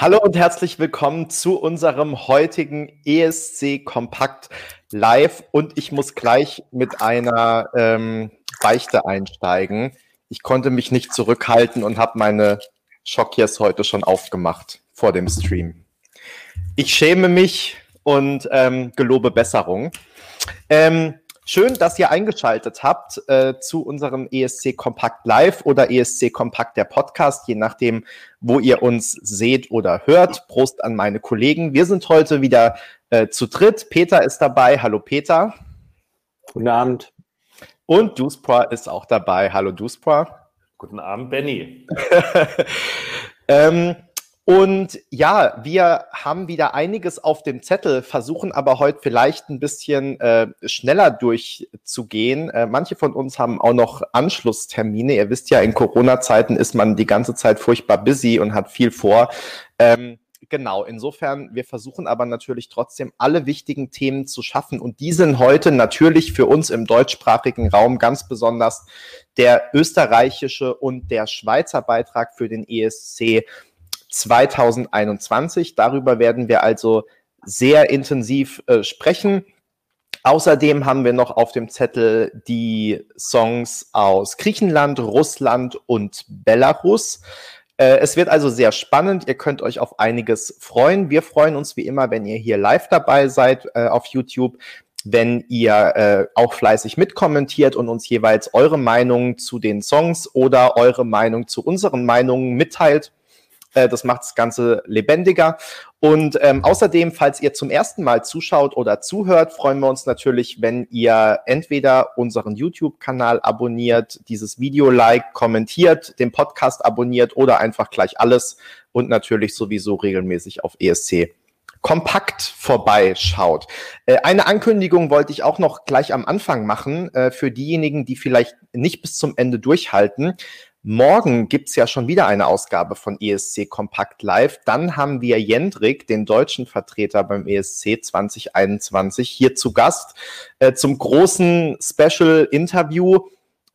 Hallo 0.00 0.16
und 0.16 0.34
herzlich 0.34 0.78
willkommen 0.78 1.28
zu 1.28 1.60
unserem 1.60 2.26
heutigen 2.26 2.90
ESC 3.04 3.84
Kompakt 3.84 4.48
Live. 4.90 5.44
Und 5.50 5.76
ich 5.76 5.92
muss 5.92 6.14
gleich 6.14 6.62
mit 6.70 7.02
einer 7.02 7.68
ähm, 7.76 8.30
Beichte 8.62 9.04
einsteigen. 9.04 9.92
Ich 10.30 10.42
konnte 10.42 10.70
mich 10.70 10.90
nicht 10.90 11.12
zurückhalten 11.12 11.82
und 11.82 11.98
habe 11.98 12.18
meine 12.18 12.60
Schockiers 13.04 13.60
heute 13.60 13.84
schon 13.84 14.02
aufgemacht 14.02 14.80
vor 14.94 15.12
dem 15.12 15.28
Stream. 15.28 15.84
Ich 16.76 16.94
schäme 16.94 17.28
mich 17.28 17.76
und 18.02 18.48
ähm, 18.52 18.92
gelobe 18.96 19.30
Besserung. 19.30 19.90
Ähm, 20.70 21.19
Schön, 21.52 21.74
dass 21.74 21.98
ihr 21.98 22.12
eingeschaltet 22.12 22.84
habt 22.84 23.22
äh, 23.26 23.58
zu 23.58 23.82
unserem 23.82 24.28
ESC 24.30 24.76
Kompakt 24.76 25.26
Live 25.26 25.66
oder 25.66 25.90
ESC 25.90 26.32
Kompakt 26.32 26.76
der 26.76 26.84
Podcast, 26.84 27.48
je 27.48 27.56
nachdem, 27.56 28.04
wo 28.40 28.60
ihr 28.60 28.84
uns 28.84 29.10
seht 29.10 29.72
oder 29.72 30.02
hört. 30.04 30.46
Prost 30.46 30.84
an 30.84 30.94
meine 30.94 31.18
Kollegen. 31.18 31.74
Wir 31.74 31.86
sind 31.86 32.08
heute 32.08 32.40
wieder 32.40 32.76
äh, 33.08 33.30
zu 33.30 33.48
dritt. 33.48 33.90
Peter 33.90 34.22
ist 34.22 34.38
dabei. 34.38 34.78
Hallo 34.78 35.00
Peter. 35.00 35.52
Guten 36.52 36.68
Abend. 36.68 37.12
Und 37.84 38.16
Duspra 38.20 38.62
ist 38.62 38.88
auch 38.88 39.04
dabei. 39.04 39.50
Hallo 39.50 39.72
Duspra. 39.72 40.52
Guten 40.78 41.00
Abend, 41.00 41.30
Benny. 41.30 41.84
ähm, 43.48 43.96
und 44.44 44.98
ja, 45.10 45.60
wir 45.62 46.06
haben 46.12 46.48
wieder 46.48 46.74
einiges 46.74 47.22
auf 47.22 47.42
dem 47.42 47.62
Zettel, 47.62 48.02
versuchen 48.02 48.52
aber 48.52 48.78
heute 48.78 48.98
vielleicht 49.02 49.48
ein 49.48 49.60
bisschen 49.60 50.18
äh, 50.18 50.48
schneller 50.64 51.10
durchzugehen. 51.10 52.50
Äh, 52.50 52.66
manche 52.66 52.96
von 52.96 53.12
uns 53.12 53.38
haben 53.38 53.60
auch 53.60 53.74
noch 53.74 54.02
Anschlusstermine. 54.12 55.14
Ihr 55.14 55.30
wisst 55.30 55.50
ja, 55.50 55.60
in 55.60 55.74
Corona-Zeiten 55.74 56.56
ist 56.56 56.74
man 56.74 56.96
die 56.96 57.06
ganze 57.06 57.34
Zeit 57.34 57.60
furchtbar 57.60 58.02
busy 58.02 58.40
und 58.40 58.54
hat 58.54 58.70
viel 58.70 58.90
vor. 58.90 59.30
Ähm, 59.78 60.18
genau, 60.48 60.84
insofern, 60.84 61.50
wir 61.52 61.64
versuchen 61.64 62.06
aber 62.06 62.26
natürlich 62.26 62.68
trotzdem 62.68 63.12
alle 63.18 63.46
wichtigen 63.46 63.90
Themen 63.90 64.26
zu 64.26 64.42
schaffen. 64.42 64.80
Und 64.80 65.00
die 65.00 65.12
sind 65.12 65.38
heute 65.38 65.70
natürlich 65.70 66.32
für 66.32 66.46
uns 66.46 66.70
im 66.70 66.86
deutschsprachigen 66.86 67.68
Raum 67.68 67.98
ganz 67.98 68.26
besonders 68.26 68.84
der 69.36 69.70
österreichische 69.74 70.74
und 70.74 71.10
der 71.10 71.26
Schweizer 71.26 71.82
Beitrag 71.82 72.34
für 72.34 72.48
den 72.48 72.66
ESC 72.66 73.44
2021. 74.10 75.74
Darüber 75.74 76.18
werden 76.18 76.48
wir 76.48 76.62
also 76.62 77.04
sehr 77.44 77.90
intensiv 77.90 78.62
äh, 78.66 78.82
sprechen. 78.82 79.44
Außerdem 80.22 80.84
haben 80.84 81.04
wir 81.04 81.14
noch 81.14 81.30
auf 81.30 81.52
dem 81.52 81.68
Zettel 81.70 82.42
die 82.46 83.06
Songs 83.18 83.88
aus 83.92 84.36
Griechenland, 84.36 85.00
Russland 85.00 85.78
und 85.86 86.24
Belarus. 86.28 87.22
Äh, 87.78 87.98
es 87.98 88.16
wird 88.16 88.28
also 88.28 88.50
sehr 88.50 88.72
spannend. 88.72 89.26
Ihr 89.28 89.34
könnt 89.34 89.62
euch 89.62 89.78
auf 89.78 89.98
einiges 89.98 90.56
freuen. 90.60 91.08
Wir 91.08 91.22
freuen 91.22 91.56
uns 91.56 91.76
wie 91.76 91.86
immer, 91.86 92.10
wenn 92.10 92.26
ihr 92.26 92.36
hier 92.36 92.58
live 92.58 92.88
dabei 92.88 93.28
seid 93.28 93.66
äh, 93.74 93.86
auf 93.86 94.06
YouTube 94.06 94.58
wenn 95.04 95.44
ihr 95.48 95.96
äh, 95.96 96.26
auch 96.34 96.52
fleißig 96.52 96.96
mitkommentiert 96.96 97.76
und 97.76 97.88
uns 97.88 98.08
jeweils 98.08 98.52
eure 98.54 98.78
Meinung 98.78 99.38
zu 99.38 99.58
den 99.58 99.82
Songs 99.82 100.28
oder 100.34 100.76
eure 100.76 101.06
Meinung 101.06 101.48
zu 101.48 101.64
unseren 101.64 102.04
Meinungen 102.04 102.54
mitteilt. 102.54 103.12
Äh, 103.74 103.88
das 103.88 104.04
macht 104.04 104.22
das 104.22 104.34
Ganze 104.34 104.82
lebendiger. 104.86 105.58
Und 106.00 106.38
ähm, 106.40 106.64
außerdem, 106.64 107.12
falls 107.12 107.40
ihr 107.40 107.52
zum 107.52 107.70
ersten 107.70 108.02
Mal 108.02 108.24
zuschaut 108.24 108.76
oder 108.76 109.00
zuhört, 109.00 109.52
freuen 109.52 109.80
wir 109.80 109.88
uns 109.88 110.06
natürlich, 110.06 110.62
wenn 110.62 110.86
ihr 110.90 111.40
entweder 111.46 112.16
unseren 112.16 112.56
YouTube-Kanal 112.56 113.40
abonniert, 113.42 114.20
dieses 114.28 114.58
Video 114.58 114.90
liked, 114.90 115.34
kommentiert, 115.34 116.18
den 116.18 116.32
Podcast 116.32 116.84
abonniert 116.84 117.36
oder 117.36 117.60
einfach 117.60 117.90
gleich 117.90 118.18
alles 118.18 118.56
und 118.92 119.08
natürlich 119.08 119.54
sowieso 119.54 119.94
regelmäßig 119.96 120.64
auf 120.64 120.76
ESC 120.78 121.34
kompakt 121.82 122.42
vorbeischaut. 122.42 123.66
Äh, 124.06 124.18
eine 124.18 124.46
Ankündigung 124.46 125.10
wollte 125.10 125.32
ich 125.32 125.42
auch 125.42 125.58
noch 125.58 125.84
gleich 125.84 126.12
am 126.12 126.26
Anfang 126.26 126.66
machen, 126.66 127.12
äh, 127.14 127.30
für 127.30 127.50
diejenigen, 127.50 128.04
die 128.04 128.16
vielleicht 128.16 128.56
nicht 128.72 129.02
bis 129.02 129.16
zum 129.16 129.34
Ende 129.36 129.58
durchhalten. 129.58 130.34
Morgen 130.82 131.50
gibt's 131.50 131.76
ja 131.76 131.86
schon 131.86 132.08
wieder 132.08 132.26
eine 132.26 132.46
Ausgabe 132.46 132.94
von 132.94 133.18
ESC 133.20 133.68
Kompakt 133.68 134.22
Live. 134.22 134.60
Dann 134.64 134.96
haben 134.96 135.20
wir 135.20 135.38
Jendrik, 135.38 136.06
den 136.06 136.24
deutschen 136.24 136.64
Vertreter 136.64 137.22
beim 137.22 137.46
ESC 137.46 138.02
2021, 138.02 139.28
hier 139.28 139.54
zu 139.54 139.74
Gast 139.74 140.16
äh, 140.58 140.72
zum 140.72 140.96
großen 140.96 141.76
Special-Interview. 141.82 143.28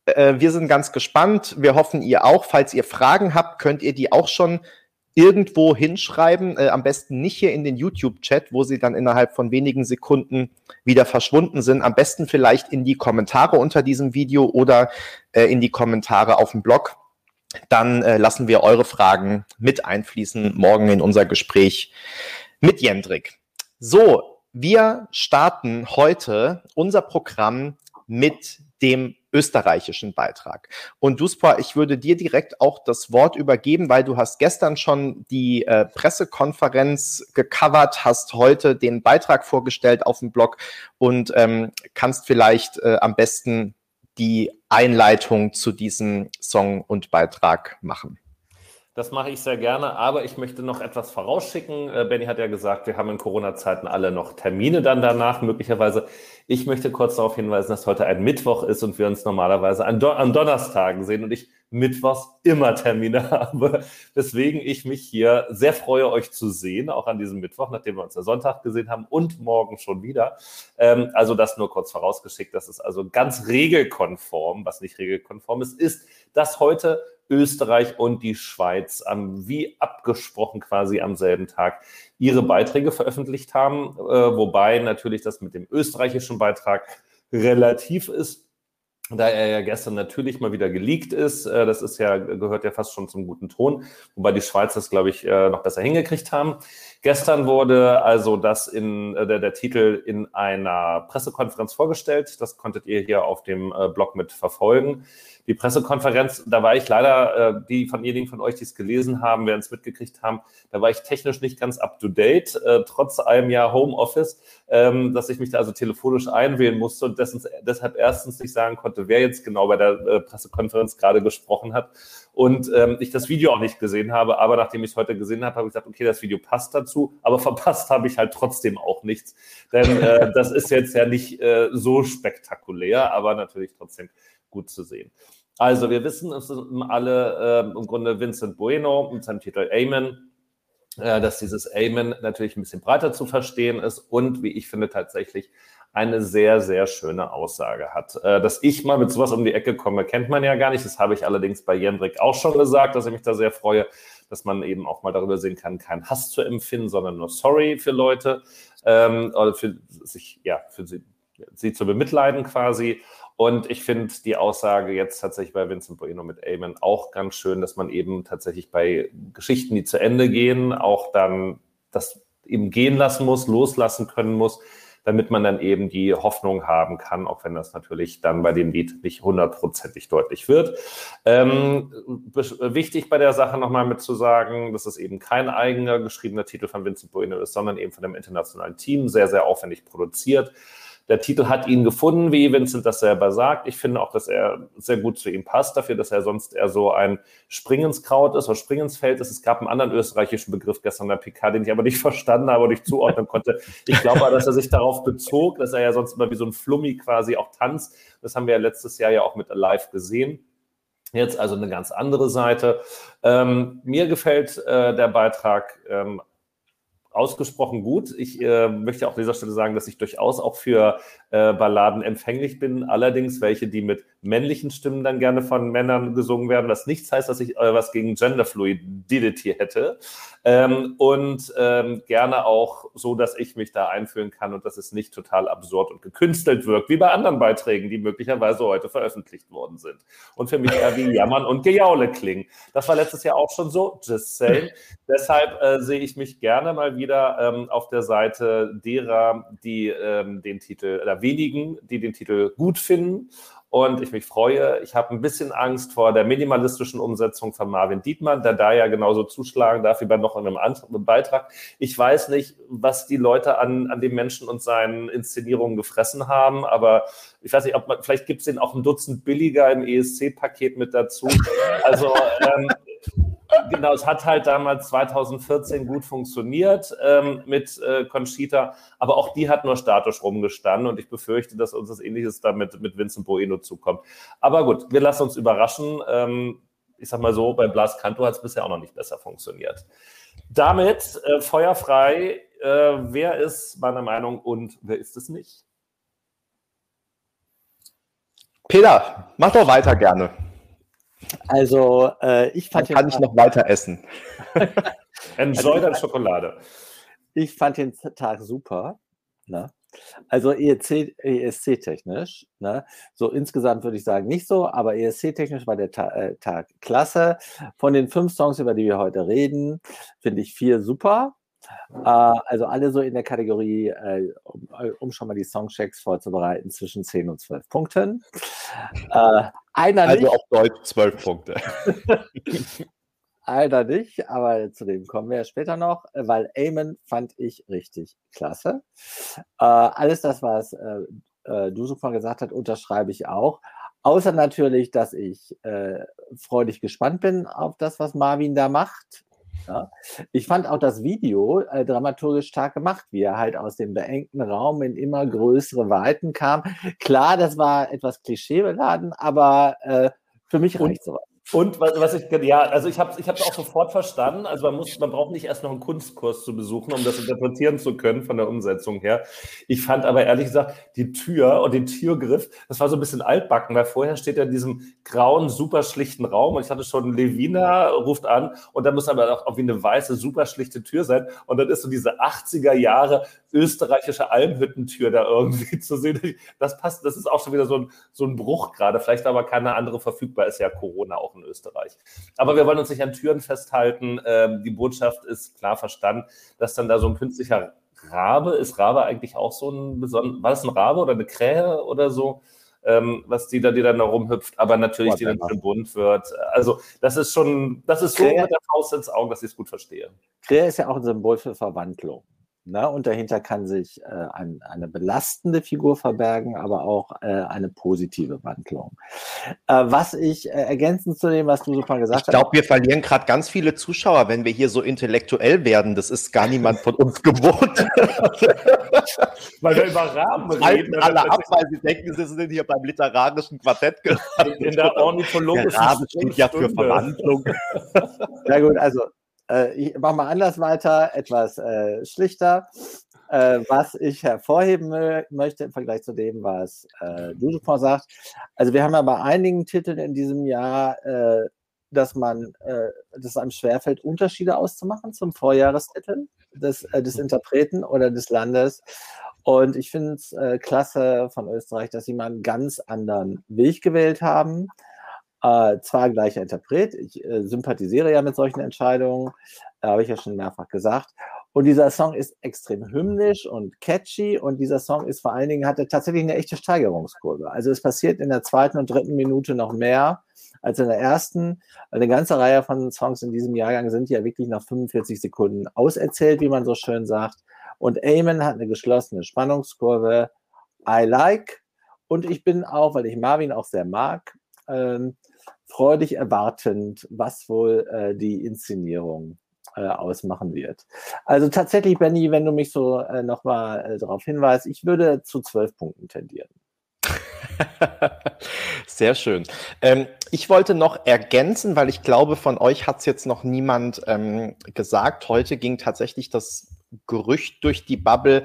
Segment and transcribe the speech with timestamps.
[0.06, 1.54] Äh, wir sind ganz gespannt.
[1.56, 2.44] Wir hoffen, ihr auch.
[2.44, 4.58] Falls ihr Fragen habt, könnt ihr die auch schon
[5.16, 9.50] irgendwo hinschreiben, äh, am besten nicht hier in den YouTube-Chat, wo sie dann innerhalb von
[9.50, 10.50] wenigen Sekunden
[10.84, 11.80] wieder verschwunden sind.
[11.80, 14.90] Am besten vielleicht in die Kommentare unter diesem Video oder
[15.32, 16.96] äh, in die Kommentare auf dem Blog.
[17.70, 21.92] Dann äh, lassen wir eure Fragen mit einfließen morgen in unser Gespräch
[22.60, 23.38] mit Jendrik.
[23.78, 30.68] So, wir starten heute unser Programm mit dem österreichischen Beitrag.
[30.98, 35.26] Und Duspa, ich würde dir direkt auch das Wort übergeben, weil du hast gestern schon
[35.30, 40.56] die äh, Pressekonferenz gecovert, hast heute den Beitrag vorgestellt auf dem Blog
[40.96, 43.74] und ähm, kannst vielleicht äh, am besten
[44.16, 48.18] die Einleitung zu diesem Song und Beitrag machen.
[48.96, 51.90] Das mache ich sehr gerne, aber ich möchte noch etwas vorausschicken.
[51.90, 56.06] Äh, Benny hat ja gesagt, wir haben in Corona-Zeiten alle noch Termine dann danach möglicherweise.
[56.46, 60.00] Ich möchte kurz darauf hinweisen, dass heute ein Mittwoch ist und wir uns normalerweise an,
[60.00, 63.84] Do an Donnerstagen sehen und ich Mittwochs immer Termine habe.
[64.14, 68.04] Deswegen ich mich hier sehr freue, euch zu sehen, auch an diesem Mittwoch, nachdem wir
[68.04, 70.38] uns am Sonntag gesehen haben und morgen schon wieder.
[70.78, 72.54] Ähm, also das nur kurz vorausgeschickt.
[72.54, 74.64] Das ist also ganz regelkonform.
[74.64, 81.16] Was nicht regelkonform ist, ist, dass heute Österreich und die Schweiz wie abgesprochen quasi am
[81.16, 81.82] selben Tag
[82.18, 86.86] ihre Beiträge veröffentlicht haben, äh, wobei natürlich das mit dem österreichischen Beitrag
[87.32, 88.46] relativ ist,
[89.10, 91.46] da er ja gestern natürlich mal wieder geleakt ist.
[91.46, 93.84] Äh, das ist ja, gehört ja fast schon zum guten Ton,
[94.16, 96.56] wobei die Schweiz das, glaube ich, äh, noch besser hingekriegt haben.
[97.06, 102.40] Gestern wurde also das in äh, der, der Titel in einer Pressekonferenz vorgestellt.
[102.40, 105.04] Das konntet ihr hier auf dem Blog mit verfolgen
[105.46, 109.22] die Pressekonferenz, da war ich leider, äh, die von denjenigen von euch, die es gelesen
[109.22, 112.82] haben, werden es mitgekriegt haben, da war ich technisch nicht ganz up to date, äh,
[112.84, 117.44] trotz einem Jahr Homeoffice, ähm, dass ich mich da also telefonisch einwählen musste und dessen,
[117.62, 121.90] deshalb erstens nicht sagen konnte, wer jetzt genau bei der äh, Pressekonferenz gerade gesprochen hat
[122.36, 125.42] und ähm, ich das Video auch nicht gesehen habe, aber nachdem ich es heute gesehen
[125.42, 128.76] habe, habe ich gesagt, okay, das Video passt dazu, aber verpasst habe ich halt trotzdem
[128.76, 129.34] auch nichts,
[129.72, 134.10] denn äh, das ist jetzt ja nicht äh, so spektakulär, aber natürlich trotzdem
[134.50, 135.10] gut zu sehen.
[135.56, 140.30] Also wir wissen, es sind alle äh, im Grunde Vincent Bueno mit seinem Titel Amen
[140.96, 145.50] dass dieses Amen natürlich ein bisschen breiter zu verstehen ist und, wie ich finde, tatsächlich
[145.96, 148.16] eine sehr, sehr schöne Aussage hat.
[148.22, 150.84] Äh, dass ich mal mit sowas um die Ecke komme, kennt man ja gar nicht.
[150.84, 153.86] Das habe ich allerdings bei Jendrik auch schon gesagt, dass ich mich da sehr freue,
[154.28, 157.78] dass man eben auch mal darüber sehen kann, keinen Hass zu empfinden, sondern nur Sorry
[157.78, 158.42] für Leute
[158.84, 161.02] ähm, oder für sich, ja, für sie,
[161.54, 163.00] sie zu bemitleiden quasi.
[163.36, 167.60] Und ich finde die Aussage jetzt tatsächlich bei Vincent Bueno mit Amen auch ganz schön,
[167.60, 171.60] dass man eben tatsächlich bei Geschichten, die zu Ende gehen, auch dann
[171.90, 174.60] das eben gehen lassen muss, loslassen können muss,
[175.04, 178.72] damit man dann eben die Hoffnung haben kann, auch wenn das natürlich dann bei dem
[178.72, 180.76] Lied nicht hundertprozentig deutlich wird.
[181.24, 181.92] Ähm,
[182.34, 186.68] wichtig bei der Sache nochmal mit zu sagen, dass es eben kein eigener geschriebener Titel
[186.68, 190.52] von Vincent Bueno ist, sondern eben von einem internationalen Team, sehr, sehr aufwendig produziert.
[191.08, 193.68] Der Titel hat ihn gefunden, wie Vincent das selber sagt.
[193.68, 196.68] Ich finde auch, dass er sehr gut zu ihm passt, dafür, dass er sonst eher
[196.68, 199.30] so ein Springenskraut ist oder Springensfeld ist.
[199.30, 202.64] Es gab einen anderen österreichischen Begriff gestern der PK, den ich aber nicht verstanden habe
[202.64, 203.60] und nicht zuordnen konnte.
[203.86, 206.44] Ich glaube aber, dass er sich darauf bezog, dass er ja sonst immer wie so
[206.44, 207.94] ein Flummi quasi auch tanzt.
[208.20, 210.40] Das haben wir ja letztes Jahr ja auch mit Alive gesehen.
[211.12, 212.80] Jetzt also eine ganz andere Seite.
[213.22, 216.20] Ähm, mir gefällt äh, der Beitrag ähm,
[217.16, 218.14] ausgesprochen gut.
[218.16, 220.98] Ich äh, möchte auch an dieser Stelle sagen, dass ich durchaus auch für
[221.36, 222.84] äh, Balladen empfänglich bin.
[222.84, 227.28] Allerdings welche, die mit männlichen Stimmen dann gerne von Männern gesungen werden, was nichts heißt,
[227.28, 229.98] dass ich äh, was gegen Genderfluidity hätte.
[230.44, 234.92] Ähm, und ähm, gerne auch so, dass ich mich da einfühlen kann und dass es
[234.92, 239.78] nicht total absurd und gekünstelt wirkt, wie bei anderen Beiträgen, die möglicherweise heute veröffentlicht worden
[239.78, 239.98] sind.
[240.36, 242.46] Und für mich eher wie Jammern und Gejaule klingen.
[242.72, 244.70] Das war letztes Jahr auch schon so, just saying.
[245.08, 250.42] Deshalb äh, sehe ich mich gerne mal wieder ähm, auf der Seite derer, die ähm,
[250.42, 253.30] den Titel, oder wenigen, die den Titel gut finden
[253.68, 254.80] und ich mich freue.
[254.80, 258.86] Ich habe ein bisschen Angst vor der minimalistischen Umsetzung von Marvin Dietmann, der da ja
[258.86, 261.50] genauso zuschlagen darf wie bei noch einem anderen Beitrag.
[261.78, 266.64] Ich weiß nicht, was die Leute an, an dem Menschen und seinen Inszenierungen gefressen haben,
[266.64, 267.04] aber
[267.42, 270.78] ich weiß nicht, ob man, vielleicht gibt es den auch ein Dutzend billiger im ESC-Paket
[270.78, 271.28] mit dazu.
[271.84, 272.14] Also
[272.56, 272.68] ähm,
[273.70, 279.48] genau, es hat halt damals 2014 gut funktioniert ähm, mit äh, Conchita, aber auch die
[279.48, 283.58] hat nur statisch rumgestanden und ich befürchte, dass uns das Ähnliches damit mit Vincent Bueno
[283.58, 284.00] zukommt.
[284.40, 286.00] Aber gut, wir lassen uns überraschen.
[286.08, 286.62] Ähm,
[286.98, 289.84] ich sag mal so, bei Blas Canto hat es bisher auch noch nicht besser funktioniert.
[290.48, 295.64] Damit äh, feuerfrei, äh, wer ist meiner Meinung und wer ist es nicht?
[298.68, 300.45] Peter, mach doch weiter gerne.
[301.48, 302.90] Also, äh, ich fand.
[302.90, 304.04] Dann kann ich noch weiter essen.
[305.36, 306.58] Enjoy deine Schokolade.
[307.34, 308.98] Ich fand den Tag super.
[309.46, 309.70] Ne?
[310.28, 312.84] Also ESC-technisch, ne?
[313.14, 317.38] so insgesamt würde ich sagen nicht so, aber ESC-technisch war der Ta äh, Tag klasse.
[317.78, 319.80] Von den fünf Songs, über die wir heute reden,
[320.20, 321.35] finde ich vier super.
[321.90, 324.68] Äh, also alle so in der Kategorie, äh, um,
[325.00, 328.24] um, schon mal die Songchecks vorzubereiten, zwischen 10 und 12 Punkten.
[329.10, 329.42] Äh,
[329.72, 330.28] einer also nicht.
[330.28, 331.54] auf Deutsch 12 Punkte.
[333.42, 338.16] einer nicht, aber zu dem kommen wir ja später noch, weil Eamon fand ich richtig
[338.34, 338.82] klasse.
[339.58, 341.02] Äh, alles das, was äh,
[341.44, 343.60] äh, du super gesagt hast, unterschreibe ich auch.
[344.02, 346.04] Außer natürlich, dass ich äh,
[346.36, 349.24] freudig gespannt bin auf das, was Marvin da macht.
[349.66, 349.90] Ja.
[350.32, 354.40] Ich fand auch das Video äh, dramaturgisch stark gemacht, wie er halt aus dem beengten
[354.40, 356.62] Raum in immer größere Weiten kam.
[357.00, 360.10] Klar, das war etwas klischeebeladen, aber äh,
[360.46, 361.35] für mich reicht sowas.
[361.52, 364.46] Und was, was ich, ja, also ich habe es ich auch sofort verstanden.
[364.46, 367.78] Also man muss, man braucht nicht erst noch einen Kunstkurs zu besuchen, um das interpretieren
[367.78, 369.22] zu können von der Umsetzung her.
[369.68, 373.22] Ich fand aber ehrlich gesagt die Tür und den Türgriff, das war so ein bisschen
[373.22, 377.16] altbacken, weil vorher steht er in diesem grauen, super schlichten Raum und ich hatte schon
[377.16, 381.28] Levina ruft an und da muss aber auch wie eine weiße, super schlichte Tür sein
[381.46, 383.24] und dann ist so diese 80er Jahre
[383.56, 386.20] österreichische Almhüttentür da irgendwie zu sehen.
[386.58, 389.00] Das passt, das ist auch schon wieder so ein, so ein Bruch gerade.
[389.00, 391.92] Vielleicht aber keine andere verfügbar, ist ja Corona auch in Österreich.
[392.36, 394.20] Aber wir wollen uns nicht an Türen festhalten.
[394.26, 396.24] Ähm, die Botschaft ist klar verstanden,
[396.58, 397.72] dass dann da so ein künstlicher
[398.10, 401.82] Rabe, ist Rabe eigentlich auch so ein besonderer, war das ein Rabe oder eine Krähe
[401.82, 402.42] oder so?
[402.84, 405.94] Ähm, was die da, die dann da rumhüpft, aber natürlich, Boah, die dann schön bunt
[405.96, 406.28] wird.
[406.52, 409.50] Also, das ist schon, das ist so Krähe, mit der Faust ins Auge, dass ich
[409.50, 410.10] es gut verstehe.
[410.46, 412.22] Krähe ist ja auch ein Symbol für Verwandlung.
[412.68, 412.88] Ne?
[412.90, 418.42] Und dahinter kann sich äh, ein, eine belastende Figur verbergen, aber auch äh, eine positive
[418.42, 418.98] Wandlung.
[419.68, 422.28] Äh, was ich äh, ergänzend zu dem, was du super gesagt hast.
[422.28, 425.94] Ich glaube, wir verlieren gerade ganz viele Zuschauer, wenn wir hier so intellektuell werden.
[425.94, 427.86] Das ist gar niemand von uns gewohnt.
[429.60, 430.96] weil wir über Rahmen reden.
[430.96, 434.60] alle ab, weil sie denken, sie sind hier beim literarischen Quartett gelandet.
[434.60, 437.44] In der ornithologischen Rabe steht ja für Verwandlung.
[438.48, 439.00] Ja gut, also
[439.50, 442.68] Äh, ich mache mal anders weiter, etwas äh, schlichter.
[443.28, 448.06] Äh, was ich hervorheben möchte im Vergleich zu dem, was äh, Dujupon sagt.
[448.54, 451.48] Also wir haben ja bei einigen Titeln in diesem Jahr, äh,
[451.90, 457.82] dass man, äh, dass es einem schwerfällt, Unterschiede auszumachen zum Vorjahrestitel des, äh, des Interpreten
[457.82, 458.80] oder des Landes.
[459.42, 463.82] Und ich finde es äh, klasse von Österreich, dass sie mal einen ganz anderen Weg
[463.82, 464.68] gewählt haben.
[465.42, 469.32] Äh, zwar gleicher Interpret, ich äh, sympathisiere ja mit solchen Entscheidungen,
[469.82, 471.10] äh, habe ich ja schon mehrfach gesagt.
[471.52, 475.66] Und dieser Song ist extrem hymnisch und catchy und dieser Song ist vor allen Dingen,
[475.66, 477.50] hat er tatsächlich eine echte Steigerungskurve.
[477.50, 480.22] Also es passiert in der zweiten und dritten Minute noch mehr
[480.60, 481.62] als in der ersten.
[481.90, 486.40] Eine ganze Reihe von Songs in diesem Jahrgang sind ja wirklich nach 45 Sekunden auserzählt,
[486.40, 487.36] wie man so schön sagt.
[487.78, 490.30] Und Amen hat eine geschlossene Spannungskurve.
[490.88, 491.62] I like.
[492.08, 494.36] Und ich bin auch, weil ich Marvin auch sehr mag,
[494.68, 495.16] ähm,
[495.66, 499.38] freudig erwartend, was wohl äh, die Inszenierung
[499.76, 500.86] äh, ausmachen wird.
[501.24, 505.42] Also tatsächlich, Benny, wenn du mich so äh, nochmal äh, darauf hinweist, ich würde zu
[505.42, 506.48] zwölf Punkten tendieren.
[508.86, 509.44] Sehr schön.
[509.82, 514.02] Ähm, ich wollte noch ergänzen, weil ich glaube, von euch hat es jetzt noch niemand
[514.06, 515.28] ähm, gesagt.
[515.28, 516.75] Heute ging tatsächlich das
[517.06, 518.44] Gerücht durch die Bubble,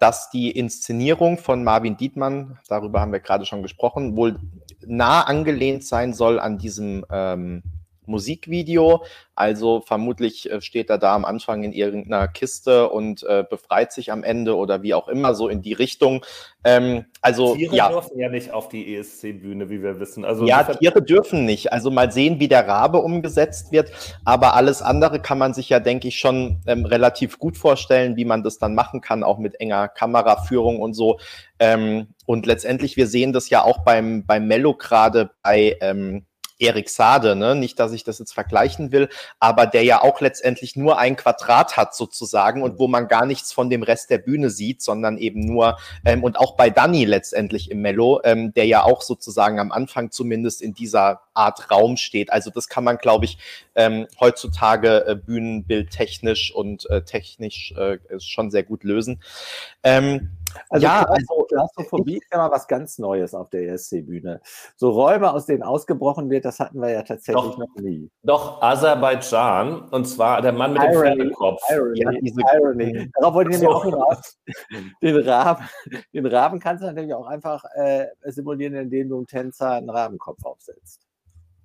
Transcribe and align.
dass 0.00 0.30
die 0.30 0.50
Inszenierung 0.50 1.38
von 1.38 1.62
Marvin 1.62 1.96
Dietmann, 1.96 2.58
darüber 2.68 3.00
haben 3.00 3.12
wir 3.12 3.20
gerade 3.20 3.46
schon 3.46 3.62
gesprochen, 3.62 4.16
wohl 4.16 4.38
nah 4.86 5.22
angelehnt 5.22 5.84
sein 5.84 6.14
soll 6.14 6.40
an 6.40 6.58
diesem 6.58 7.04
ähm, 7.10 7.62
Musikvideo. 8.06 9.04
Also 9.34 9.80
vermutlich 9.80 10.50
äh, 10.50 10.60
steht 10.60 10.90
er 10.90 10.98
da 10.98 11.14
am 11.14 11.24
Anfang 11.24 11.64
in 11.64 11.72
irgendeiner 11.72 12.28
Kiste 12.28 12.90
und 12.90 13.22
äh, 13.22 13.44
befreit 13.48 13.92
sich 13.92 14.12
am 14.12 14.24
Ende 14.24 14.56
oder 14.56 14.82
wie 14.82 14.92
auch 14.94 15.08
immer, 15.08 15.34
so 15.34 15.48
in 15.48 15.62
die 15.62 15.72
Richtung. 15.72 16.24
Ähm, 16.64 17.06
also 17.22 17.54
Tiere 17.56 17.74
ja. 17.74 17.88
dürfen 17.88 18.18
ja 18.18 18.28
nicht 18.28 18.52
auf 18.52 18.68
die 18.68 18.94
ESC-Bühne, 18.94 19.70
wie 19.70 19.82
wir 19.82 20.00
wissen. 20.00 20.24
Also 20.24 20.46
ja, 20.46 20.62
Tiere 20.64 21.02
dürfen 21.02 21.44
nicht. 21.44 21.72
Also 21.72 21.90
mal 21.90 22.12
sehen, 22.12 22.40
wie 22.40 22.48
der 22.48 22.68
Rabe 22.68 22.98
umgesetzt 22.98 23.72
wird. 23.72 23.90
Aber 24.24 24.54
alles 24.54 24.82
andere 24.82 25.18
kann 25.18 25.38
man 25.38 25.54
sich 25.54 25.70
ja, 25.70 25.80
denke 25.80 26.08
ich, 26.08 26.18
schon 26.18 26.60
ähm, 26.66 26.84
relativ 26.84 27.38
gut 27.38 27.56
vorstellen, 27.56 28.16
wie 28.16 28.26
man 28.26 28.42
das 28.42 28.58
dann 28.58 28.74
machen 28.74 29.00
kann, 29.00 29.24
auch 29.24 29.38
mit 29.38 29.60
enger 29.60 29.88
Kameraführung 29.88 30.80
und 30.80 30.92
so. 30.92 31.18
Ähm, 31.58 32.08
und 32.26 32.44
letztendlich, 32.44 32.96
wir 32.96 33.06
sehen 33.06 33.32
das 33.32 33.48
ja 33.48 33.62
auch 33.62 33.84
beim, 33.84 34.26
beim 34.26 34.46
Mello 34.46 34.74
gerade 34.74 35.30
bei 35.42 35.76
ähm, 35.80 36.26
Erik 36.62 36.88
Sade, 36.88 37.34
ne? 37.34 37.54
nicht, 37.54 37.78
dass 37.78 37.92
ich 37.92 38.04
das 38.04 38.18
jetzt 38.20 38.32
vergleichen 38.32 38.92
will, 38.92 39.08
aber 39.40 39.66
der 39.66 39.82
ja 39.82 40.00
auch 40.00 40.20
letztendlich 40.20 40.76
nur 40.76 40.98
ein 40.98 41.16
Quadrat 41.16 41.76
hat 41.76 41.94
sozusagen 41.94 42.62
und 42.62 42.78
wo 42.78 42.86
man 42.86 43.08
gar 43.08 43.26
nichts 43.26 43.52
von 43.52 43.68
dem 43.68 43.82
Rest 43.82 44.10
der 44.10 44.18
Bühne 44.18 44.48
sieht, 44.48 44.80
sondern 44.80 45.18
eben 45.18 45.40
nur, 45.40 45.76
ähm, 46.04 46.22
und 46.22 46.38
auch 46.38 46.56
bei 46.56 46.70
Danny 46.70 47.04
letztendlich 47.04 47.70
im 47.70 47.82
Mello, 47.82 48.20
ähm, 48.24 48.54
der 48.54 48.66
ja 48.66 48.84
auch 48.84 49.02
sozusagen 49.02 49.58
am 49.58 49.72
Anfang 49.72 50.10
zumindest 50.12 50.62
in 50.62 50.72
dieser 50.72 51.22
Art 51.34 51.70
Raum 51.70 51.96
steht. 51.96 52.32
Also 52.32 52.50
das 52.50 52.68
kann 52.68 52.84
man, 52.84 52.98
glaube 52.98 53.24
ich, 53.24 53.38
ähm, 53.74 54.06
heutzutage 54.20 55.04
äh, 55.06 55.16
bühnenbildtechnisch 55.16 56.54
und 56.54 56.88
äh, 56.90 57.02
technisch 57.02 57.72
äh, 57.76 57.98
schon 58.18 58.50
sehr 58.50 58.62
gut 58.62 58.84
lösen. 58.84 59.20
Ähm, 59.82 60.30
also 60.68 60.84
ja, 60.84 61.02
also 61.02 61.46
Klaustrophobie 61.48 62.18
ist 62.18 62.32
ja 62.32 62.38
mal 62.38 62.50
was 62.50 62.66
ganz 62.66 62.98
Neues 62.98 63.34
auf 63.34 63.50
der 63.50 63.68
ESC-Bühne. 63.68 64.40
So 64.76 64.90
Räume, 64.90 65.32
aus 65.32 65.46
denen 65.46 65.62
ausgebrochen 65.62 66.30
wird, 66.30 66.44
das 66.44 66.60
hatten 66.60 66.80
wir 66.80 66.90
ja 66.90 67.02
tatsächlich 67.02 67.44
doch, 67.44 67.58
noch 67.58 67.74
nie. 67.76 68.10
Doch, 68.22 68.62
Aserbaidschan, 68.62 69.88
und 69.90 70.06
zwar 70.06 70.42
der 70.42 70.52
Mann 70.52 70.72
mit 70.72 70.82
Irony, 70.82 71.10
dem 71.10 71.18
Pferdekopf. 71.18 71.60
Irony, 71.70 72.00
ja, 72.00 72.10
diese, 72.20 72.40
Irony. 72.54 73.10
Darauf 73.18 73.34
wollte 73.34 73.50
ich 73.50 73.58
so. 73.58 73.68
auch 73.68 73.84
hinaus. 73.84 74.38
Den 75.02 75.16
Raben, 75.16 75.68
den 76.12 76.26
Raben 76.26 76.58
kannst 76.58 76.82
du 76.82 76.86
natürlich 76.86 77.14
auch 77.14 77.26
einfach 77.26 77.64
äh, 77.74 78.06
simulieren, 78.24 78.74
indem 78.74 79.08
du 79.08 79.16
einen 79.16 79.26
Tänzer 79.26 79.72
einen 79.72 79.90
Rabenkopf 79.90 80.44
aufsetzt. 80.44 81.00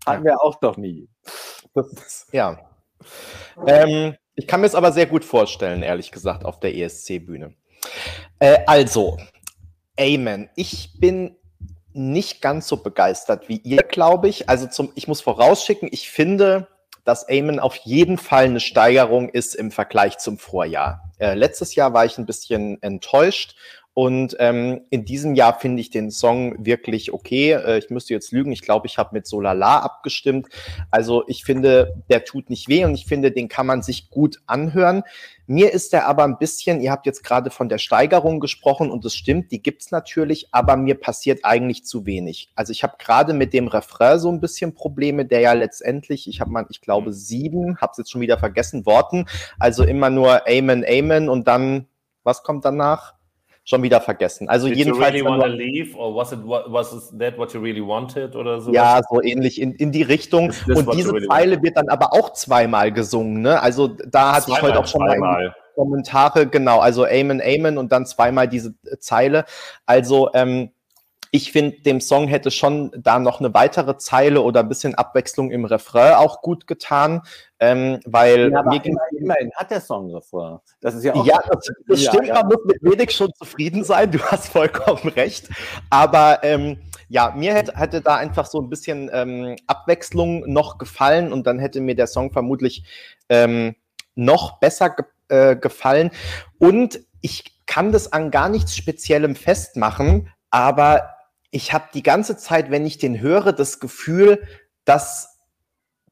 Hatten 0.06 0.26
ja. 0.26 0.32
wir 0.32 0.42
auch 0.42 0.56
doch 0.60 0.78
nie. 0.78 1.10
Ist, 1.74 2.28
ja. 2.32 2.58
Ähm, 3.66 4.16
ich 4.36 4.48
kann 4.48 4.62
mir 4.62 4.68
es 4.68 4.76
aber 4.76 4.92
sehr 4.92 5.06
gut 5.06 5.26
vorstellen, 5.26 5.84
ehrlich 5.84 6.12
gesagt, 6.12 6.46
auf 6.46 6.60
der 6.60 6.76
ESC-Bühne. 6.76 7.54
Äh, 8.40 8.60
also, 8.68 9.18
Amen. 10.00 10.50
Ich 10.56 11.00
bin 11.00 11.36
nicht 11.94 12.42
ganz 12.42 12.68
so 12.68 12.78
begeistert 12.78 13.50
wie 13.50 13.58
ihr, 13.58 13.82
glaube 13.82 14.30
ich. 14.30 14.48
Also 14.50 14.68
zum, 14.68 14.92
ich 14.96 15.08
muss 15.08 15.22
vorausschicken, 15.22 15.90
ich 15.92 16.10
finde, 16.10 16.68
dass 17.04 17.28
Amen 17.28 17.60
auf 17.60 17.76
jeden 17.78 18.18
Fall 18.18 18.46
eine 18.46 18.60
Steigerung 18.60 19.30
ist 19.30 19.56
im 19.56 19.72
Vergleich 19.72 20.18
zum 20.20 20.38
Vorjahr. 20.38 21.12
Äh, 21.20 21.34
letztes 21.34 21.74
Jahr 21.74 21.94
war 21.94 22.06
ich 22.06 22.18
ein 22.18 22.26
bisschen 22.26 22.82
enttäuscht 22.84 23.56
und 23.98 24.36
ähm, 24.38 24.82
in 24.92 25.06
diesem 25.06 25.34
Jahr 25.34 25.60
finde 25.60 25.82
ich 25.82 25.90
den 25.90 26.12
Song 26.12 26.64
wirklich 26.64 27.14
okay. 27.14 27.54
Äh, 27.54 27.80
ich 27.80 27.90
müsste 27.90 28.14
jetzt 28.14 28.32
lügen, 28.32 28.52
ich 28.52 28.62
glaube, 28.62 28.86
ich 28.86 29.00
habe 29.00 29.10
mit 29.14 29.26
Solala 29.26 29.80
abgestimmt. 29.80 30.50
Also 30.92 31.24
ich 31.26 31.44
finde, 31.44 31.96
der 32.08 32.24
tut 32.24 32.52
nicht 32.52 32.70
weh 32.70 32.86
und 32.86 32.94
ich 32.94 33.08
finde, 33.08 33.32
den 33.32 33.50
kann 33.50 33.66
man 33.66 33.82
sich 33.82 34.12
gut 34.12 34.40
anhören. 34.46 35.02
Mir 35.48 35.74
ist 35.74 35.94
der 35.94 36.08
aber 36.08 36.26
ein 36.26 36.38
bisschen, 36.38 36.80
ihr 36.80 36.92
habt 36.92 37.08
jetzt 37.08 37.24
gerade 37.24 37.50
von 37.50 37.70
der 37.70 37.80
Steigerung 37.80 38.40
gesprochen 38.40 38.92
und 38.92 39.04
es 39.04 39.16
stimmt, 39.16 39.52
die 39.52 39.64
gibt's 39.64 39.90
natürlich, 39.90 40.50
aber 40.52 40.78
mir 40.78 40.94
passiert 40.94 41.40
eigentlich 41.42 41.84
zu 41.84 42.06
wenig. 42.06 42.52
Also 42.54 42.74
ich 42.74 42.84
habe 42.84 42.98
gerade 43.00 43.34
mit 43.34 43.52
dem 43.52 43.68
Refrain 43.68 44.20
so 44.20 44.32
ein 44.32 44.40
bisschen 44.40 44.76
Probleme, 44.76 45.26
der 45.26 45.40
ja 45.40 45.54
letztendlich, 45.54 46.30
ich 46.30 46.40
habe 46.40 46.52
mal, 46.52 46.68
ich 46.70 46.82
glaube, 46.82 47.14
sieben, 47.14 47.78
habe 47.78 47.94
es 47.94 47.98
jetzt 47.98 48.12
schon 48.12 48.22
wieder 48.22 48.38
vergessen, 48.38 48.86
Worten. 48.86 49.26
Also 49.58 49.84
immer 49.84 50.12
nur 50.12 50.48
Amen, 50.48 50.86
Amen 50.88 51.30
und 51.30 51.48
dann, 51.48 51.88
was 52.24 52.44
kommt 52.44 52.64
danach? 52.64 53.17
Schon 53.68 53.84
wieder 53.84 54.00
vergessen. 54.00 54.48
Also 54.48 54.70
Did 54.70 54.78
jedenfalls. 54.78 55.14
You 55.14 55.28
really 55.28 55.82
leave 55.82 55.98
or 55.98 56.16
was 56.16 56.32
it 56.32 56.40
was 56.44 57.14
that 57.20 57.38
what 57.38 57.54
you 57.54 57.60
really 57.60 57.86
wanted 57.86 58.36
oder 58.36 58.62
so? 58.62 58.72
Ja, 58.72 59.02
so 59.10 59.22
ähnlich 59.22 59.60
in, 59.60 59.74
in 59.74 59.92
die 59.92 60.04
Richtung. 60.04 60.54
Und 60.68 60.94
diese 60.94 61.14
really 61.14 61.28
Zeile 61.28 61.52
want? 61.56 61.64
wird 61.64 61.78
dann 61.78 61.90
aber 61.90 62.14
auch 62.14 62.32
zweimal 62.32 62.94
gesungen. 62.94 63.42
Ne? 63.42 63.62
Also 63.62 63.90
da 63.90 64.36
hatte 64.36 64.46
zweimal, 64.46 64.58
ich 64.58 64.64
heute 64.64 64.80
auch 64.80 64.88
schon 64.88 65.02
zweimal. 65.02 65.20
mal 65.20 65.56
Kommentare 65.76 66.48
genau. 66.48 66.80
Also 66.80 67.06
Amen, 67.06 67.42
Amen 67.42 67.78
und 67.78 67.92
dann 67.92 68.06
zweimal 68.06 68.48
diese 68.48 68.74
Zeile. 69.00 69.44
Also 69.86 70.30
ähm, 70.34 70.72
ich 71.32 71.52
finde, 71.52 71.82
dem 71.82 72.02
Song 72.02 72.28
hätte 72.28 72.52
schon 72.52 72.92
da 72.98 73.20
noch 73.20 73.40
eine 73.40 73.54
weitere 73.54 73.98
Zeile 73.98 74.42
oder 74.42 74.62
ein 74.62 74.70
bisschen 74.70 74.96
Abwechslung 74.96 75.52
im 75.52 75.66
Refrain 75.66 76.16
auch 76.16 76.42
gut 76.42 76.68
getan, 76.68 77.22
ähm, 77.60 78.00
weil 78.06 78.52
ja, 78.52 78.64
mir 78.64 78.80
ging 78.80 78.98
immerhin 79.18 79.52
hat 79.56 79.72
der 79.72 79.82
Song 79.82 80.14
Refrain. 80.14 80.60
Das 80.80 80.96
ist 80.96 81.04
ja 81.04 81.14
auch 81.16 81.26
ja, 81.26 81.40
das, 81.50 81.72
das 81.88 82.04
ja, 82.04 82.12
stimmt. 82.12 82.28
Ja. 82.28 82.36
Man 82.36 82.48
muss 82.48 82.66
mit 82.66 82.84
wenig 82.84 83.12
schon 83.12 83.34
zufrieden 83.34 83.84
sein. 83.84 84.12
Du 84.12 84.20
hast 84.20 84.50
vollkommen 84.50 85.12
recht. 85.14 85.50
Aber 85.90 86.44
ähm, 86.44 86.80
ja, 87.10 87.34
mir 87.36 87.54
hätte, 87.54 87.76
hätte 87.76 88.02
da 88.02 88.16
einfach 88.16 88.46
so 88.46 88.62
ein 88.62 88.70
bisschen 88.70 89.10
ähm, 89.14 89.56
Abwechslung 89.68 90.52
noch 90.52 90.78
gefallen 90.78 91.32
und 91.32 91.48
dann 91.48 91.60
hätte 91.60 91.82
mir 91.82 91.96
der 91.96 92.08
Song 92.08 92.32
vermutlich 92.32 92.84
ähm, 93.30 93.76
noch 94.16 94.60
besser 94.60 94.90
ge 94.90 95.06
äh, 95.30 95.56
gefallen. 95.56 96.12
Und 96.58 97.00
ich 97.22 97.44
kann 97.66 97.92
das 97.92 98.14
an 98.14 98.32
gar 98.32 98.50
nichts 98.50 98.76
Speziellem 98.76 99.36
festmachen, 99.36 100.30
aber 100.50 101.17
ich 101.58 101.74
habe 101.74 101.90
die 101.92 102.04
ganze 102.04 102.38
Zeit, 102.38 102.70
wenn 102.70 102.86
ich 102.86 103.00
den 103.00 103.20
höre, 103.20 103.52
das 103.52 103.80
Gefühl, 103.80 104.44
dass 104.86 105.40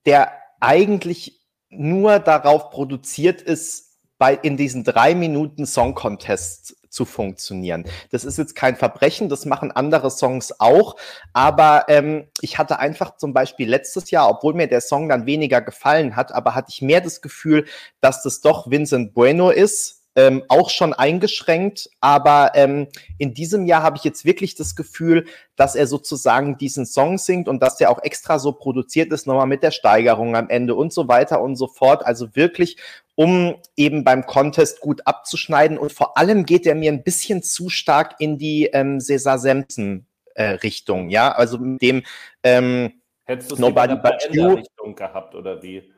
der 0.07 0.31
eigentlich 0.59 1.39
nur 1.69 2.17
darauf 2.17 2.71
produziert 2.71 3.43
ist, 3.43 3.99
bei, 4.17 4.33
in 4.33 4.57
diesen 4.57 4.83
drei 4.83 5.13
Minuten 5.13 5.67
Song 5.67 5.93
Contest 5.93 6.77
zu 6.89 7.05
funktionieren. 7.05 7.85
Das 8.09 8.25
ist 8.25 8.37
jetzt 8.37 8.55
kein 8.55 8.75
Verbrechen, 8.75 9.29
das 9.29 9.45
machen 9.45 9.71
andere 9.71 10.09
Songs 10.09 10.59
auch, 10.59 10.95
aber 11.33 11.85
ähm, 11.89 12.27
ich 12.41 12.57
hatte 12.57 12.79
einfach 12.79 13.17
zum 13.17 13.33
Beispiel 13.33 13.69
letztes 13.69 14.09
Jahr, 14.09 14.29
obwohl 14.29 14.55
mir 14.55 14.67
der 14.67 14.81
Song 14.81 15.09
dann 15.09 15.27
weniger 15.27 15.61
gefallen 15.61 16.15
hat, 16.15 16.31
aber 16.31 16.55
hatte 16.55 16.71
ich 16.71 16.81
mehr 16.81 17.01
das 17.01 17.21
Gefühl, 17.21 17.65
dass 17.99 18.23
das 18.23 18.41
doch 18.41 18.71
Vincent 18.71 19.13
Bueno 19.13 19.51
ist, 19.51 20.04
ähm, 20.15 20.43
auch 20.47 20.69
schon 20.69 20.93
eingeschränkt. 20.93 21.89
Aber 21.99 22.51
ähm, 22.55 22.87
in 23.17 23.33
diesem 23.33 23.65
Jahr 23.65 23.83
habe 23.83 23.97
ich 23.97 24.03
jetzt 24.03 24.25
wirklich 24.25 24.55
das 24.55 24.75
Gefühl, 24.75 25.25
dass 25.55 25.75
er 25.75 25.87
sozusagen 25.87 26.57
diesen 26.57 26.85
Song 26.85 27.17
singt 27.17 27.47
und 27.47 27.61
dass 27.61 27.77
der 27.77 27.91
auch 27.91 28.01
extra 28.01 28.39
so 28.39 28.51
produziert 28.53 29.11
ist, 29.11 29.27
nochmal 29.27 29.47
mit 29.47 29.63
der 29.63 29.71
Steigerung 29.71 30.35
am 30.35 30.49
Ende 30.49 30.75
und 30.75 30.93
so 30.93 31.07
weiter 31.07 31.41
und 31.41 31.55
so 31.55 31.67
fort. 31.67 32.05
Also 32.05 32.35
wirklich, 32.35 32.77
um 33.15 33.55
eben 33.75 34.03
beim 34.03 34.25
Contest 34.25 34.81
gut 34.81 35.01
abzuschneiden. 35.05 35.77
Und 35.77 35.91
vor 35.91 36.17
allem 36.17 36.45
geht 36.45 36.65
er 36.65 36.75
mir 36.75 36.91
ein 36.91 37.03
bisschen 37.03 37.43
zu 37.43 37.69
stark 37.69 38.15
in 38.19 38.37
die 38.37 38.65
ähm, 38.67 38.99
Cesar 38.99 39.39
Sampson 39.39 40.05
äh, 40.35 40.51
Richtung, 40.51 41.09
ja. 41.09 41.31
Also 41.31 41.57
mit 41.57 41.81
dem 41.81 42.03
ähm, 42.43 42.93
Hättest 43.25 43.51
du 43.51 43.55
es 43.55 43.59
in 43.59 43.73
der 43.73 43.95
Paenda-Richtung 43.95 44.95
gehabt, 44.95 45.33
oder 45.33 45.61
wie? 45.63 45.91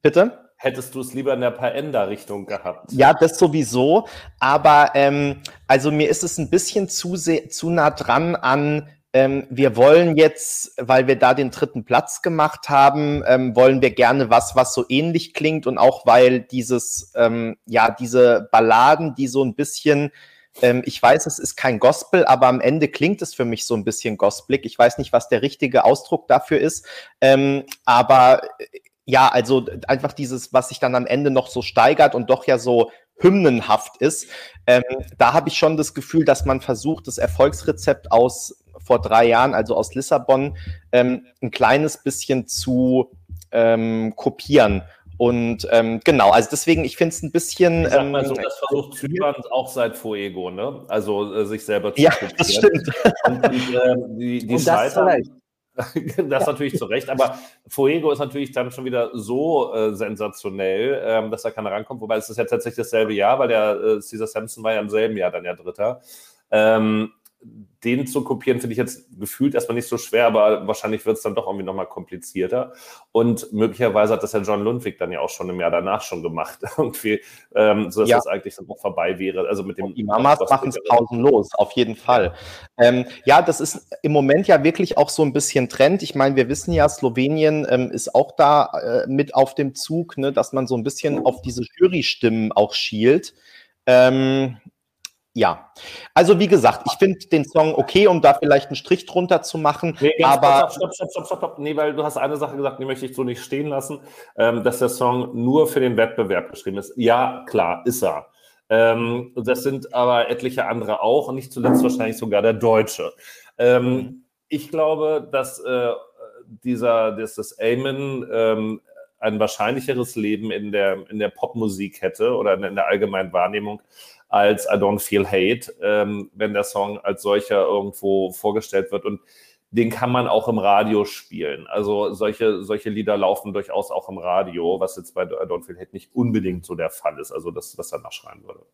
Bitte? 0.00 0.49
Hättest 0.62 0.94
du 0.94 1.00
es 1.00 1.14
lieber 1.14 1.32
in 1.32 1.40
der 1.40 1.52
Paenda-Richtung 1.52 2.44
gehabt? 2.44 2.92
Ja, 2.92 3.14
das 3.14 3.38
sowieso. 3.38 4.06
Aber 4.38 4.90
ähm, 4.94 5.40
also 5.66 5.90
mir 5.90 6.10
ist 6.10 6.22
es 6.22 6.36
ein 6.36 6.50
bisschen 6.50 6.88
zu, 6.88 7.16
zu 7.16 7.70
nah 7.70 7.90
dran 7.90 8.36
an 8.36 8.86
ähm, 9.12 9.46
wir 9.50 9.74
wollen 9.74 10.16
jetzt, 10.16 10.72
weil 10.76 11.08
wir 11.08 11.16
da 11.16 11.34
den 11.34 11.50
dritten 11.50 11.84
Platz 11.84 12.22
gemacht 12.22 12.68
haben, 12.68 13.24
ähm, 13.26 13.56
wollen 13.56 13.82
wir 13.82 13.90
gerne 13.90 14.30
was, 14.30 14.54
was 14.54 14.72
so 14.72 14.84
ähnlich 14.88 15.34
klingt 15.34 15.66
und 15.66 15.78
auch 15.78 16.06
weil 16.06 16.40
dieses, 16.40 17.12
ähm, 17.16 17.56
ja, 17.66 17.90
diese 17.90 18.48
Balladen, 18.52 19.16
die 19.16 19.26
so 19.26 19.42
ein 19.42 19.56
bisschen 19.56 20.12
ähm, 20.62 20.82
ich 20.84 21.00
weiß, 21.00 21.26
es 21.26 21.38
ist 21.38 21.56
kein 21.56 21.78
Gospel, 21.78 22.24
aber 22.24 22.48
am 22.48 22.60
Ende 22.60 22.88
klingt 22.88 23.22
es 23.22 23.34
für 23.34 23.44
mich 23.44 23.64
so 23.64 23.74
ein 23.74 23.84
bisschen 23.84 24.16
gospelig. 24.16 24.64
Ich 24.64 24.78
weiß 24.78 24.98
nicht, 24.98 25.12
was 25.12 25.28
der 25.28 25.42
richtige 25.42 25.84
Ausdruck 25.84 26.26
dafür 26.26 26.58
ist. 26.58 26.86
Ähm, 27.20 27.64
aber 27.84 28.42
ja, 29.04 29.28
also 29.28 29.66
einfach 29.86 30.12
dieses, 30.12 30.52
was 30.52 30.68
sich 30.68 30.78
dann 30.78 30.94
am 30.94 31.06
Ende 31.06 31.30
noch 31.30 31.48
so 31.48 31.62
steigert 31.62 32.14
und 32.14 32.30
doch 32.30 32.46
ja 32.46 32.58
so 32.58 32.90
hymnenhaft 33.16 33.98
ist. 33.98 34.26
Ähm, 34.66 34.82
da 35.18 35.32
habe 35.32 35.48
ich 35.48 35.58
schon 35.58 35.76
das 35.76 35.94
Gefühl, 35.94 36.24
dass 36.24 36.44
man 36.44 36.60
versucht, 36.60 37.06
das 37.06 37.18
Erfolgsrezept 37.18 38.12
aus 38.12 38.64
vor 38.82 39.00
drei 39.00 39.26
Jahren, 39.26 39.54
also 39.54 39.76
aus 39.76 39.94
Lissabon, 39.94 40.56
ähm, 40.92 41.26
ein 41.42 41.50
kleines 41.50 42.02
bisschen 42.02 42.46
zu 42.46 43.10
ähm, 43.52 44.14
kopieren. 44.16 44.82
Und 45.18 45.68
ähm, 45.70 46.00
genau, 46.02 46.30
also 46.30 46.48
deswegen, 46.50 46.82
ich 46.82 46.96
finde 46.96 47.14
es 47.14 47.22
ein 47.22 47.30
bisschen. 47.30 47.82
Ich 47.84 47.90
sag 47.90 48.10
mal 48.10 48.24
so, 48.24 48.34
ähm, 48.34 48.42
das 48.42 48.58
versucht 48.58 48.96
Zypern 48.96 49.34
auch 49.50 49.68
seit 49.68 49.94
Fuego, 49.94 50.50
ne? 50.50 50.86
Also 50.88 51.34
äh, 51.34 51.44
sich 51.44 51.62
selber 51.62 51.94
zu 51.94 52.00
Ja, 52.00 52.10
kopieren. 52.10 52.34
das 52.38 52.54
stimmt. 52.54 52.90
Und, 53.26 53.44
und 53.44 53.74
äh, 53.74 53.94
die, 54.16 54.38
die 54.38 54.54
und 54.54 54.66
das 54.66 54.94
scheitern. 54.94 55.39
das 56.28 56.46
natürlich 56.46 56.76
zu 56.76 56.84
Recht, 56.84 57.08
aber 57.08 57.38
Fuego 57.68 58.10
ist 58.10 58.18
natürlich 58.18 58.52
dann 58.52 58.70
schon 58.70 58.84
wieder 58.84 59.10
so 59.12 59.74
äh, 59.74 59.94
sensationell, 59.94 61.02
ähm, 61.04 61.30
dass 61.30 61.42
da 61.42 61.50
keiner 61.50 61.70
rankommt. 61.70 62.00
Wobei 62.00 62.16
es 62.16 62.30
ist 62.30 62.36
ja 62.36 62.44
tatsächlich 62.44 62.84
dasselbe 62.84 63.12
Jahr, 63.12 63.38
weil 63.38 63.48
der 63.48 63.72
äh, 63.72 63.94
Caesar 64.00 64.26
Sampson 64.26 64.64
war 64.64 64.74
ja 64.74 64.80
im 64.80 64.90
selben 64.90 65.16
Jahr 65.16 65.30
dann 65.30 65.44
ja 65.44 65.54
Dritter. 65.54 66.00
Ähm, 66.50 67.12
den 67.42 68.06
zu 68.06 68.22
kopieren, 68.22 68.60
finde 68.60 68.72
ich 68.72 68.78
jetzt 68.78 69.06
gefühlt 69.18 69.54
erstmal 69.54 69.74
nicht 69.74 69.88
so 69.88 69.96
schwer, 69.96 70.26
aber 70.26 70.66
wahrscheinlich 70.66 71.06
wird 71.06 71.16
es 71.16 71.22
dann 71.22 71.34
doch 71.34 71.46
irgendwie 71.46 71.64
nochmal 71.64 71.86
komplizierter. 71.86 72.74
Und 73.10 73.50
möglicherweise 73.52 74.12
hat 74.12 74.22
das 74.22 74.32
ja 74.32 74.40
John 74.40 74.62
Lundwig 74.62 74.98
dann 74.98 75.12
ja 75.12 75.20
auch 75.20 75.30
schon 75.30 75.48
im 75.48 75.58
Jahr 75.58 75.70
danach 75.70 76.02
schon 76.02 76.22
gemacht, 76.22 76.58
irgendwie, 76.76 77.22
ähm, 77.54 77.90
sodass 77.90 78.10
ja. 78.10 78.16
das 78.16 78.26
eigentlich 78.26 78.56
dann 78.56 78.68
auch 78.68 78.78
vorbei 78.78 79.18
wäre. 79.18 79.48
Also 79.48 79.62
mit 79.62 79.78
dem 79.78 79.94
die 79.94 80.04
Mamas 80.04 80.40
machen 80.50 80.68
es 80.68 80.78
pausenlos, 80.88 81.54
auf 81.54 81.72
jeden 81.72 81.96
Fall. 81.96 82.34
Ähm, 82.78 83.06
ja, 83.24 83.40
das 83.40 83.60
ist 83.60 83.88
im 84.02 84.12
Moment 84.12 84.46
ja 84.46 84.62
wirklich 84.62 84.98
auch 84.98 85.08
so 85.08 85.22
ein 85.22 85.32
bisschen 85.32 85.70
Trend. 85.70 86.02
Ich 86.02 86.14
meine, 86.14 86.36
wir 86.36 86.50
wissen 86.50 86.74
ja, 86.74 86.86
Slowenien 86.88 87.66
ähm, 87.70 87.90
ist 87.90 88.14
auch 88.14 88.32
da 88.36 88.66
äh, 88.66 89.06
mit 89.06 89.34
auf 89.34 89.54
dem 89.54 89.74
Zug, 89.74 90.18
ne, 90.18 90.32
dass 90.32 90.52
man 90.52 90.66
so 90.66 90.76
ein 90.76 90.82
bisschen 90.82 91.24
auf 91.24 91.40
diese 91.40 91.62
Jury-Stimmen 91.78 92.52
auch 92.52 92.74
schielt. 92.74 93.32
Ähm, 93.86 94.58
ja, 95.40 95.72
also 96.12 96.38
wie 96.38 96.48
gesagt, 96.48 96.82
ich 96.84 96.98
finde 96.98 97.18
den 97.32 97.46
Song 97.46 97.74
okay, 97.74 98.06
um 98.06 98.20
da 98.20 98.34
vielleicht 98.34 98.66
einen 98.66 98.76
Strich 98.76 99.06
drunter 99.06 99.40
zu 99.40 99.56
machen. 99.56 99.96
Nee, 99.98 100.12
aber 100.22 100.70
stopp, 100.70 100.94
stopp, 100.94 101.10
stopp, 101.10 101.26
stopp, 101.26 101.38
stopp. 101.38 101.58
Nee, 101.58 101.74
weil 101.76 101.94
du 101.94 102.04
hast 102.04 102.18
eine 102.18 102.36
Sache 102.36 102.56
gesagt, 102.56 102.78
die 102.78 102.84
möchte 102.84 103.06
ich 103.06 103.16
so 103.16 103.24
nicht 103.24 103.42
stehen 103.42 103.68
lassen, 103.68 104.00
ähm, 104.36 104.62
dass 104.62 104.80
der 104.80 104.90
Song 104.90 105.30
nur 105.32 105.66
für 105.66 105.80
den 105.80 105.96
Wettbewerb 105.96 106.50
geschrieben 106.50 106.76
ist. 106.76 106.92
Ja, 106.96 107.46
klar, 107.48 107.82
ist 107.86 108.02
er. 108.02 108.26
Ähm, 108.68 109.32
das 109.34 109.62
sind 109.62 109.94
aber 109.94 110.28
etliche 110.28 110.66
andere 110.66 111.00
auch 111.00 111.28
und 111.28 111.36
nicht 111.36 111.54
zuletzt 111.54 111.82
wahrscheinlich 111.82 112.18
sogar 112.18 112.42
der 112.42 112.52
Deutsche. 112.52 113.10
Ähm, 113.56 114.24
ich 114.48 114.68
glaube, 114.68 115.26
dass 115.32 115.58
äh, 115.60 115.92
dieser, 116.64 117.12
dass 117.12 117.36
das 117.36 117.58
Amen 117.58 118.28
ähm, 118.30 118.82
ein 119.20 119.40
wahrscheinlicheres 119.40 120.16
Leben 120.16 120.50
in 120.50 120.70
der, 120.70 121.08
in 121.08 121.18
der 121.18 121.30
Popmusik 121.30 122.02
hätte 122.02 122.34
oder 122.34 122.54
in 122.62 122.74
der 122.74 122.88
allgemeinen 122.88 123.32
Wahrnehmung 123.32 123.80
als 124.30 124.66
I 124.66 124.76
Don't 124.76 125.00
Feel 125.00 125.26
Hate, 125.26 125.74
ähm, 125.82 126.30
wenn 126.34 126.54
der 126.54 126.64
Song 126.64 126.98
als 126.98 127.22
solcher 127.22 127.66
irgendwo 127.66 128.30
vorgestellt 128.30 128.90
wird. 128.92 129.04
Und 129.04 129.20
den 129.72 129.90
kann 129.90 130.10
man 130.10 130.26
auch 130.26 130.48
im 130.48 130.58
Radio 130.58 131.04
spielen. 131.04 131.66
Also 131.66 132.12
solche, 132.12 132.62
solche 132.62 132.90
Lieder 132.90 133.16
laufen 133.16 133.52
durchaus 133.52 133.90
auch 133.90 134.08
im 134.08 134.18
Radio, 134.18 134.80
was 134.80 134.96
jetzt 134.96 135.14
bei 135.14 135.24
I 135.24 135.26
Don't 135.26 135.64
Feel 135.64 135.78
Hate 135.78 135.92
nicht 135.92 136.14
unbedingt 136.14 136.64
so 136.64 136.74
der 136.74 136.90
Fall 136.90 137.18
ist. 137.18 137.32
Also 137.32 137.50
das, 137.50 137.76
was 137.76 137.90
danach 137.90 138.12
schreien 138.12 138.42
würde. 138.44 138.64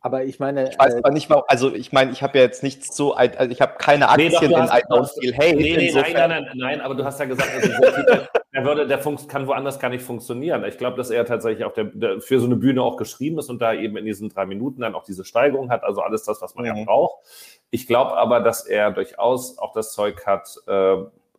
Aber 0.00 0.24
ich 0.24 0.38
meine. 0.38 0.70
Ich 0.70 0.78
weiß 0.78 0.94
äh, 0.94 1.10
nicht 1.10 1.28
mal, 1.28 1.42
also 1.48 1.74
ich 1.74 1.92
meine, 1.92 2.12
ich 2.12 2.22
habe 2.22 2.38
ja 2.38 2.44
jetzt 2.44 2.62
nicht 2.62 2.92
so, 2.92 3.14
also 3.14 3.50
ich 3.50 3.60
habe 3.60 3.74
keine 3.78 4.08
Aktien 4.08 4.30
nee, 4.30 4.38
doch, 4.38 4.42
in 4.42 4.52
I 4.52 4.82
Don't 4.88 5.10
Feel 5.20 5.34
Hate. 5.34 5.56
Nee, 5.56 5.76
nee, 5.76 5.92
nein, 5.92 6.12
nein, 6.12 6.28
nein, 6.28 6.50
nein, 6.54 6.80
aber 6.80 6.94
du 6.94 7.04
hast 7.04 7.18
ja 7.18 7.26
gesagt, 7.26 7.50
also 7.52 7.68
der, 8.54 8.64
würde, 8.64 8.86
der 8.86 8.98
kann 9.26 9.48
woanders 9.48 9.80
gar 9.80 9.88
nicht 9.88 10.04
funktionieren. 10.04 10.64
Ich 10.64 10.78
glaube, 10.78 10.96
dass 10.96 11.10
er 11.10 11.24
tatsächlich 11.24 11.64
auch 11.64 11.72
der, 11.72 11.84
der, 11.84 12.20
für 12.20 12.38
so 12.38 12.46
eine 12.46 12.54
Bühne 12.54 12.82
auch 12.82 12.96
geschrieben 12.96 13.38
ist 13.38 13.50
und 13.50 13.60
da 13.60 13.74
eben 13.74 13.96
in 13.96 14.04
diesen 14.04 14.28
drei 14.28 14.46
Minuten 14.46 14.82
dann 14.82 14.94
auch 14.94 15.04
diese 15.04 15.24
Steigerung 15.24 15.70
hat, 15.70 15.82
also 15.82 16.00
alles 16.00 16.22
das, 16.22 16.40
was 16.40 16.54
man 16.54 16.64
mhm. 16.64 16.76
ja 16.76 16.84
braucht. 16.84 17.24
Ich 17.70 17.88
glaube 17.88 18.16
aber, 18.16 18.40
dass 18.40 18.66
er 18.66 18.92
durchaus 18.92 19.58
auch 19.58 19.72
das 19.72 19.92
Zeug 19.92 20.24
hat, 20.26 20.48
äh, 20.68 20.96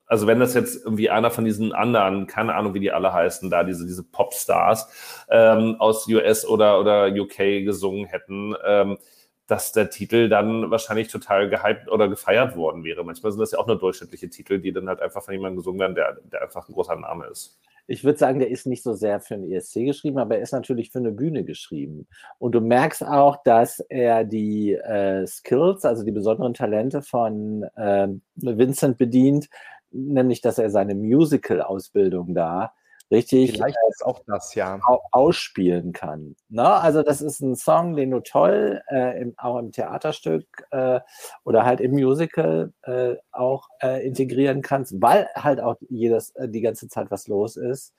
also 0.10 0.26
wenn 0.26 0.40
das 0.40 0.56
jetzt 0.56 0.84
irgendwie 0.84 1.12
einer 1.12 1.30
von 1.30 1.46
diesen 1.46 1.72
anderen, 1.72 2.26
keine 2.26 2.56
Ahnung, 2.56 2.74
wie 2.74 2.80
die 2.80 2.92
alle 2.92 3.14
heißen, 3.14 3.50
da 3.50 3.64
diese, 3.64 3.86
diese 3.86 4.04
Popstars 4.04 4.90
ähm, 5.30 5.76
aus 5.78 6.08
US 6.08 6.46
oder, 6.46 6.80
oder 6.80 7.08
UK 7.08 7.64
gesungen 7.64 8.06
hätten, 8.06 8.56
ähm, 8.66 8.98
dass 9.46 9.72
der 9.72 9.92
Titel 9.92 10.28
dann 10.28 10.72
wahrscheinlich 10.72 11.10
total 11.10 11.48
gehypt 11.48 11.90
oder 11.90 12.08
gefeiert 12.08 12.56
worden 12.56 12.84
wäre. 12.84 13.04
Manchmal 13.04 13.32
sind 13.32 13.40
das 13.40 13.52
ja 13.52 13.60
auch 13.60 13.68
nur 13.68 13.78
durchschnittliche 13.78 14.30
Titel, 14.30 14.60
die 14.60 14.74
dann 14.74 14.90
halt 14.90 15.00
einfach 15.00 15.24
von 15.24 15.34
jemandem 15.34 15.58
gesungen 15.58 15.80
werden, 15.80 15.96
der, 15.96 16.18
der 16.24 16.42
einfach 16.42 16.68
ein 16.68 16.74
großer 16.74 16.96
Name 16.96 17.28
ist. 17.28 17.60
Ich 17.86 18.04
würde 18.04 18.20
sagen, 18.20 18.38
der 18.38 18.50
ist 18.50 18.68
nicht 18.68 18.84
so 18.84 18.94
sehr 18.94 19.20
für 19.20 19.34
einen 19.34 19.52
ESC 19.52 19.86
geschrieben, 19.86 20.20
aber 20.20 20.38
er 20.38 20.44
ist 20.44 20.52
natürlich 20.52 20.92
für 20.92 21.00
eine 21.00 21.12
Bühne 21.12 21.44
geschrieben. 21.44 22.08
Und 22.38 22.54
du 22.54 22.62
merkst 22.62 23.04
auch, 23.04 23.38
dass 23.44 23.80
er 23.90 24.26
die 24.26 24.74
äh, 24.74 25.26
Skills, 25.26 25.86
also 25.86 26.04
die 26.04 26.12
besonderen 26.12 26.54
Talente 26.54 27.02
von 27.02 27.64
äh, 27.76 28.10
Vincent 28.36 29.00
bedient, 29.00 29.50
nämlich, 29.92 30.42
dass 30.42 30.58
er 30.58 30.70
seine 30.70 30.96
Musical-Ausbildung 30.96 32.34
da 32.34 32.74
richtig 33.12 33.62
auch 34.04 34.22
das, 34.28 34.54
ja. 34.56 34.80
ausspielen 35.12 35.94
kann. 35.94 36.36
Ne? 36.50 36.66
Also 36.66 37.02
das 37.02 37.22
ist 37.22 37.42
ein 37.42 37.56
Song, 37.56 37.96
den 37.96 38.12
du 38.12 38.20
toll 38.20 38.82
äh, 38.90 39.22
im, 39.22 39.34
auch 39.38 39.58
im 39.58 39.72
Theaterstück 39.72 40.46
äh, 40.72 41.00
oder 41.44 41.66
halt 41.66 41.82
im 41.82 41.92
Musical 41.92 42.72
äh, 42.84 43.16
auch 43.32 43.68
äh, 43.82 44.06
integrieren 44.06 44.62
kannst, 44.62 45.02
weil 45.02 45.28
halt 45.36 45.60
auch 45.60 45.78
jedes, 45.90 46.32
äh, 46.36 46.48
die 46.48 46.62
ganze 46.62 46.88
Zeit 46.88 47.10
was 47.10 47.28
los 47.28 47.58
ist. 47.58 47.94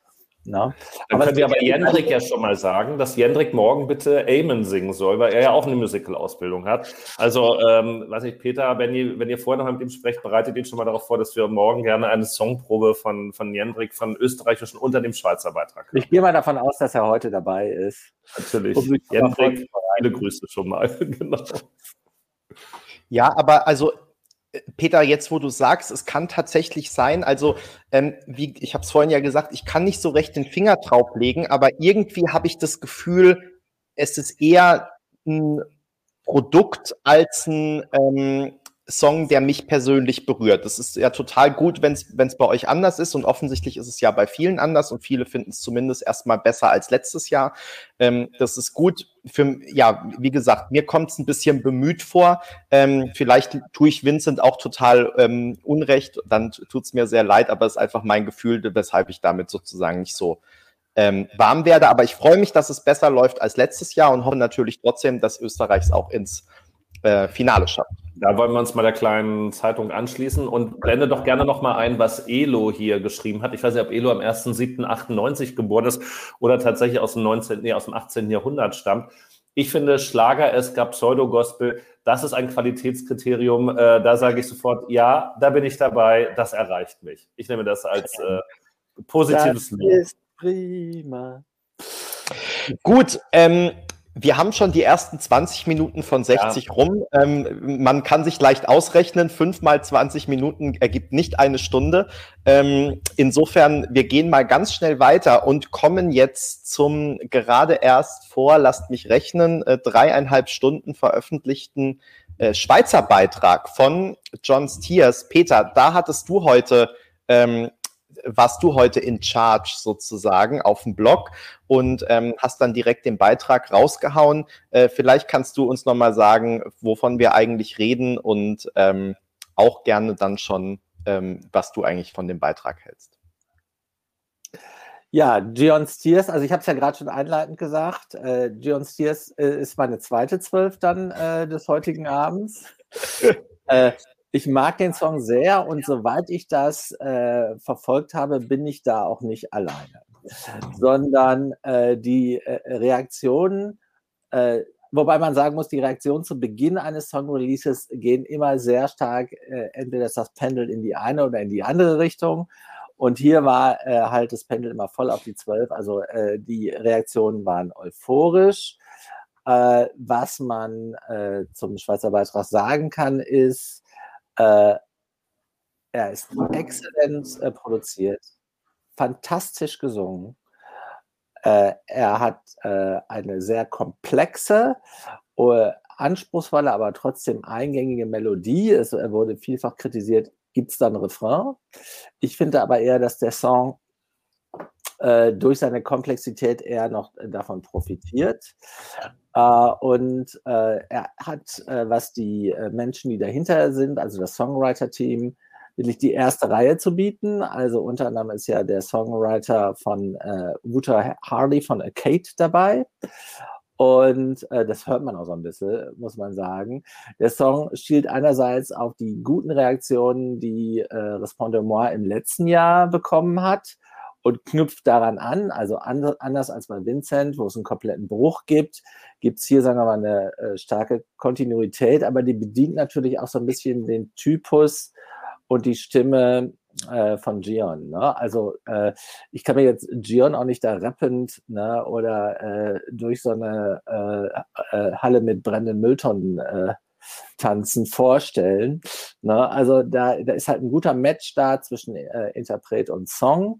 Na? 0.44 0.74
Dann 1.10 1.20
können 1.20 1.36
wir 1.36 1.44
aber 1.44 1.62
Jendrik 1.62 2.08
ja 2.08 2.18
schon 2.18 2.40
mal 2.40 2.56
sagen, 2.56 2.96
dass 2.96 3.16
Jendrik 3.16 3.52
morgen 3.52 3.86
bitte 3.86 4.26
Amen 4.26 4.64
singen 4.64 4.94
soll, 4.94 5.18
weil 5.18 5.34
er 5.34 5.42
ja 5.42 5.50
auch 5.50 5.66
eine 5.66 5.76
Musical-Ausbildung 5.76 6.66
hat. 6.66 6.94
Also, 7.18 7.60
ähm, 7.60 8.06
weiß 8.08 8.24
ich, 8.24 8.38
Peter, 8.38 8.78
wenn 8.78 8.94
ihr, 8.94 9.18
wenn 9.18 9.28
ihr 9.28 9.36
vorher 9.36 9.62
noch 9.62 9.70
mit 9.70 9.82
ihm 9.82 9.90
sprecht, 9.90 10.22
bereitet 10.22 10.56
ihn 10.56 10.64
schon 10.64 10.78
mal 10.78 10.86
darauf 10.86 11.06
vor, 11.06 11.18
dass 11.18 11.36
wir 11.36 11.46
morgen 11.46 11.82
gerne 11.82 12.08
eine 12.08 12.24
Songprobe 12.24 12.94
von, 12.94 13.34
von 13.34 13.54
Jendrik 13.54 13.94
von 13.94 14.16
österreichischen 14.16 14.78
unter 14.78 15.02
dem 15.02 15.12
Schweizer 15.12 15.52
Beitrag 15.52 15.88
haben. 15.88 15.96
Ich 15.98 16.08
gehe 16.08 16.22
mal 16.22 16.32
davon 16.32 16.56
aus, 16.56 16.78
dass 16.78 16.94
er 16.94 17.06
heute 17.06 17.30
dabei 17.30 17.68
ist. 17.68 18.12
Natürlich. 18.38 18.78
Jendrik, 19.10 19.68
viele 19.98 20.10
Grüße 20.10 20.46
schon 20.48 20.68
mal. 20.68 20.88
genau. 21.00 21.44
Ja, 23.10 23.36
aber 23.36 23.66
also 23.66 23.92
Peter, 24.76 25.02
jetzt 25.02 25.30
wo 25.30 25.38
du 25.38 25.48
sagst, 25.48 25.90
es 25.90 26.06
kann 26.06 26.26
tatsächlich 26.26 26.90
sein, 26.90 27.22
also 27.22 27.56
ähm, 27.92 28.14
wie 28.26 28.54
ich 28.58 28.74
habe 28.74 28.84
es 28.84 28.90
vorhin 28.90 29.10
ja 29.10 29.20
gesagt, 29.20 29.52
ich 29.52 29.64
kann 29.64 29.84
nicht 29.84 30.00
so 30.00 30.10
recht 30.10 30.34
den 30.34 30.44
Finger 30.44 30.76
drauflegen, 30.76 31.46
aber 31.46 31.70
irgendwie 31.78 32.28
habe 32.28 32.48
ich 32.48 32.58
das 32.58 32.80
Gefühl, 32.80 33.60
es 33.94 34.18
ist 34.18 34.40
eher 34.40 34.90
ein 35.26 35.60
Produkt 36.24 36.96
als 37.04 37.46
ein 37.46 37.84
ähm, 37.92 38.59
Song, 38.90 39.28
der 39.28 39.40
mich 39.40 39.66
persönlich 39.66 40.26
berührt. 40.26 40.64
Das 40.64 40.78
ist 40.78 40.96
ja 40.96 41.10
total 41.10 41.52
gut, 41.52 41.82
wenn 41.82 41.92
es 41.92 42.36
bei 42.36 42.44
euch 42.44 42.68
anders 42.68 42.98
ist 42.98 43.14
und 43.14 43.24
offensichtlich 43.24 43.76
ist 43.76 43.88
es 43.88 44.00
ja 44.00 44.10
bei 44.10 44.26
vielen 44.26 44.58
anders 44.58 44.92
und 44.92 45.02
viele 45.02 45.26
finden 45.26 45.50
es 45.50 45.60
zumindest 45.60 46.02
erstmal 46.06 46.38
besser 46.38 46.70
als 46.70 46.90
letztes 46.90 47.30
Jahr. 47.30 47.54
Ähm, 47.98 48.30
das 48.38 48.56
ist 48.56 48.72
gut. 48.72 49.06
Für, 49.26 49.56
ja, 49.72 50.08
wie 50.18 50.30
gesagt, 50.30 50.70
mir 50.70 50.86
kommt 50.86 51.10
es 51.10 51.18
ein 51.18 51.26
bisschen 51.26 51.62
bemüht 51.62 52.02
vor. 52.02 52.42
Ähm, 52.70 53.10
vielleicht 53.14 53.58
tue 53.72 53.88
ich 53.88 54.04
Vincent 54.04 54.42
auch 54.42 54.56
total 54.56 55.12
ähm, 55.18 55.58
unrecht, 55.62 56.18
dann 56.26 56.50
tut 56.50 56.84
es 56.84 56.92
mir 56.92 57.06
sehr 57.06 57.24
leid, 57.24 57.50
aber 57.50 57.66
es 57.66 57.72
ist 57.72 57.78
einfach 57.78 58.02
mein 58.02 58.24
Gefühl, 58.24 58.62
weshalb 58.74 59.10
ich 59.10 59.20
damit 59.20 59.50
sozusagen 59.50 60.00
nicht 60.00 60.16
so 60.16 60.40
ähm, 60.96 61.28
warm 61.36 61.64
werde. 61.64 61.88
Aber 61.88 62.04
ich 62.04 62.14
freue 62.14 62.36
mich, 62.36 62.52
dass 62.52 62.70
es 62.70 62.84
besser 62.84 63.10
läuft 63.10 63.40
als 63.40 63.56
letztes 63.56 63.94
Jahr 63.94 64.12
und 64.12 64.24
hoffe 64.24 64.36
natürlich 64.36 64.80
trotzdem, 64.80 65.20
dass 65.20 65.40
Österreich 65.40 65.84
es 65.84 65.92
auch 65.92 66.10
ins 66.10 66.46
äh, 67.02 67.28
Finale 67.28 67.66
schafft. 67.68 67.90
Da 68.16 68.36
wollen 68.36 68.52
wir 68.52 68.58
uns 68.58 68.74
mal 68.74 68.82
der 68.82 68.92
kleinen 68.92 69.50
Zeitung 69.50 69.90
anschließen 69.90 70.46
und 70.46 70.80
blende 70.80 71.08
doch 71.08 71.24
gerne 71.24 71.46
noch 71.46 71.62
mal 71.62 71.76
ein, 71.76 71.98
was 71.98 72.28
Elo 72.28 72.70
hier 72.70 73.00
geschrieben 73.00 73.40
hat. 73.40 73.54
Ich 73.54 73.62
weiß 73.62 73.74
nicht, 73.74 73.86
ob 73.86 73.92
Elo 73.92 74.10
am 74.10 74.18
1.7.98 74.18 75.54
geboren 75.54 75.86
ist 75.86 76.02
oder 76.38 76.58
tatsächlich 76.58 77.00
aus 77.00 77.14
dem 77.14 77.22
19., 77.22 77.62
nee, 77.62 77.72
aus 77.72 77.86
dem 77.86 77.94
18. 77.94 78.30
Jahrhundert 78.30 78.74
stammt. 78.74 79.10
Ich 79.54 79.70
finde 79.70 79.98
Schlager, 79.98 80.52
es 80.52 80.74
gab 80.74 80.92
Pseudo-Gospel, 80.92 81.80
das 82.04 82.22
ist 82.22 82.34
ein 82.34 82.48
Qualitätskriterium. 82.48 83.70
Äh, 83.70 84.02
da 84.02 84.16
sage 84.16 84.40
ich 84.40 84.48
sofort, 84.48 84.90
ja, 84.90 85.34
da 85.40 85.50
bin 85.50 85.64
ich 85.64 85.76
dabei, 85.76 86.32
das 86.36 86.52
erreicht 86.52 87.02
mich. 87.02 87.28
Ich 87.36 87.48
nehme 87.48 87.64
das 87.64 87.84
als 87.84 88.18
äh, 88.18 88.38
positives 89.06 89.70
Das 89.70 89.80
ist 89.80 90.16
prima. 90.36 91.42
Gut, 92.82 93.18
ähm, 93.32 93.72
wir 94.14 94.36
haben 94.36 94.52
schon 94.52 94.72
die 94.72 94.82
ersten 94.82 95.20
20 95.20 95.66
Minuten 95.66 96.02
von 96.02 96.24
60 96.24 96.64
ja. 96.64 96.72
rum. 96.72 97.04
Ähm, 97.12 97.82
man 97.82 98.02
kann 98.02 98.24
sich 98.24 98.40
leicht 98.40 98.68
ausrechnen, 98.68 99.30
5 99.30 99.62
mal 99.62 99.82
20 99.82 100.26
Minuten 100.26 100.74
ergibt 100.74 101.12
nicht 101.12 101.38
eine 101.38 101.58
Stunde. 101.58 102.08
Ähm, 102.44 103.00
insofern, 103.16 103.86
wir 103.90 104.08
gehen 104.08 104.28
mal 104.28 104.42
ganz 104.42 104.74
schnell 104.74 104.98
weiter 104.98 105.46
und 105.46 105.70
kommen 105.70 106.10
jetzt 106.10 106.70
zum 106.70 107.18
gerade 107.30 107.74
erst 107.74 108.26
vor, 108.26 108.58
lasst 108.58 108.90
mich 108.90 109.08
rechnen, 109.08 109.62
äh, 109.62 109.78
dreieinhalb 109.78 110.48
Stunden 110.48 110.94
veröffentlichten 110.94 112.00
äh, 112.38 112.52
Schweizer 112.54 113.02
Beitrag 113.02 113.68
von 113.68 114.16
John 114.42 114.68
Stiers. 114.68 115.28
Peter, 115.28 115.70
da 115.74 115.92
hattest 115.92 116.28
du 116.28 116.42
heute 116.42 116.90
ähm, 117.28 117.70
warst 118.24 118.62
du 118.62 118.74
heute 118.74 119.00
in 119.00 119.22
Charge 119.22 119.74
sozusagen 119.76 120.62
auf 120.62 120.82
dem 120.84 120.94
Blog 120.94 121.30
und 121.66 122.04
ähm, 122.08 122.34
hast 122.38 122.60
dann 122.60 122.74
direkt 122.74 123.06
den 123.06 123.18
Beitrag 123.18 123.72
rausgehauen. 123.72 124.46
Äh, 124.70 124.88
vielleicht 124.88 125.28
kannst 125.28 125.56
du 125.56 125.64
uns 125.64 125.84
nochmal 125.84 126.14
sagen, 126.14 126.62
wovon 126.80 127.18
wir 127.18 127.34
eigentlich 127.34 127.78
reden 127.78 128.18
und 128.18 128.70
ähm, 128.76 129.16
auch 129.54 129.84
gerne 129.84 130.14
dann 130.14 130.38
schon, 130.38 130.80
ähm, 131.06 131.48
was 131.52 131.72
du 131.72 131.84
eigentlich 131.84 132.12
von 132.12 132.28
dem 132.28 132.40
Beitrag 132.40 132.84
hältst. 132.84 133.20
Ja, 135.12 135.40
Gion 135.40 135.88
Stiers, 135.88 136.30
also 136.30 136.44
ich 136.44 136.52
habe 136.52 136.60
es 136.60 136.66
ja 136.66 136.72
gerade 136.72 136.96
schon 136.96 137.08
einleitend 137.08 137.58
gesagt, 137.58 138.14
äh, 138.14 138.48
Gion 138.50 138.84
Stiers 138.84 139.32
äh, 139.32 139.60
ist 139.60 139.76
meine 139.76 139.98
zweite 139.98 140.38
Zwölf 140.38 140.78
dann 140.78 141.10
äh, 141.10 141.48
des 141.48 141.66
heutigen 141.66 142.06
Abends. 142.06 142.64
äh, 143.66 143.92
ich 144.32 144.46
mag 144.46 144.78
den 144.78 144.92
Song 144.92 145.20
sehr 145.20 145.66
und 145.66 145.84
soweit 145.84 146.30
ich 146.30 146.46
das 146.46 146.92
äh, 146.92 147.58
verfolgt 147.58 148.14
habe, 148.14 148.40
bin 148.40 148.66
ich 148.66 148.82
da 148.82 149.04
auch 149.04 149.22
nicht 149.22 149.52
alleine, 149.52 150.02
sondern 150.78 151.54
äh, 151.62 151.96
die 151.96 152.36
äh, 152.38 152.60
Reaktionen, 152.76 153.80
äh, 154.30 154.60
wobei 154.92 155.18
man 155.18 155.34
sagen 155.34 155.56
muss, 155.56 155.68
die 155.68 155.80
Reaktionen 155.80 156.22
zu 156.22 156.38
Beginn 156.38 156.78
eines 156.78 157.08
Song-Releases 157.10 157.88
gehen 157.90 158.24
immer 158.24 158.58
sehr 158.60 158.86
stark, 158.86 159.32
äh, 159.32 159.70
entweder 159.72 160.06
ist 160.06 160.16
das 160.16 160.32
Pendel 160.34 160.70
in 160.70 160.82
die 160.82 160.94
eine 160.94 161.26
oder 161.26 161.40
in 161.40 161.48
die 161.48 161.64
andere 161.64 161.98
Richtung. 161.98 162.48
Und 162.96 163.18
hier 163.18 163.44
war 163.44 163.84
äh, 163.86 164.02
halt 164.02 164.32
das 164.32 164.44
Pendel 164.44 164.70
immer 164.70 164.88
voll 164.88 165.10
auf 165.10 165.22
die 165.22 165.34
12, 165.34 165.72
also 165.72 166.02
die 166.36 166.68
Reaktionen 166.68 167.44
waren 167.46 167.72
euphorisch. 167.74 168.76
was 169.44 170.38
man 170.38 170.94
zum 171.54 171.78
Schweizer 171.78 172.10
Beitrag 172.10 172.44
sagen 172.44 172.90
kann, 172.90 173.20
ist, 173.20 173.82
äh, 174.40 174.78
er 175.92 176.12
ist 176.12 176.28
exzellent 176.52 177.40
äh, 177.40 177.50
produziert, 177.50 178.24
fantastisch 178.96 179.78
gesungen. 179.78 180.36
Äh, 181.42 181.74
er 181.86 182.20
hat 182.20 182.40
äh, 182.62 183.00
eine 183.08 183.40
sehr 183.40 183.66
komplexe, 183.66 184.76
uh, 185.38 185.70
anspruchsvolle, 185.96 186.72
aber 186.72 186.92
trotzdem 186.92 187.44
eingängige 187.44 188.06
Melodie. 188.06 188.70
Es, 188.70 188.92
er 188.92 189.10
wurde 189.10 189.36
vielfach 189.36 189.76
kritisiert, 189.76 190.32
gibt 190.52 190.70
es 190.70 190.78
da 190.78 190.86
ein 190.86 190.96
Refrain? 190.96 191.54
Ich 192.20 192.36
finde 192.36 192.62
aber 192.62 192.80
eher, 192.80 192.98
dass 192.98 193.18
der 193.18 193.32
Song 193.32 193.78
äh, 194.98 195.32
durch 195.32 195.58
seine 195.58 195.82
Komplexität 195.82 196.62
eher 196.62 196.88
noch 196.88 197.12
davon 197.26 197.62
profitiert. 197.62 198.54
Äh, 199.34 199.70
und 199.80 200.40
äh, 200.44 200.80
er 200.88 201.10
hat, 201.18 201.62
äh, 201.66 201.88
was 201.88 202.12
die 202.12 202.54
Menschen, 202.72 203.10
die 203.10 203.18
dahinter 203.18 203.72
sind, 203.72 203.98
also 203.98 204.20
das 204.20 204.34
Songwriter-Team, 204.34 205.36
wirklich 205.76 205.98
die 205.98 206.12
erste 206.12 206.50
Reihe 206.50 206.76
zu 206.76 206.94
bieten. 206.94 207.42
Also 207.42 207.80
unter 207.80 208.06
anderem 208.06 208.30
ist 208.30 208.46
ja 208.46 208.62
der 208.62 208.82
Songwriter 208.82 209.74
von 209.76 210.14
äh, 210.16 210.54
Wouter 210.62 211.16
Harley 211.24 211.62
von 211.62 211.80
A 211.80 211.90
Kate 211.90 212.30
dabei. 212.36 212.86
Und 213.76 214.46
äh, 214.50 214.66
das 214.66 214.86
hört 214.86 215.02
man 215.02 215.16
auch 215.16 215.24
so 215.24 215.32
ein 215.32 215.42
bisschen, 215.42 215.90
muss 215.96 216.18
man 216.18 216.34
sagen. 216.34 216.82
Der 217.18 217.30
Song 217.30 217.70
schielt 217.72 218.06
einerseits 218.06 218.72
auf 218.72 218.94
die 218.96 219.22
guten 219.22 219.50
Reaktionen, 219.50 220.38
die 220.38 220.80
äh, 220.80 220.94
Respondement 220.94 221.94
im 221.94 222.04
letzten 222.04 222.46
Jahr 222.46 222.88
bekommen 222.88 223.40
hat 223.40 223.78
und 224.22 224.44
knüpft 224.44 224.86
daran 224.86 225.18
an. 225.18 225.50
Also 225.50 225.76
anders 225.76 226.50
als 226.50 226.66
bei 226.66 226.84
Vincent, 226.84 227.38
wo 227.38 227.46
es 227.46 227.56
einen 227.56 227.64
kompletten 227.64 228.08
Bruch 228.08 228.44
gibt, 228.46 228.82
gibt 229.20 229.38
es 229.38 229.46
hier, 229.46 229.62
sagen 229.62 229.78
wir 229.78 229.84
mal, 229.84 229.98
eine 229.98 230.32
äh, 230.38 230.58
starke 230.58 231.04
Kontinuität, 231.16 232.04
aber 232.04 232.22
die 232.22 232.34
bedient 232.34 232.74
natürlich 232.74 233.18
auch 233.18 233.28
so 233.28 233.38
ein 233.38 233.46
bisschen 233.46 233.86
den 233.86 234.12
Typus 234.14 234.92
und 235.46 235.66
die 235.66 235.74
Stimme 235.74 236.52
äh, 236.90 237.18
von 237.18 237.40
Gion. 237.40 237.90
Ne? 237.90 238.16
Also 238.16 238.54
äh, 238.66 238.92
ich 239.32 239.44
kann 239.44 239.56
mir 239.56 239.64
jetzt 239.64 239.88
Gion 239.92 240.34
auch 240.34 240.44
nicht 240.44 240.62
da 240.64 240.74
rappend 240.76 241.42
ne? 241.48 241.84
oder 241.84 242.74
äh, 242.74 242.80
durch 242.92 243.22
so 243.22 243.30
eine 243.30 243.80
äh, 243.86 244.92
Halle 244.92 245.20
mit 245.20 245.42
brennenden 245.42 245.80
Mülltonnen 245.80 246.40
tanzen 247.38 247.86
vorstellen. 247.86 248.80
Ne? 249.22 249.48
Also 249.48 249.82
da, 249.82 250.22
da 250.22 250.32
ist 250.34 250.48
halt 250.48 250.62
ein 250.62 250.70
guter 250.70 250.94
Match 250.94 251.34
da 251.34 251.60
zwischen 251.60 251.96
äh, 251.96 252.30
Interpret 252.30 252.90
und 252.90 253.08
Song. 253.08 253.58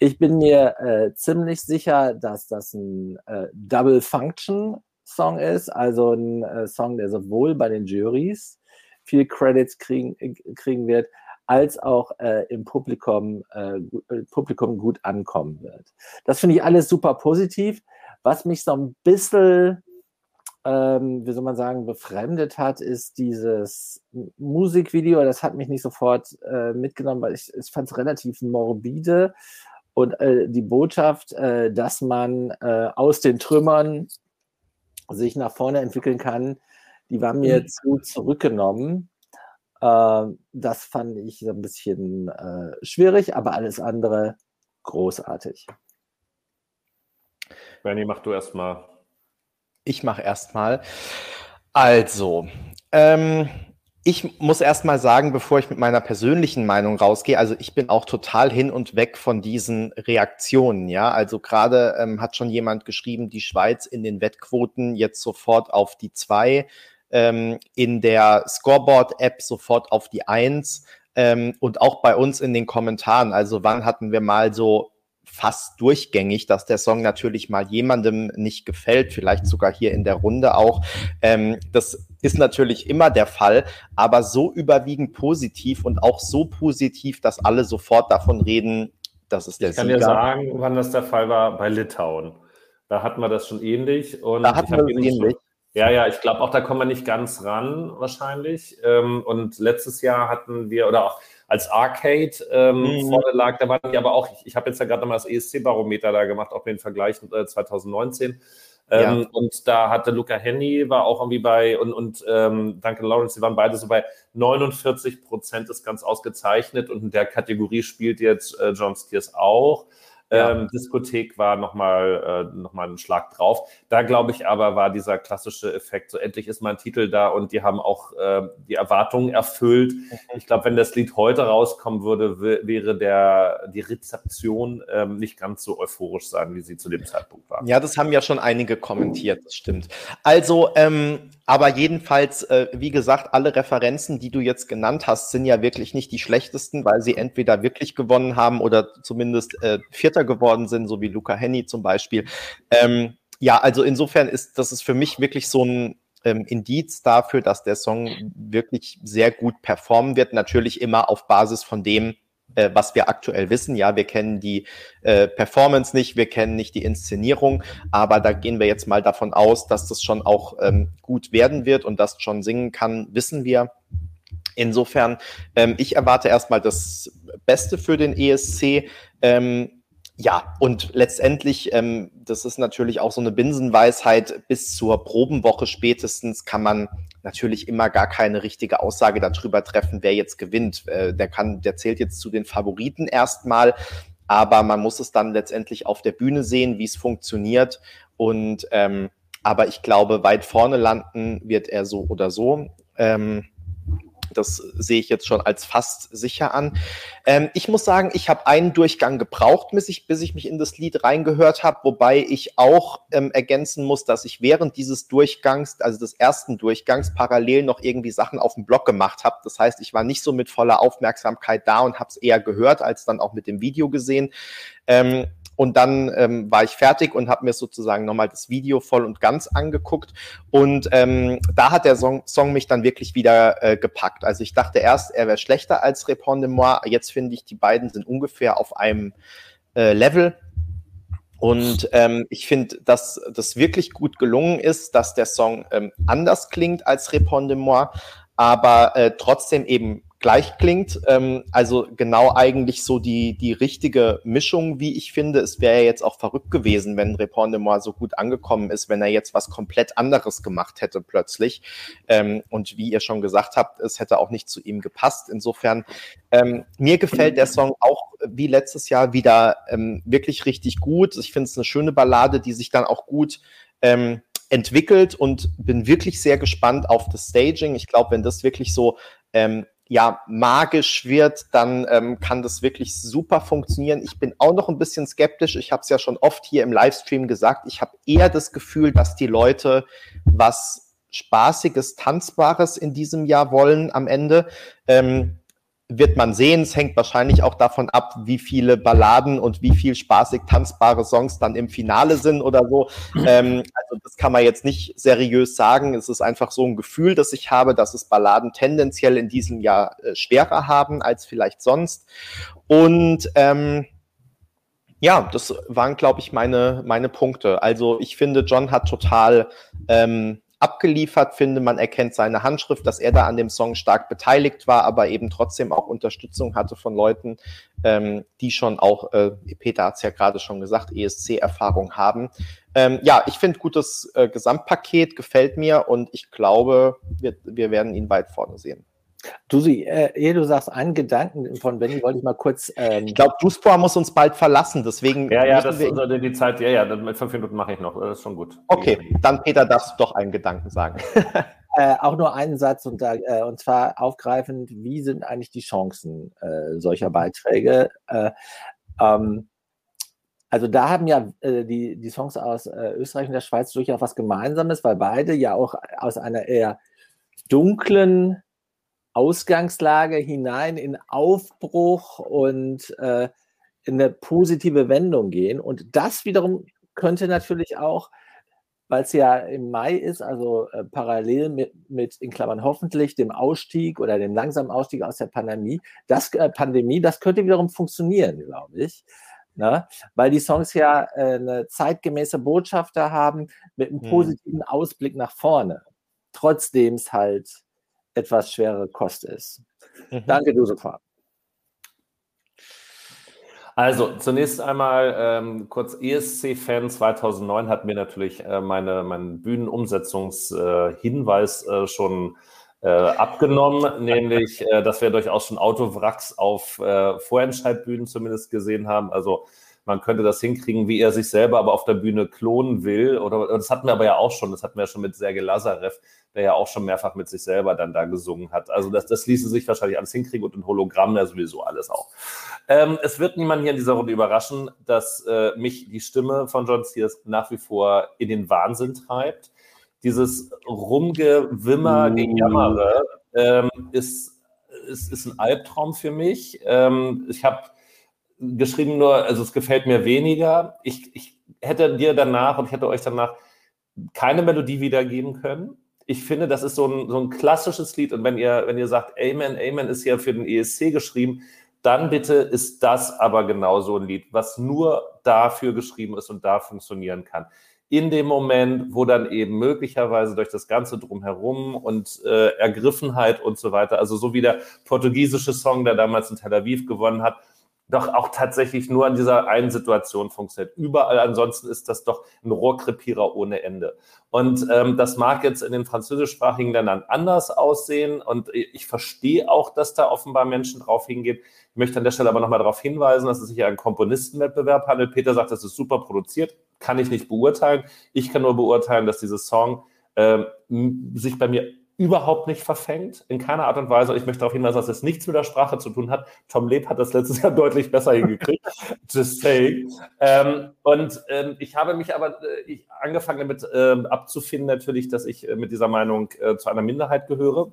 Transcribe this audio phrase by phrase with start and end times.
[0.00, 6.12] Ich bin mir äh, ziemlich sicher, dass das ein äh, Double Function Song ist, also
[6.12, 8.60] ein äh, Song, der sowohl bei den Juries
[9.02, 11.08] viel Credits kriegen, äh, kriegen wird,
[11.46, 13.80] als auch äh, im Publikum, äh,
[14.30, 15.92] Publikum gut ankommen wird.
[16.24, 17.82] Das finde ich alles super positiv.
[18.22, 19.82] Was mich so ein bisschen,
[20.64, 24.02] ähm, wie soll man sagen, befremdet hat, ist dieses
[24.36, 25.24] Musikvideo.
[25.24, 26.28] Das hat mich nicht sofort
[26.74, 29.34] mitgenommen, weil ich, ich fand es relativ morbide
[29.98, 34.06] und äh, die Botschaft, äh, dass man äh, aus den Trümmern
[35.08, 36.60] sich nach vorne entwickeln kann,
[37.10, 37.66] die war mir mhm.
[37.66, 39.10] zu zurückgenommen.
[39.82, 44.36] Ähm, das fand ich so ein bisschen äh, schwierig, aber alles andere
[44.84, 45.66] großartig.
[47.82, 48.84] Bernie, mach du erstmal.
[49.82, 50.80] Ich mache erstmal.
[51.72, 52.46] Also,
[52.92, 53.48] ähm,
[54.04, 57.88] ich muss erst mal sagen, bevor ich mit meiner persönlichen Meinung rausgehe, also ich bin
[57.88, 61.10] auch total hin und weg von diesen Reaktionen, ja.
[61.10, 65.96] Also gerade ähm, hat schon jemand geschrieben, die Schweiz in den Wettquoten jetzt sofort auf
[65.96, 66.66] die zwei,
[67.10, 70.84] ähm, in der Scoreboard-App sofort auf die eins
[71.14, 73.32] ähm, und auch bei uns in den Kommentaren.
[73.32, 74.92] Also wann hatten wir mal so
[75.30, 80.14] fast durchgängig, dass der Song natürlich mal jemandem nicht gefällt, vielleicht sogar hier in der
[80.14, 80.84] Runde auch.
[81.22, 83.64] Ähm, das ist natürlich immer der Fall,
[83.94, 88.92] aber so überwiegend positiv und auch so positiv, dass alle sofort davon reden,
[89.28, 89.98] dass es der Ich kann Sieger.
[89.98, 92.32] dir sagen, wann das der Fall war, bei Litauen.
[92.88, 94.22] Da hatten wir das schon ähnlich.
[94.22, 95.36] Und da hatten wir das ähnlich.
[95.74, 98.78] Ja, ja, ich glaube auch, da kommen wir nicht ganz ran, wahrscheinlich.
[98.82, 103.08] Ähm, und letztes Jahr hatten wir, oder auch als Arcade ähm, mhm.
[103.08, 103.58] vorne lag.
[103.58, 106.24] Da waren die aber auch, ich, ich habe jetzt ja gerade nochmal das ESC-Barometer da
[106.24, 108.40] gemacht, auch den Vergleich äh, 2019.
[108.90, 109.28] Ähm, ja.
[109.32, 113.42] Und da hatte Luca Henny, war auch irgendwie bei, und, und ähm, Duncan Lawrence, die
[113.42, 116.90] waren beide so bei 49 Prozent, ist ganz ausgezeichnet.
[116.90, 119.86] Und in der Kategorie spielt jetzt äh, John Steers auch.
[120.30, 120.50] Ja.
[120.50, 123.70] Ähm, Diskothek war nochmal äh, noch ein Schlag drauf.
[123.88, 127.52] Da glaube ich aber, war dieser klassische Effekt, so endlich ist mein Titel da und
[127.52, 129.92] die haben auch äh, die Erwartungen erfüllt.
[129.94, 130.18] Mhm.
[130.36, 135.64] Ich glaube, wenn das Lied heute rauskommen würde, wäre der, die Rezeption ähm, nicht ganz
[135.64, 137.62] so euphorisch sein, wie sie zu dem Zeitpunkt war.
[137.66, 139.88] Ja, das haben ja schon einige kommentiert, das stimmt.
[140.22, 145.46] Also, ähm, aber jedenfalls, äh, wie gesagt, alle Referenzen, die du jetzt genannt hast, sind
[145.46, 150.17] ja wirklich nicht die schlechtesten, weil sie entweder wirklich gewonnen haben oder zumindest äh, Vierter
[150.24, 152.24] geworden sind, so wie Luca Henny zum Beispiel.
[152.70, 157.40] Ähm, ja, also insofern ist das ist für mich wirklich so ein ähm, Indiz dafür,
[157.40, 160.32] dass der Song wirklich sehr gut performen wird.
[160.32, 162.16] Natürlich immer auf Basis von dem,
[162.54, 163.76] äh, was wir aktuell wissen.
[163.76, 164.66] Ja, wir kennen die
[165.02, 169.32] äh, Performance nicht, wir kennen nicht die Inszenierung, aber da gehen wir jetzt mal davon
[169.32, 173.44] aus, dass das schon auch ähm, gut werden wird und das schon singen kann, wissen
[173.44, 173.72] wir.
[174.56, 175.18] Insofern,
[175.54, 177.12] ähm, ich erwarte erstmal das
[177.46, 178.90] Beste für den ESC.
[179.22, 179.77] Ähm,
[180.20, 186.44] ja, und letztendlich, ähm, das ist natürlich auch so eine Binsenweisheit, bis zur Probenwoche spätestens
[186.44, 186.88] kann man
[187.22, 190.88] natürlich immer gar keine richtige Aussage darüber treffen, wer jetzt gewinnt.
[190.88, 193.76] Äh, der kann, der zählt jetzt zu den Favoriten erstmal,
[194.26, 197.80] aber man muss es dann letztendlich auf der Bühne sehen, wie es funktioniert.
[198.16, 199.10] Und ähm,
[199.44, 202.66] aber ich glaube, weit vorne landen wird er so oder so.
[202.96, 203.44] Ähm,
[204.34, 206.76] das sehe ich jetzt schon als fast sicher an.
[207.26, 210.58] Ähm, ich muss sagen, ich habe einen Durchgang gebraucht, bis ich, bis ich mich in
[210.58, 215.80] das Lied reingehört habe, wobei ich auch ähm, ergänzen muss, dass ich während dieses Durchgangs,
[215.80, 219.36] also des ersten Durchgangs, parallel noch irgendwie Sachen auf dem Blog gemacht habe.
[219.44, 222.82] Das heißt, ich war nicht so mit voller Aufmerksamkeit da und habe es eher gehört,
[222.82, 224.32] als dann auch mit dem Video gesehen.
[224.86, 225.26] Ähm,
[225.58, 229.20] und dann ähm, war ich fertig und habe mir sozusagen nochmal das Video voll und
[229.20, 230.14] ganz angeguckt.
[230.52, 234.22] Und ähm, da hat der Song, Song mich dann wirklich wieder äh, gepackt.
[234.22, 236.78] Also ich dachte erst, er wäre schlechter als Répond de moi.
[236.84, 239.14] Jetzt finde ich, die beiden sind ungefähr auf einem
[239.74, 240.38] äh, Level.
[241.40, 246.50] Und ähm, ich finde, dass das wirklich gut gelungen ist, dass der Song ähm, anders
[246.50, 247.88] klingt als Répond de moi,
[248.36, 251.00] aber äh, trotzdem eben gleich klingt.
[251.06, 255.40] Ähm, also genau eigentlich so die, die richtige Mischung, wie ich finde.
[255.40, 259.08] Es wäre ja jetzt auch verrückt gewesen, wenn Repond so gut angekommen ist, wenn er
[259.08, 261.62] jetzt was komplett anderes gemacht hätte plötzlich.
[262.08, 265.28] Ähm, und wie ihr schon gesagt habt, es hätte auch nicht zu ihm gepasst.
[265.28, 265.84] Insofern,
[266.30, 271.16] ähm, mir gefällt der Song auch wie letztes Jahr wieder ähm, wirklich richtig gut.
[271.16, 273.40] Ich finde es eine schöne Ballade, die sich dann auch gut
[273.82, 277.74] ähm, entwickelt und bin wirklich sehr gespannt auf das Staging.
[277.74, 278.98] Ich glaube, wenn das wirklich so
[279.32, 284.02] ähm, ja, magisch wird, dann ähm, kann das wirklich super funktionieren.
[284.02, 285.56] Ich bin auch noch ein bisschen skeptisch.
[285.56, 287.66] Ich habe es ja schon oft hier im Livestream gesagt.
[287.66, 289.86] Ich habe eher das Gefühl, dass die Leute
[290.24, 294.46] was Spaßiges, Tanzbares in diesem Jahr wollen am Ende.
[294.86, 295.37] Ähm,
[295.88, 296.62] wird man sehen.
[296.62, 301.38] Es hängt wahrscheinlich auch davon ab, wie viele Balladen und wie viel spaßig tanzbare Songs
[301.38, 302.90] dann im Finale sind oder so.
[303.26, 305.94] Ähm, also das kann man jetzt nicht seriös sagen.
[305.94, 309.60] Es ist einfach so ein Gefühl, das ich habe, dass es Balladen tendenziell in diesem
[309.60, 312.06] Jahr äh, schwerer haben als vielleicht sonst.
[312.66, 313.86] Und ähm,
[315.00, 317.62] ja, das waren, glaube ich, meine, meine Punkte.
[317.62, 319.48] Also ich finde, John hat total
[319.88, 321.60] ähm, abgeliefert finde.
[321.60, 325.30] Man erkennt seine Handschrift, dass er da an dem Song stark beteiligt war, aber eben
[325.30, 327.36] trotzdem auch Unterstützung hatte von Leuten,
[327.84, 332.30] ähm, die schon auch, äh, Peter hat es ja gerade schon gesagt, ESC-Erfahrung haben.
[332.74, 337.94] Ähm, ja, ich finde gutes äh, Gesamtpaket, gefällt mir und ich glaube, wir, wir werden
[337.94, 338.84] ihn weit vorne sehen.
[339.48, 342.72] Du, äh, ehe du sagst, einen Gedanken von Benny wollte ich mal kurz.
[342.76, 345.30] Ähm ich glaube, Duspor muss uns bald verlassen, deswegen.
[345.32, 348.18] Ja, ja, das, also die Zeit, ja, ja, mit fünf Minuten mache ich noch, das
[348.18, 348.56] ist schon gut.
[348.68, 351.02] Okay, dann Peter, darfst du doch einen Gedanken sagen.
[351.76, 356.32] äh, auch nur einen Satz und, äh, und zwar aufgreifend, wie sind eigentlich die Chancen
[356.40, 357.90] äh, solcher Beiträge?
[358.06, 358.30] Äh,
[359.00, 359.48] ähm,
[360.48, 364.14] also da haben ja äh, die, die Songs aus Österreich und der Schweiz durchaus was
[364.14, 366.78] Gemeinsames, weil beide ja auch aus einer eher
[367.48, 368.42] dunklen
[369.12, 373.28] Ausgangslage hinein in Aufbruch und äh,
[373.84, 375.60] in eine positive Wendung gehen.
[375.60, 378.10] Und das wiederum könnte natürlich auch,
[378.88, 383.30] weil es ja im Mai ist, also äh, parallel mit, mit, in Klammern hoffentlich, dem
[383.30, 388.38] Ausstieg oder dem langsamen Ausstieg aus der Pandemie, das, äh, Pandemie, das könnte wiederum funktionieren,
[388.40, 389.04] glaube ich.
[389.54, 389.86] Ne?
[390.14, 394.10] Weil die Songs ja äh, eine zeitgemäße Botschaft da haben mit einem hm.
[394.10, 395.82] positiven Ausblick nach vorne.
[396.32, 397.50] Trotzdem es halt
[398.18, 399.62] etwas schwere Kost ist.
[400.10, 400.24] Mhm.
[400.26, 401.00] Danke, Josefa.
[403.78, 411.84] Also zunächst einmal ähm, kurz ESC-Fan 2009 hat mir natürlich äh, meine, meinen Bühnenumsetzungshinweis äh,
[411.84, 412.36] äh, schon
[412.80, 419.12] äh, abgenommen, nämlich, äh, dass wir durchaus schon Autowracks auf äh, Vorentscheidbühnen zumindest gesehen haben.
[419.12, 419.46] Also
[419.88, 423.18] man könnte das hinkriegen, wie er sich selber aber auf der Bühne klonen will.
[423.18, 425.40] Oder das hatten wir aber ja auch schon, das hatten wir ja schon mit Sergei
[425.40, 425.98] Lazarev,
[426.34, 428.70] der ja auch schon mehrfach mit sich selber dann da gesungen hat.
[428.70, 432.08] Also das, das ließe sich wahrscheinlich alles hinkriegen und ein Hologramm ja sowieso alles auch.
[432.68, 436.66] Ähm, es wird niemand hier in dieser Runde überraschen, dass äh, mich die Stimme von
[436.66, 439.50] John Sears nach wie vor in den Wahnsinn treibt.
[440.02, 443.02] Dieses Rumgewimmer, Gejammere
[443.34, 444.38] ähm, ist,
[444.86, 446.60] ist, ist ein Albtraum für mich.
[446.64, 447.62] Ähm, ich habe
[448.40, 450.78] geschrieben nur, also es gefällt mir weniger.
[450.82, 453.34] Ich, ich hätte dir danach und ich hätte euch danach
[454.14, 455.76] keine Melodie wiedergeben können.
[456.06, 458.12] Ich finde, das ist so ein, so ein klassisches Lied.
[458.12, 461.42] Und wenn ihr, wenn ihr sagt, Amen, Amen ist ja für den ESC geschrieben,
[461.82, 466.44] dann bitte ist das aber genau so ein Lied, was nur dafür geschrieben ist und
[466.44, 467.46] da funktionieren kann.
[467.90, 473.58] In dem Moment, wo dann eben möglicherweise durch das Ganze drumherum und äh, Ergriffenheit und
[473.58, 477.38] so weiter, also so wie der portugiesische Song, der damals in Tel Aviv gewonnen hat,
[477.88, 480.76] doch auch tatsächlich nur an dieser einen Situation funktioniert.
[480.76, 483.96] Überall ansonsten ist das doch ein Rohrkrepierer ohne Ende.
[484.30, 488.20] Und ähm, das mag jetzt in den französischsprachigen Ländern anders aussehen.
[488.20, 491.38] Und ich verstehe auch, dass da offenbar Menschen drauf hingehen.
[491.70, 494.86] Ich möchte an der Stelle aber nochmal darauf hinweisen, dass es sich ja einen Komponistenwettbewerb
[494.86, 495.14] handelt.
[495.14, 496.56] Peter sagt, das ist super produziert.
[496.80, 497.84] Kann ich nicht beurteilen.
[498.12, 500.44] Ich kann nur beurteilen, dass dieses Song äh,
[501.14, 504.16] sich bei mir überhaupt nicht verfängt, in keiner Art und Weise.
[504.16, 506.28] Ich möchte darauf hinweisen, dass es nichts mit der Sprache zu tun hat.
[506.48, 508.64] Tom Leb hat das letztes Jahr deutlich besser hingekriegt.
[509.10, 509.90] Just saying.
[510.20, 515.26] Ähm, und ähm, ich habe mich aber äh, ich, angefangen damit äh, abzufinden, natürlich, dass
[515.26, 517.72] ich äh, mit dieser Meinung äh, zu einer Minderheit gehöre.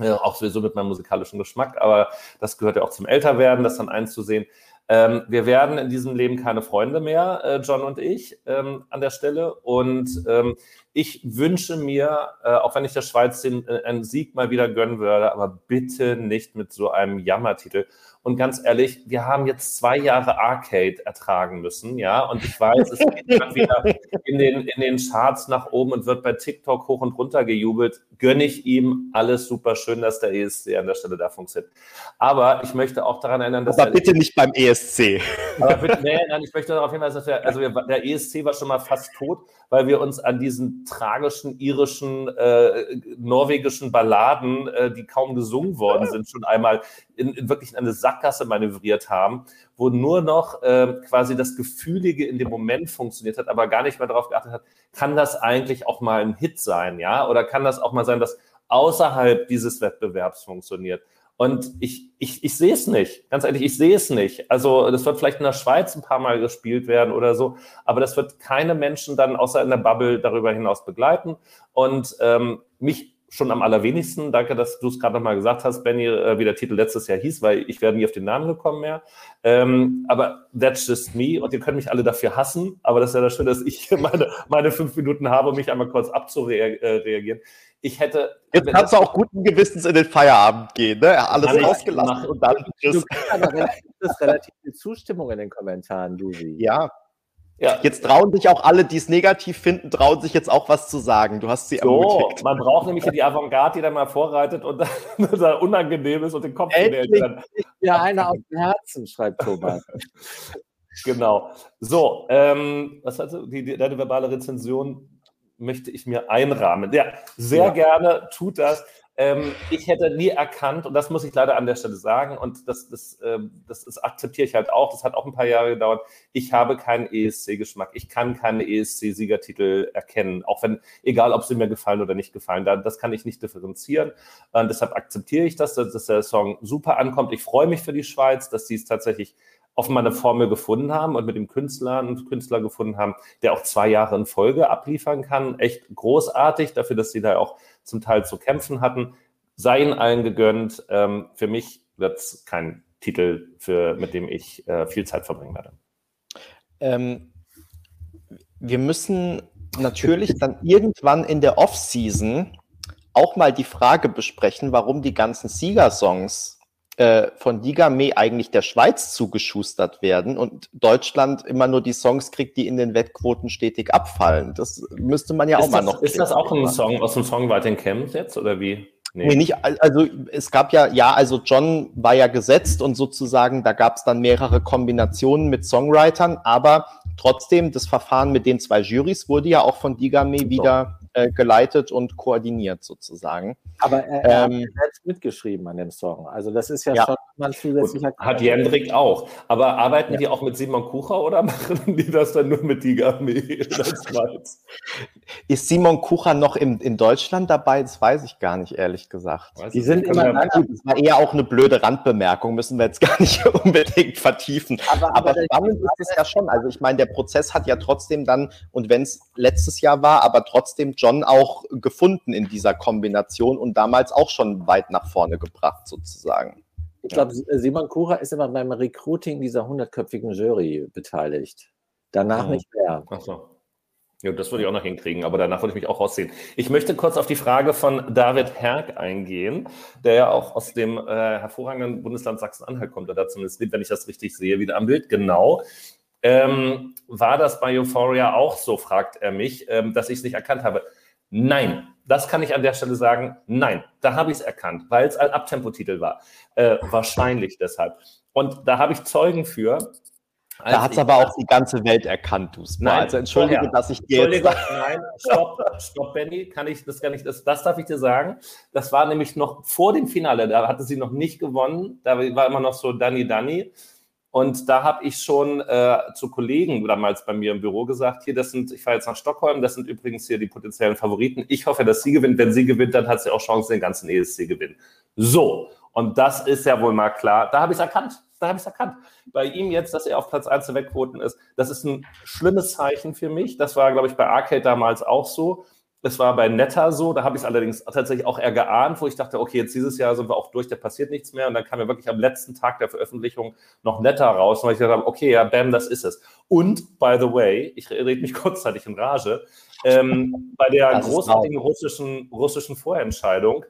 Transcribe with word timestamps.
Äh, 0.00 0.10
auch 0.10 0.34
sowieso 0.34 0.60
mit 0.60 0.74
meinem 0.74 0.88
musikalischen 0.88 1.38
Geschmack, 1.38 1.80
aber 1.80 2.08
das 2.40 2.58
gehört 2.58 2.74
ja 2.74 2.82
auch 2.82 2.90
zum 2.90 3.06
Älterwerden, 3.06 3.62
das 3.62 3.76
dann 3.76 3.88
einzusehen. 3.88 4.46
Ähm, 4.88 5.22
wir 5.28 5.46
werden 5.46 5.78
in 5.78 5.88
diesem 5.88 6.14
Leben 6.14 6.36
keine 6.36 6.60
Freunde 6.60 7.00
mehr, 7.00 7.40
äh, 7.42 7.56
John 7.56 7.82
und 7.82 7.98
ich, 7.98 8.38
ähm, 8.44 8.84
an 8.90 9.00
der 9.00 9.10
Stelle. 9.10 9.54
Und 9.54 10.24
ähm, 10.28 10.56
ich 10.92 11.22
wünsche 11.24 11.76
mir, 11.76 12.28
äh, 12.44 12.54
auch 12.54 12.74
wenn 12.74 12.84
ich 12.84 12.92
der 12.92 13.02
Schweiz 13.02 13.40
den, 13.40 13.66
äh, 13.66 13.82
einen 13.84 14.04
Sieg 14.04 14.34
mal 14.34 14.50
wieder 14.50 14.68
gönnen 14.68 14.98
würde, 14.98 15.32
aber 15.32 15.48
bitte 15.66 16.16
nicht 16.16 16.54
mit 16.54 16.72
so 16.72 16.90
einem 16.90 17.18
Jammertitel. 17.18 17.86
Und 18.24 18.36
ganz 18.36 18.62
ehrlich, 18.64 19.02
wir 19.04 19.26
haben 19.26 19.46
jetzt 19.46 19.76
zwei 19.76 19.98
Jahre 19.98 20.38
Arcade 20.38 21.04
ertragen 21.04 21.60
müssen, 21.60 21.98
ja. 21.98 22.24
Und 22.24 22.42
ich 22.42 22.58
weiß, 22.58 22.90
es 22.90 22.98
geht 22.98 23.38
dann 23.38 23.54
wieder 23.54 23.84
in 24.24 24.38
den, 24.38 24.62
in 24.62 24.80
den 24.80 24.96
Charts 24.96 25.48
nach 25.48 25.72
oben 25.72 25.92
und 25.92 26.06
wird 26.06 26.22
bei 26.22 26.32
TikTok 26.32 26.88
hoch 26.88 27.02
und 27.02 27.18
runter 27.18 27.44
gejubelt. 27.44 28.00
Gönne 28.18 28.44
ich 28.44 28.64
ihm 28.64 29.10
alles 29.12 29.46
super 29.46 29.76
schön, 29.76 30.00
dass 30.00 30.20
der 30.20 30.32
ESC 30.32 30.74
an 30.74 30.86
der 30.86 30.94
Stelle 30.94 31.18
da 31.18 31.28
funktioniert. 31.28 31.70
Aber 32.18 32.62
ich 32.64 32.72
möchte 32.72 33.04
auch 33.04 33.20
daran 33.20 33.42
erinnern, 33.42 33.66
dass. 33.66 33.78
Aber 33.78 33.90
bitte 33.90 34.14
nicht 34.14 34.34
beim 34.34 34.52
ESC. 34.54 35.20
Aber 35.60 35.76
bitte, 35.76 35.98
nee, 36.02 36.18
nein, 36.26 36.42
ich 36.42 36.54
möchte 36.54 36.72
darauf 36.72 36.92
hinweisen, 36.92 37.16
dass 37.16 37.26
wir, 37.26 37.44
also 37.44 37.60
wir, 37.60 37.68
der 37.68 38.06
ESC 38.06 38.42
war 38.42 38.54
schon 38.54 38.68
mal 38.68 38.78
fast 38.78 39.12
tot, 39.18 39.40
weil 39.68 39.86
wir 39.86 40.00
uns 40.00 40.18
an 40.18 40.38
diesen 40.38 40.86
tragischen 40.86 41.58
irischen, 41.58 42.28
äh, 42.38 42.86
norwegischen 43.18 43.92
Balladen, 43.92 44.66
äh, 44.68 44.90
die 44.90 45.04
kaum 45.04 45.34
gesungen 45.34 45.78
worden 45.78 46.08
sind, 46.10 46.26
schon 46.28 46.44
einmal 46.44 46.80
in, 47.16 47.34
in 47.34 47.48
wirklich 47.48 47.72
in 47.72 47.76
eine 47.76 47.92
Sackgasse 47.92 48.44
manövriert 48.44 49.10
haben, 49.10 49.44
wo 49.76 49.88
nur 49.88 50.20
noch 50.20 50.62
äh, 50.62 50.94
quasi 51.08 51.36
das 51.36 51.56
Gefühlige 51.56 52.26
in 52.26 52.38
dem 52.38 52.48
Moment 52.48 52.90
funktioniert 52.90 53.38
hat, 53.38 53.48
aber 53.48 53.68
gar 53.68 53.82
nicht 53.82 53.98
mehr 53.98 54.08
darauf 54.08 54.28
geachtet 54.28 54.52
hat, 54.52 54.62
kann 54.92 55.16
das 55.16 55.36
eigentlich 55.36 55.86
auch 55.86 56.00
mal 56.00 56.20
ein 56.20 56.34
Hit 56.34 56.60
sein, 56.60 56.98
ja? 56.98 57.28
Oder 57.28 57.44
kann 57.44 57.64
das 57.64 57.78
auch 57.78 57.92
mal 57.92 58.04
sein, 58.04 58.20
dass 58.20 58.38
außerhalb 58.68 59.48
dieses 59.48 59.80
Wettbewerbs 59.80 60.44
funktioniert? 60.44 61.02
Und 61.36 61.72
ich, 61.80 62.10
ich, 62.18 62.44
ich 62.44 62.56
sehe 62.56 62.72
es 62.72 62.86
nicht. 62.86 63.28
Ganz 63.28 63.42
ehrlich, 63.42 63.62
ich 63.62 63.76
sehe 63.76 63.96
es 63.96 64.08
nicht. 64.08 64.50
Also 64.52 64.90
das 64.92 65.04
wird 65.04 65.18
vielleicht 65.18 65.38
in 65.38 65.44
der 65.44 65.52
Schweiz 65.52 65.96
ein 65.96 66.02
paar 66.02 66.20
Mal 66.20 66.38
gespielt 66.38 66.86
werden 66.86 67.12
oder 67.12 67.34
so, 67.34 67.56
aber 67.84 68.00
das 68.00 68.16
wird 68.16 68.38
keine 68.38 68.74
Menschen 68.74 69.16
dann 69.16 69.34
außer 69.34 69.60
in 69.60 69.70
der 69.70 69.78
Bubble 69.78 70.20
darüber 70.20 70.52
hinaus 70.52 70.84
begleiten. 70.84 71.36
Und 71.72 72.14
ähm, 72.20 72.60
mich 72.78 73.13
schon 73.34 73.50
am 73.50 73.62
allerwenigsten. 73.62 74.30
Danke, 74.30 74.54
dass 74.54 74.78
du 74.78 74.88
es 74.88 75.00
gerade 75.00 75.14
nochmal 75.14 75.34
gesagt 75.34 75.64
hast, 75.64 75.82
Benny, 75.82 76.06
äh, 76.06 76.38
wie 76.38 76.44
der 76.44 76.54
Titel 76.54 76.74
letztes 76.74 77.08
Jahr 77.08 77.18
hieß, 77.18 77.42
weil 77.42 77.68
ich 77.68 77.80
wäre 77.80 77.92
nie 77.92 78.04
auf 78.04 78.12
den 78.12 78.24
Namen 78.24 78.46
gekommen 78.46 78.80
mehr. 78.80 79.02
Ähm, 79.42 80.06
aber 80.08 80.46
that's 80.58 80.86
just 80.86 81.14
me 81.14 81.42
und 81.42 81.52
ihr 81.52 81.60
könnt 81.60 81.76
mich 81.76 81.90
alle 81.90 82.04
dafür 82.04 82.36
hassen, 82.36 82.78
aber 82.82 83.00
das 83.00 83.10
ist 83.10 83.14
ja 83.16 83.20
das 83.22 83.34
Schöne, 83.34 83.50
dass 83.50 83.62
ich 83.62 83.90
meine, 83.90 84.30
meine 84.48 84.70
fünf 84.70 84.94
Minuten 84.96 85.28
habe, 85.28 85.48
um 85.48 85.56
mich 85.56 85.70
einmal 85.70 85.88
kurz 85.88 86.08
abzureagieren. 86.08 87.40
Ich 87.80 88.00
hätte. 88.00 88.30
Jetzt 88.54 88.66
kannst 88.68 88.92
du 88.94 88.96
auch 88.96 89.12
guten 89.12 89.44
Gewissens 89.44 89.84
in 89.84 89.94
den 89.94 90.06
Feierabend 90.06 90.74
gehen, 90.74 91.00
ne? 91.00 91.28
Alles 91.28 91.62
ausgelassen 91.62 92.26
und 92.30 92.42
dann. 92.42 92.56
Du 92.80 93.02
kriegst 93.02 94.20
relativ 94.22 94.54
viel 94.62 94.72
Zustimmung 94.72 95.30
in 95.32 95.38
den 95.38 95.50
Kommentaren, 95.50 96.16
Lucy. 96.16 96.56
Ja, 96.58 96.90
ja. 97.58 97.78
Jetzt 97.82 98.02
trauen 98.02 98.32
sich 98.32 98.48
auch 98.48 98.64
alle, 98.64 98.84
die 98.84 98.96
es 98.96 99.08
negativ 99.08 99.58
finden, 99.58 99.90
trauen 99.90 100.20
sich 100.20 100.34
jetzt 100.34 100.50
auch 100.50 100.68
was 100.68 100.88
zu 100.88 100.98
sagen. 100.98 101.38
Du 101.38 101.48
hast 101.48 101.68
sie 101.68 101.78
so, 101.78 102.02
ermutigt. 102.02 102.42
Man 102.42 102.58
braucht 102.58 102.86
nämlich 102.86 103.04
die 103.04 103.22
Avantgarde, 103.22 103.78
die 103.78 103.82
dann 103.82 103.92
mal 103.92 104.06
vorreitet 104.06 104.64
und 104.64 104.78
dann 104.78 104.88
unangenehm 105.60 106.24
ist 106.24 106.34
und 106.34 106.42
den 106.42 106.54
Kopf 106.54 106.72
Endlich 106.74 107.22
Ja, 107.80 107.96
einer 108.02 108.30
aus 108.30 108.38
dem 108.50 108.58
Herzen, 108.58 109.06
schreibt 109.06 109.40
Thomas. 109.40 109.86
genau. 111.04 111.50
So, 111.78 112.26
ähm, 112.28 113.00
was 113.04 113.20
hast 113.20 113.32
du? 113.32 113.46
Die, 113.46 113.64
die, 113.64 113.76
deine 113.76 113.96
verbale 113.98 114.30
Rezension 114.30 115.20
möchte 115.56 115.92
ich 115.92 116.06
mir 116.06 116.28
einrahmen. 116.30 116.92
Ja, 116.92 117.12
sehr 117.36 117.66
ja. 117.66 117.70
gerne 117.70 118.28
tut 118.32 118.58
das. 118.58 118.84
Ähm, 119.16 119.54
ich 119.70 119.86
hätte 119.86 120.10
nie 120.10 120.28
erkannt, 120.28 120.86
und 120.86 120.94
das 120.94 121.08
muss 121.08 121.22
ich 121.22 121.32
leider 121.32 121.56
an 121.56 121.66
der 121.66 121.76
Stelle 121.76 121.94
sagen, 121.94 122.36
und 122.36 122.66
das, 122.66 122.88
das, 122.88 123.18
ähm, 123.22 123.62
das, 123.68 123.84
das 123.84 123.98
akzeptiere 123.98 124.46
ich 124.46 124.56
halt 124.56 124.72
auch, 124.72 124.90
das 124.90 125.04
hat 125.04 125.14
auch 125.14 125.24
ein 125.24 125.32
paar 125.32 125.46
Jahre 125.46 125.70
gedauert, 125.70 126.02
ich 126.32 126.52
habe 126.52 126.76
keinen 126.76 127.06
ESC-Geschmack. 127.06 127.90
Ich 127.94 128.08
kann 128.08 128.36
keine 128.36 128.66
ESC-Siegertitel 128.68 129.90
erkennen, 129.94 130.44
auch 130.44 130.64
wenn, 130.64 130.80
egal 131.04 131.32
ob 131.32 131.44
sie 131.44 131.54
mir 131.54 131.68
gefallen 131.68 132.02
oder 132.02 132.14
nicht 132.14 132.32
gefallen, 132.32 132.64
das 132.64 132.98
kann 132.98 133.12
ich 133.12 133.24
nicht 133.24 133.40
differenzieren. 133.40 134.10
Und 134.52 134.68
deshalb 134.68 134.92
akzeptiere 134.96 135.44
ich 135.44 135.54
das, 135.54 135.74
dass 135.74 136.06
der 136.06 136.22
Song 136.22 136.58
super 136.60 136.98
ankommt. 136.98 137.32
Ich 137.32 137.42
freue 137.42 137.68
mich 137.68 137.82
für 137.82 137.92
die 137.92 138.04
Schweiz, 138.04 138.50
dass 138.50 138.66
sie 138.66 138.74
es 138.74 138.84
tatsächlich 138.84 139.36
offenbar 139.76 140.04
eine 140.04 140.12
Formel 140.12 140.48
gefunden 140.48 140.92
haben 140.92 141.16
und 141.16 141.26
mit 141.26 141.36
dem 141.36 141.48
Künstler 141.48 141.98
einen 141.98 142.24
Künstler 142.26 142.60
gefunden 142.60 142.96
haben, 142.96 143.14
der 143.42 143.52
auch 143.52 143.62
zwei 143.62 143.88
Jahre 143.88 144.16
in 144.16 144.26
Folge 144.26 144.70
abliefern 144.70 145.22
kann. 145.22 145.58
Echt 145.58 145.82
großartig 145.94 146.74
dafür, 146.74 146.96
dass 146.96 147.10
sie 147.10 147.20
da 147.20 147.38
auch 147.38 147.56
zum 147.84 148.00
Teil 148.00 148.24
zu 148.24 148.38
kämpfen 148.38 148.80
hatten. 148.80 149.14
Sei 149.56 149.82
ihnen 149.82 149.92
allen 149.92 150.24
gegönnt. 150.24 150.84
Ähm, 150.88 151.28
für 151.34 151.46
mich 151.46 151.82
wird 151.96 152.18
es 152.18 152.44
kein 152.44 152.82
Titel, 153.00 153.54
für, 153.58 153.94
mit 153.94 154.14
dem 154.14 154.28
ich 154.28 154.66
äh, 154.66 154.86
viel 154.86 155.04
Zeit 155.04 155.26
verbringen 155.26 155.54
werde. 155.54 155.72
Ähm, 156.80 157.32
wir 158.58 158.78
müssen 158.78 159.42
natürlich 159.78 160.38
dann 160.38 160.58
irgendwann 160.62 161.24
in 161.24 161.40
der 161.40 161.58
Off-Season 161.58 162.58
auch 163.12 163.36
mal 163.36 163.52
die 163.52 163.64
Frage 163.64 164.08
besprechen, 164.08 164.72
warum 164.72 165.02
die 165.02 165.14
ganzen 165.14 165.48
Siegersongs 165.48 166.53
äh, 166.96 167.28
von 167.36 167.60
Digame 167.60 168.16
eigentlich 168.16 168.50
der 168.50 168.62
Schweiz 168.62 169.14
zugeschustert 169.14 170.02
werden 170.02 170.38
und 170.38 170.68
Deutschland 170.72 171.44
immer 171.44 171.66
nur 171.66 171.80
die 171.80 171.92
Songs 171.92 172.30
kriegt, 172.30 172.56
die 172.56 172.66
in 172.66 172.76
den 172.76 172.94
Wettquoten 172.94 173.48
stetig 173.48 173.92
abfallen. 173.92 174.54
Das 174.54 174.82
müsste 174.96 175.34
man 175.34 175.48
ja 175.48 175.58
ist 175.58 175.66
auch 175.66 175.70
mal 175.70 175.84
das, 175.84 175.94
noch. 175.94 176.02
Ist 176.02 176.18
das 176.18 176.32
auch 176.32 176.52
ein 176.52 176.68
Song 176.68 177.00
aus 177.02 177.14
dem 177.14 177.24
Songwriting 177.24 177.76
Camp 177.76 178.14
jetzt 178.14 178.36
oder 178.36 178.60
wie? 178.60 178.86
Nee. 179.16 179.28
nee. 179.28 179.36
nicht, 179.36 179.54
also 179.62 180.06
es 180.32 180.50
gab 180.50 180.72
ja, 180.72 180.88
ja, 180.88 181.12
also 181.12 181.40
John 181.44 181.90
war 181.94 182.14
ja 182.14 182.26
gesetzt 182.26 182.82
und 182.82 182.96
sozusagen, 182.96 183.62
da 183.62 183.72
gab 183.72 183.96
es 183.96 184.04
dann 184.04 184.20
mehrere 184.20 184.60
Kombinationen 184.60 185.48
mit 185.48 185.64
Songwritern, 185.64 186.38
aber 186.42 186.86
trotzdem, 187.16 187.70
das 187.70 187.86
Verfahren 187.86 188.32
mit 188.32 188.44
den 188.44 188.58
zwei 188.58 188.80
Jurys 188.80 189.28
wurde 189.28 189.48
ja 189.48 189.60
auch 189.60 189.76
von 189.76 189.96
Digame 189.96 190.50
wieder 190.50 190.98
äh, 191.14 191.30
geleitet 191.30 191.92
und 191.92 192.16
koordiniert 192.16 192.84
sozusagen. 192.84 193.56
Aber 193.80 194.04
er, 194.04 194.24
er 194.24 194.44
ähm, 194.46 194.62
hat 194.62 194.72
selbst 194.80 195.06
mitgeschrieben 195.06 195.66
an 195.68 195.76
dem 195.76 195.90
Song. 195.90 196.26
Also 196.28 196.50
das 196.50 196.70
ist 196.70 196.84
ja, 196.84 196.94
ja. 196.94 197.04
schon 197.06 197.16
mal 197.36 197.52
zusätzlicher. 197.52 198.12
Hat 198.18 198.40
Jendrik 198.40 198.92
auch. 198.92 199.28
Aber 199.48 199.78
arbeiten 199.78 200.14
ja. 200.14 200.18
die 200.18 200.28
auch 200.28 200.42
mit 200.42 200.56
Simon 200.56 200.84
Kucher 200.84 201.22
oder 201.22 201.42
machen 201.44 201.96
die 201.96 202.10
das 202.10 202.32
dann 202.32 202.48
nur 202.48 202.62
mit 202.62 202.82
Schweiz? 202.84 204.62
Ist 205.48 205.68
Simon 205.68 206.00
Kucher 206.00 206.34
noch 206.34 206.56
im, 206.56 206.80
in 206.80 206.96
Deutschland 206.96 207.48
dabei? 207.50 207.82
Das 207.82 208.00
weiß 208.00 208.24
ich 208.24 208.38
gar 208.38 208.56
nicht, 208.56 208.72
ehrlich 208.72 209.08
gesagt. 209.08 209.52
Weiß 209.56 209.72
die 209.72 209.80
sind 209.80 210.04
immer 210.04 210.24
ja, 210.24 210.46
gut, 210.46 210.66
das 210.68 210.84
war 210.84 210.96
eher 210.96 211.16
auch 211.16 211.32
eine 211.32 211.44
blöde 211.44 211.82
Randbemerkung, 211.82 212.54
müssen 212.54 212.78
wir 212.78 212.86
jetzt 212.86 213.00
gar 213.00 213.20
nicht 213.20 213.44
unbedingt 213.64 214.18
vertiefen. 214.18 214.80
Aber, 214.92 215.16
aber, 215.16 215.30
aber 215.30 215.44
spannend 215.44 215.80
ist 215.80 216.10
es 216.10 216.16
ja 216.16 216.24
schon. 216.24 216.48
Also 216.48 216.68
ich 216.68 216.80
meine, 216.80 216.98
der 216.98 217.06
Prozess 217.06 217.54
hat 217.54 217.66
ja 217.66 217.76
trotzdem 217.76 218.24
dann, 218.24 218.50
und 218.72 218.88
wenn 218.88 219.02
es 219.02 219.20
letztes 219.36 219.80
Jahr 219.80 220.02
war, 220.02 220.22
aber 220.22 220.44
trotzdem 220.44 220.94
John 221.04 221.22
auch 221.22 221.64
gefunden 221.70 222.32
in 222.32 222.48
dieser 222.48 222.72
Kombination 222.72 223.58
und 223.58 223.74
damals 223.74 224.10
auch 224.10 224.30
schon 224.30 224.66
weit 224.66 224.88
nach 224.88 225.06
vorne 225.06 225.36
gebracht, 225.38 225.86
sozusagen. 225.86 226.64
Ich 227.02 227.12
glaube, 227.12 227.34
Simon 227.34 227.88
Kura 227.90 228.14
ist 228.14 228.32
immer 228.32 228.48
beim 228.48 228.72
Recruiting 228.72 229.42
dieser 229.42 229.68
hundertköpfigen 229.68 230.32
Jury 230.32 230.88
beteiligt. 230.94 231.70
Danach 232.10 232.46
mhm. 232.46 232.52
nicht 232.52 232.66
mehr. 232.74 233.04
Ach 233.10 233.20
so. 233.20 233.50
Ja, 234.22 234.32
das 234.32 234.50
würde 234.50 234.62
ich 234.62 234.68
auch 234.68 234.72
noch 234.72 234.82
hinkriegen, 234.82 235.22
aber 235.22 235.36
danach 235.36 235.60
würde 235.60 235.72
ich 235.72 235.82
mich 235.82 235.86
auch 235.86 236.00
rausziehen. 236.00 236.30
Ich 236.56 236.70
möchte 236.70 236.94
kurz 236.94 237.18
auf 237.18 237.26
die 237.26 237.36
Frage 237.36 237.74
von 237.74 238.14
David 238.14 238.58
Herg 238.58 238.96
eingehen, 238.96 239.68
der 240.02 240.14
ja 240.14 240.30
auch 240.30 240.56
aus 240.56 240.72
dem 240.72 240.96
äh, 240.96 241.02
hervorragenden 241.02 242.02
Bundesland 242.02 242.40
Sachsen-Anhalt 242.40 242.90
kommt, 242.90 243.10
oder 243.10 243.28
zumindest, 243.28 243.60
wenn 243.60 243.82
ich 243.82 243.88
das 243.88 244.08
richtig 244.08 244.34
sehe, 244.34 244.58
wieder 244.58 244.78
am 244.78 244.86
Bild. 244.86 245.10
Genau. 245.10 245.60
Ähm, 246.22 246.94
war 247.06 247.36
das 247.36 247.60
bei 247.60 247.78
Euphoria 247.78 248.32
auch 248.32 248.56
so, 248.56 248.78
fragt 248.78 249.16
er 249.16 249.30
mich, 249.30 249.66
ähm, 249.68 249.92
dass 249.92 250.08
ich 250.08 250.16
es 250.16 250.24
nicht 250.24 250.32
erkannt 250.32 250.62
habe. 250.62 250.82
Nein, 251.36 251.88
das 252.06 252.28
kann 252.28 252.44
ich 252.44 252.54
an 252.54 252.62
der 252.62 252.74
Stelle 252.74 252.94
sagen. 252.94 253.36
Nein, 253.48 253.82
da 254.00 254.14
habe 254.14 254.30
ich 254.30 254.38
es 254.38 254.44
erkannt, 254.44 254.84
weil 254.88 255.08
es 255.08 255.16
ein 255.16 255.30
Abtempotitel 255.30 255.98
war. 255.98 256.20
Äh, 256.54 256.76
wahrscheinlich 256.82 257.58
deshalb. 257.58 257.98
Und 258.32 258.60
da 258.68 258.78
habe 258.78 258.92
ich 258.92 259.02
Zeugen 259.02 259.44
für. 259.44 259.78
Da 260.64 260.80
hat 260.80 260.92
es 260.92 260.98
aber 260.98 261.16
auch 261.16 261.34
die 261.36 261.44
ganze 261.46 261.82
Welt 261.84 262.06
erkannt, 262.06 262.56
du 262.56 262.62
Nein, 262.78 263.00
also 263.00 263.16
entschuldige, 263.16 263.56
vorher. 263.56 263.72
dass 263.72 263.90
ich 263.90 264.00
dir 264.02 264.30
jetzt... 264.30 264.44
Nein, 264.44 265.00
stopp, 265.18 265.58
stopp, 265.80 266.14
Benny, 266.14 266.48
kann 266.48 266.68
ich 266.68 266.84
das 266.84 267.00
gar 267.00 267.10
nicht, 267.10 267.26
das, 267.26 267.42
das 267.42 267.64
darf 267.64 267.78
ich 267.78 267.86
dir 267.86 267.98
sagen. 267.98 268.38
Das 268.72 268.92
war 268.92 269.04
nämlich 269.06 269.34
noch 269.34 269.64
vor 269.64 269.92
dem 269.92 270.06
Finale, 270.06 270.46
da 270.46 270.68
hatte 270.68 270.84
sie 270.84 270.96
noch 270.96 271.10
nicht 271.10 271.40
gewonnen, 271.40 271.98
da 272.04 272.16
war 272.16 272.46
immer 272.46 272.60
noch 272.60 272.74
so 272.74 272.92
Danny 272.92 273.26
Danny. 273.26 273.72
Und 274.34 274.68
da 274.68 274.82
habe 274.82 275.04
ich 275.04 275.18
schon 275.18 275.60
äh, 275.60 275.98
zu 276.16 276.28
Kollegen 276.28 276.84
damals 276.88 277.24
bei 277.24 277.32
mir 277.32 277.52
im 277.52 277.60
Büro 277.60 277.84
gesagt, 277.84 278.24
hier, 278.24 278.34
das 278.34 278.50
sind, 278.50 278.72
ich 278.72 278.82
fahre 278.82 278.96
jetzt 278.96 279.06
nach 279.06 279.14
Stockholm, 279.14 279.62
das 279.62 279.74
sind 279.74 279.88
übrigens 279.88 280.26
hier 280.26 280.38
die 280.38 280.48
potenziellen 280.48 280.96
Favoriten. 280.96 281.44
Ich 281.46 281.66
hoffe, 281.66 281.84
dass 281.84 282.02
sie 282.02 282.10
gewinnt. 282.10 282.36
Wenn 282.36 282.52
sie 282.52 282.64
gewinnt, 282.64 282.96
dann 282.96 283.06
hat 283.06 283.22
sie 283.22 283.30
auch 283.30 283.40
Chancen, 283.40 283.74
den 283.74 283.80
ganzen 283.80 284.08
ESC 284.08 284.48
gewinnen. 284.48 284.74
So, 285.14 285.70
und 285.92 286.18
das 286.18 286.48
ist 286.48 286.66
ja 286.66 286.82
wohl 286.82 286.92
mal 286.92 287.10
klar. 287.10 287.48
Da 287.52 287.60
habe 287.60 287.74
ich 287.74 287.78
es 287.78 287.80
erkannt. 287.80 288.24
Da 288.40 288.48
habe 288.48 288.56
ich 288.56 288.62
es 288.62 288.66
erkannt. 288.66 288.96
Bei 289.26 289.44
ihm 289.44 289.70
jetzt, 289.70 289.94
dass 289.94 290.04
er 290.04 290.18
auf 290.18 290.30
Platz 290.30 290.48
1 290.48 290.66
der 290.66 290.74
Wegquoten 290.74 291.20
ist, 291.20 291.38
das 291.54 291.70
ist 291.70 291.84
ein 291.84 292.04
schlimmes 292.24 292.72
Zeichen 292.72 293.14
für 293.14 293.28
mich. 293.28 293.56
Das 293.56 293.76
war, 293.76 293.92
glaube 293.92 294.08
ich, 294.08 294.14
bei 294.14 294.26
Arcade 294.26 294.62
damals 294.62 295.04
auch 295.04 295.26
so. 295.26 295.64
Es 296.04 296.18
war 296.18 296.36
bei 296.36 296.48
Netta 296.48 296.92
so, 296.92 297.12
da 297.12 297.24
habe 297.24 297.36
ich 297.36 297.42
es 297.42 297.46
allerdings 297.46 297.82
tatsächlich 297.82 298.26
auch 298.26 298.38
eher 298.38 298.52
geahnt, 298.52 299.00
wo 299.00 299.06
ich 299.06 299.16
dachte, 299.16 299.40
okay, 299.40 299.58
jetzt 299.58 299.74
dieses 299.74 299.96
Jahr 299.98 300.14
sind 300.14 300.28
wir 300.28 300.36
auch 300.36 300.50
durch, 300.50 300.68
da 300.68 300.76
passiert 300.76 301.10
nichts 301.10 301.32
mehr. 301.32 301.48
Und 301.48 301.54
dann 301.54 301.64
kam 301.64 301.80
ja 301.80 301.88
wirklich 301.88 302.08
am 302.08 302.18
letzten 302.18 302.54
Tag 302.54 302.78
der 302.78 302.88
Veröffentlichung 302.88 303.54
noch 303.82 304.00
Netta 304.00 304.30
raus, 304.30 304.62
und 304.62 304.70
ich 304.70 304.78
dachte, 304.78 305.06
okay, 305.06 305.30
ja, 305.30 305.44
bam, 305.44 305.72
das 305.72 305.86
ist 305.86 306.04
es. 306.04 306.20
Und, 306.48 306.98
by 306.98 307.16
the 307.18 307.32
way, 307.32 307.72
ich 307.74 307.90
rede 307.90 308.20
mich 308.20 308.34
kurzzeitig 308.34 308.86
in 308.86 308.98
Rage, 308.98 309.44
ähm, 309.84 310.54
bei 310.56 310.68
der 310.68 310.92
das 310.92 311.06
großartigen 311.06 311.58
russischen, 311.58 312.28
russischen 312.30 312.76
Vorentscheidung, 312.76 313.64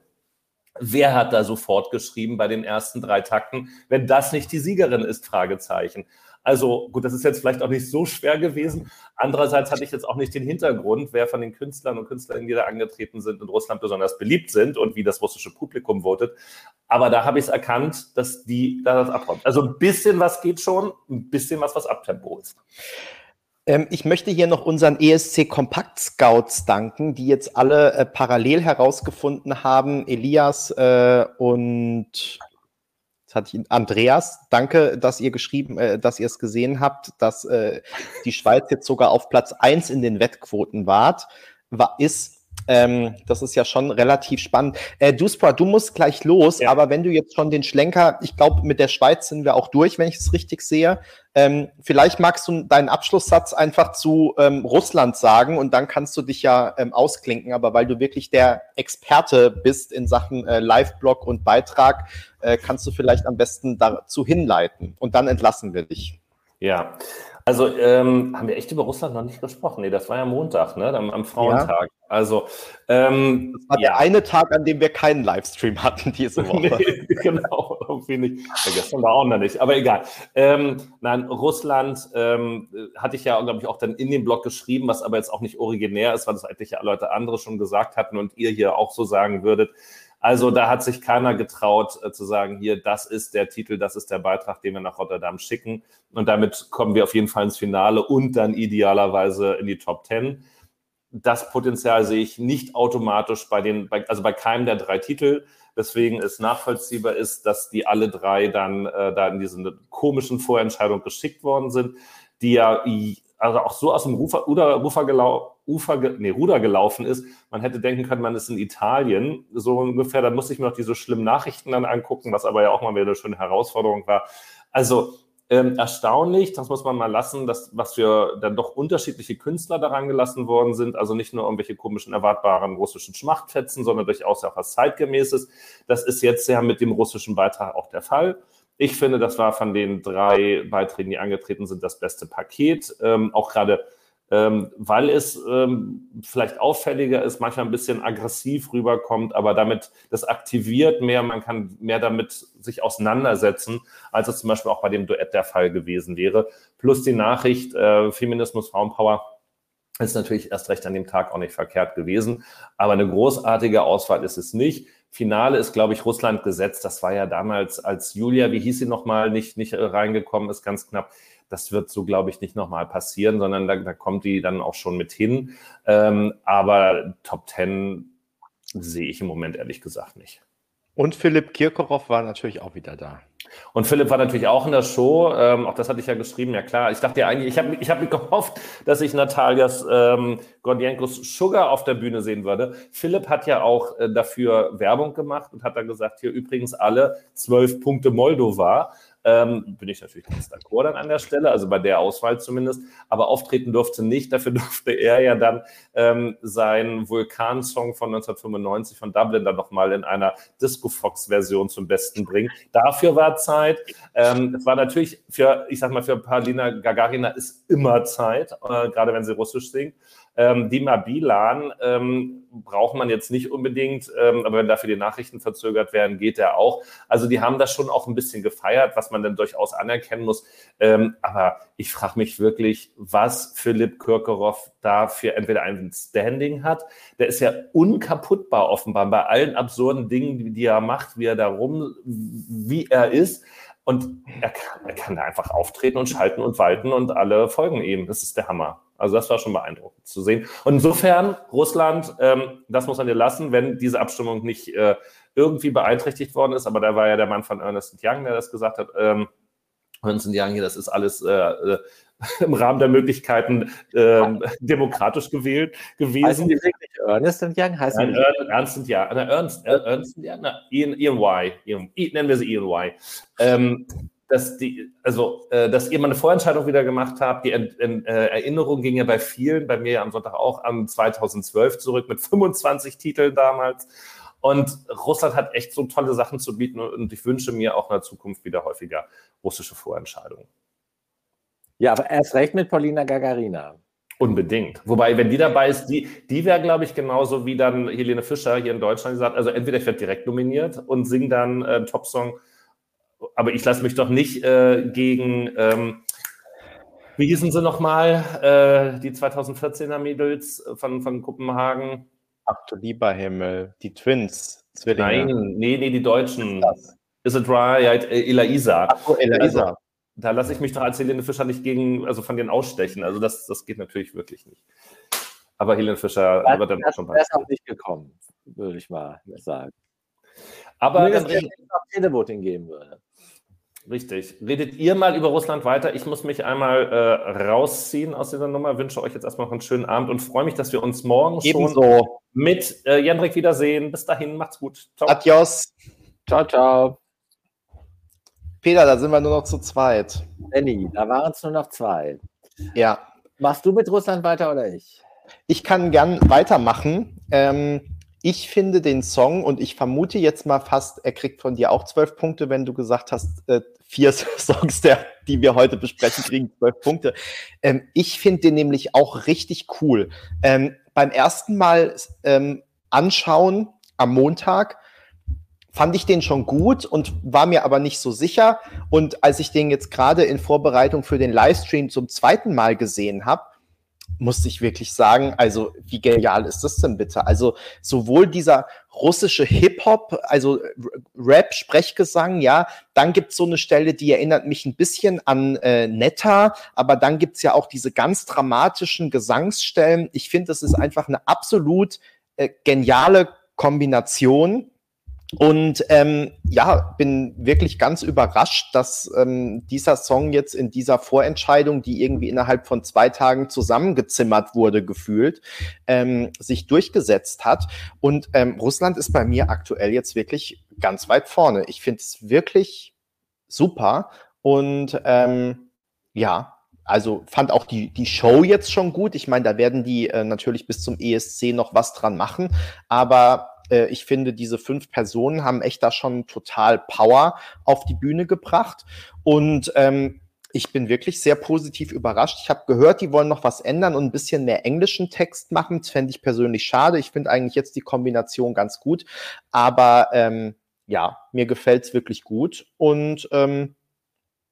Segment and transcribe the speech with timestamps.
[0.80, 5.02] Wer hat da sofort geschrieben bei den ersten drei Takten, wenn das nicht die Siegerin
[5.02, 5.24] ist?
[5.24, 6.04] Fragezeichen.
[6.44, 8.90] Also gut, das ist jetzt vielleicht auch nicht so schwer gewesen.
[9.16, 12.54] Andererseits hatte ich jetzt auch nicht den Hintergrund, wer von den Künstlern und Künstlerinnen, die
[12.54, 16.36] da angetreten sind, in Russland besonders beliebt sind und wie das russische Publikum votet.
[16.86, 19.44] Aber da habe ich es erkannt, dass die da das abräumt.
[19.44, 22.56] Also ein bisschen was geht schon, ein bisschen was, was Abtempo ist.
[23.66, 28.60] Ähm, ich möchte hier noch unseren ESC Kompakt Scouts danken, die jetzt alle äh, parallel
[28.60, 32.38] herausgefunden haben, Elias äh, und
[33.52, 37.82] ihn, Andreas, danke, dass ihr geschrieben, äh, dass ihr es gesehen habt, dass äh,
[38.24, 41.26] die Schweiz jetzt sogar auf Platz 1 in den Wettquoten wart,
[41.70, 44.76] war, ist ähm, das ist ja schon relativ spannend.
[44.98, 46.70] Äh, Duspra, du musst gleich los, ja.
[46.70, 49.68] aber wenn du jetzt schon den Schlenker, ich glaube, mit der Schweiz sind wir auch
[49.68, 51.00] durch, wenn ich es richtig sehe.
[51.34, 56.22] Ähm, vielleicht magst du deinen Abschlusssatz einfach zu ähm, Russland sagen und dann kannst du
[56.22, 61.26] dich ja ähm, ausklinken, aber weil du wirklich der Experte bist in Sachen äh, Live-Blog
[61.26, 62.08] und Beitrag,
[62.40, 66.20] äh, kannst du vielleicht am besten dazu hinleiten und dann entlassen wir dich.
[66.60, 66.96] Ja,
[67.46, 69.82] also ähm, haben wir echt über Russland noch nicht gesprochen.
[69.82, 70.88] Nee, das war ja Montag, ne?
[70.96, 71.90] Am, am Frauentag.
[71.90, 72.04] Ja.
[72.08, 72.46] Also
[72.88, 73.90] ähm, das war ja.
[73.90, 76.78] der eine Tag, an dem wir keinen Livestream hatten diese Woche.
[76.78, 78.46] nee, genau, irgendwie nicht.
[78.46, 80.04] Ja, gestern war auch noch nicht, aber egal.
[80.34, 84.88] Ähm, nein, Russland ähm, hatte ich ja, glaube ich, auch dann in dem Blog geschrieben,
[84.88, 87.98] was aber jetzt auch nicht originär ist, weil das eigentlich ja Leute andere schon gesagt
[87.98, 89.70] hatten und ihr hier auch so sagen würdet.
[90.24, 93.94] Also da hat sich keiner getraut äh, zu sagen, hier, das ist der Titel, das
[93.94, 95.82] ist der Beitrag, den wir nach Rotterdam schicken.
[96.14, 100.04] Und damit kommen wir auf jeden Fall ins Finale und dann idealerweise in die Top
[100.04, 100.42] Ten.
[101.10, 105.44] Das Potenzial sehe ich nicht automatisch bei den, bei, also bei keinem der drei Titel.
[105.76, 111.02] Deswegen es nachvollziehbar ist, dass die alle drei dann äh, da in diese komischen Vorentscheidung
[111.02, 111.98] geschickt worden sind,
[112.40, 112.82] die ja
[113.44, 117.26] also auch so aus dem Ufer, Ufer, gelau, Ufer nee, Ruder gelaufen ist.
[117.50, 120.22] Man hätte denken können, man ist in Italien, so ungefähr.
[120.22, 122.94] Da musste ich mir noch diese schlimmen Nachrichten dann angucken, was aber ja auch mal
[122.94, 124.24] wieder eine schöne Herausforderung war.
[124.72, 125.12] Also
[125.50, 130.08] ähm, erstaunlich, das muss man mal lassen, dass, was für dann doch unterschiedliche Künstler daran
[130.08, 130.96] gelassen worden sind.
[130.96, 135.48] Also nicht nur irgendwelche komischen, erwartbaren russischen Schmachtfetzen, sondern durchaus auch was Zeitgemäßes.
[135.86, 138.42] Das ist jetzt ja mit dem russischen Beitrag auch der Fall.
[138.76, 142.94] Ich finde, das war von den drei Beiträgen, die angetreten sind, das beste Paket.
[143.00, 143.84] Ähm, auch gerade,
[144.30, 150.24] ähm, weil es ähm, vielleicht auffälliger ist, manchmal ein bisschen aggressiv rüberkommt, aber damit, das
[150.24, 155.06] aktiviert mehr, man kann mehr damit sich auseinandersetzen, als es zum Beispiel auch bei dem
[155.06, 156.48] Duett der Fall gewesen wäre.
[156.78, 159.22] Plus die Nachricht, äh, Feminismus, Frauenpower
[160.00, 162.42] Ist natürlich erst recht an dem Tag auch nicht verkehrt gewesen.
[162.76, 164.88] Aber eine großartige Auswahl ist es nicht.
[165.14, 166.84] Finale ist, glaube ich, Russland gesetzt.
[166.84, 170.88] Das war ja damals, als Julia, wie hieß sie nochmal, nicht, nicht reingekommen ist, ganz
[170.88, 171.12] knapp.
[171.48, 174.74] Das wird so, glaube ich, nicht nochmal passieren, sondern da, da, kommt die dann auch
[174.74, 175.54] schon mit hin.
[175.86, 178.16] Ähm, aber Top Ten
[178.72, 180.42] sehe ich im Moment ehrlich gesagt nicht.
[180.96, 183.20] Und Philipp Kirkorov war natürlich auch wieder da.
[183.72, 185.32] Und Philipp war natürlich auch in der Show.
[185.34, 186.54] Ähm, auch das hatte ich ja geschrieben.
[186.54, 190.40] Ja klar, ich dachte ja eigentlich, ich habe ich hab gehofft, dass ich Natalias ähm,
[190.62, 192.74] Gordienkos Sugar auf der Bühne sehen würde.
[192.90, 197.16] Philipp hat ja auch äh, dafür Werbung gemacht und hat dann gesagt, hier übrigens alle
[197.34, 198.92] zwölf Punkte Moldova.
[199.24, 202.82] Ähm, bin ich natürlich ganz d'accord dann an der Stelle, also bei der Auswahl zumindest.
[203.08, 204.32] Aber auftreten durfte nicht.
[204.32, 205.62] Dafür durfte er ja dann
[205.94, 212.24] ähm, seinen Vulkan-Song von 1995 von Dublin dann nochmal in einer Disco Fox-Version zum Besten
[212.24, 212.50] bringen.
[212.72, 213.78] Dafür war Zeit.
[214.14, 218.88] Ähm, es war natürlich für, ich sag mal, für Paulina Gagarina ist immer Zeit, äh,
[218.90, 219.94] gerade wenn sie Russisch singt.
[220.36, 225.40] Ähm, Dima Bilan ähm, braucht man jetzt nicht unbedingt, ähm, aber wenn dafür die Nachrichten
[225.40, 226.82] verzögert werden, geht er auch.
[227.08, 230.44] Also die haben das schon auch ein bisschen gefeiert, was man dann durchaus anerkennen muss.
[230.80, 236.84] Ähm, aber ich frage mich wirklich, was Philipp Kirkorov da für entweder ein Standing hat.
[237.18, 241.36] Der ist ja unkaputtbar offenbar bei allen absurden Dingen, die, die er macht, wie er
[241.36, 243.44] da rum, wie er ist.
[243.84, 247.82] Und er kann, er kann da einfach auftreten und schalten und walten und alle folgen
[247.82, 248.06] ihm.
[248.06, 248.83] Das ist der Hammer.
[248.96, 250.46] Also das war schon beeindruckend zu sehen.
[250.64, 254.94] Und insofern, Russland, ähm, das muss man dir lassen, wenn diese Abstimmung nicht äh,
[255.34, 256.66] irgendwie beeinträchtigt worden ist.
[256.66, 258.88] Aber da war ja der Mann von Ernest Young, der das gesagt hat.
[258.98, 259.28] Ähm,
[260.02, 261.78] Ernst Young hier, das ist alles äh, äh,
[262.40, 264.22] im Rahmen der Möglichkeiten äh,
[264.60, 266.26] demokratisch gewählt gewesen.
[266.26, 267.78] Heißen die wirklich Ernest Young?
[267.78, 268.48] Heißen Nein, die?
[268.48, 268.88] Ernst Young.
[268.88, 271.52] Ernst, Ernst Young, na, Ian, Ian Y.
[271.64, 272.92] Ian, nennen wir sie Ian Y.
[273.38, 273.86] Ähm,
[274.34, 277.44] dass die, also, äh, dass ihr mal eine Vorentscheidung wieder gemacht habt.
[277.44, 280.88] Die Ent, Ent, äh, Erinnerung ging ja bei vielen, bei mir am Sonntag auch, an
[280.88, 283.86] 2012 zurück mit 25 Titeln damals.
[284.40, 284.76] Und
[285.06, 288.02] Russland hat echt so tolle Sachen zu bieten und ich wünsche mir auch in der
[288.02, 289.06] Zukunft wieder häufiger
[289.44, 290.48] russische Vorentscheidungen.
[291.78, 293.76] Ja, aber erst recht mit Paulina Gagarina.
[294.18, 294.82] Unbedingt.
[294.84, 298.56] Wobei, wenn die dabei ist, die, die wäre, glaube ich, genauso wie dann Helene Fischer
[298.56, 301.86] hier in Deutschland gesagt, also entweder ich werde direkt nominiert und singe dann äh, einen
[301.86, 302.40] Top-Song
[303.34, 306.02] aber ich lasse mich doch nicht äh, gegen, ähm,
[307.16, 312.10] wie hießen sie nochmal, äh, die 2014er Mädels von, von Kopenhagen?
[312.46, 314.60] Ach du lieber Himmel, die Twins.
[314.74, 315.26] Zwillinge.
[315.26, 316.62] Nein, nee, nee, die Deutschen.
[317.22, 318.04] Is it right?
[318.10, 318.88] Elaisa.
[318.90, 319.62] Ach so, Elaisa.
[319.62, 319.74] Also,
[320.16, 323.02] da lasse ich mich doch als Helene Fischer nicht gegen, also von denen ausstechen.
[323.02, 324.62] Also das, das geht natürlich wirklich nicht.
[325.58, 327.14] Aber Helene Fischer das, wird dann auch schon bei.
[327.16, 329.72] Das ist auch nicht gekommen, würde ich mal sagen.
[330.78, 333.00] Aber wenn es auch Televoting geben würde.
[333.90, 334.36] Richtig.
[334.40, 335.94] Redet ihr mal über Russland weiter.
[335.94, 338.78] Ich muss mich einmal äh, rausziehen aus dieser Nummer.
[338.78, 341.40] Wünsche euch jetzt erstmal noch einen schönen Abend und freue mich, dass wir uns morgen
[341.42, 341.82] Ebenso.
[341.82, 343.90] schon mit äh, Jendrik wiedersehen.
[343.90, 344.88] Bis dahin, macht's gut.
[344.96, 345.10] Ciao.
[345.10, 345.74] Adios.
[346.26, 346.98] Ciao, ciao.
[348.62, 350.26] Peter, da sind wir nur noch zu zweit.
[350.38, 352.18] Benny, da waren es nur noch zwei.
[352.74, 352.98] Ja.
[353.38, 355.02] Machst du mit Russland weiter oder ich?
[355.46, 357.20] Ich kann gern weitermachen.
[357.30, 357.93] Ähm,
[358.24, 361.84] ich finde den Song und ich vermute jetzt mal fast, er kriegt von dir auch
[361.84, 366.50] zwölf Punkte, wenn du gesagt hast, äh, vier Songs, der, die wir heute besprechen, kriegen
[366.58, 367.12] zwölf Punkte.
[367.60, 370.08] Ähm, ich finde den nämlich auch richtig cool.
[370.42, 373.68] Ähm, beim ersten Mal ähm, anschauen
[373.98, 374.78] am Montag
[375.70, 378.58] fand ich den schon gut und war mir aber nicht so sicher.
[378.88, 383.26] Und als ich den jetzt gerade in Vorbereitung für den Livestream zum zweiten Mal gesehen
[383.26, 383.42] habe,
[384.18, 387.26] musste ich wirklich sagen, also wie genial ist das denn bitte?
[387.26, 390.60] Also sowohl dieser russische Hip-Hop, also
[391.16, 395.88] Rap, Sprechgesang, ja, dann gibt's so eine Stelle, die erinnert mich ein bisschen an äh,
[395.88, 400.08] Netta, aber dann gibt's ja auch diese ganz dramatischen Gesangsstellen.
[400.12, 401.98] Ich finde, das ist einfach eine absolut
[402.36, 404.70] äh, geniale Kombination
[405.38, 411.82] und ähm, ja, bin wirklich ganz überrascht, dass ähm, dieser Song jetzt in dieser Vorentscheidung,
[411.82, 415.40] die irgendwie innerhalb von zwei Tagen zusammengezimmert wurde, gefühlt,
[415.86, 417.66] ähm, sich durchgesetzt hat.
[418.00, 421.64] Und ähm, Russland ist bei mir aktuell jetzt wirklich ganz weit vorne.
[421.66, 422.94] Ich finde es wirklich
[423.48, 424.10] super.
[424.42, 425.70] Und ähm,
[426.12, 426.54] ja,
[426.84, 429.14] also fand auch die, die Show jetzt schon gut.
[429.14, 432.54] Ich meine, da werden die äh, natürlich bis zum ESC noch was dran machen.
[432.88, 437.94] Aber äh, ich finde, diese fünf Personen haben echt da schon total Power auf die
[437.94, 438.84] Bühne gebracht.
[439.22, 440.20] Und ähm,
[440.52, 442.38] ich bin wirklich sehr positiv überrascht.
[442.42, 445.80] Ich habe gehört, die wollen noch was ändern und ein bisschen mehr englischen Text machen.
[445.80, 446.98] Das fände ich persönlich schade.
[447.00, 449.04] Ich finde eigentlich jetzt die Kombination ganz gut.
[449.50, 450.54] Aber ähm,
[450.86, 452.66] ja, mir gefällt es wirklich gut.
[452.76, 453.74] Und ähm,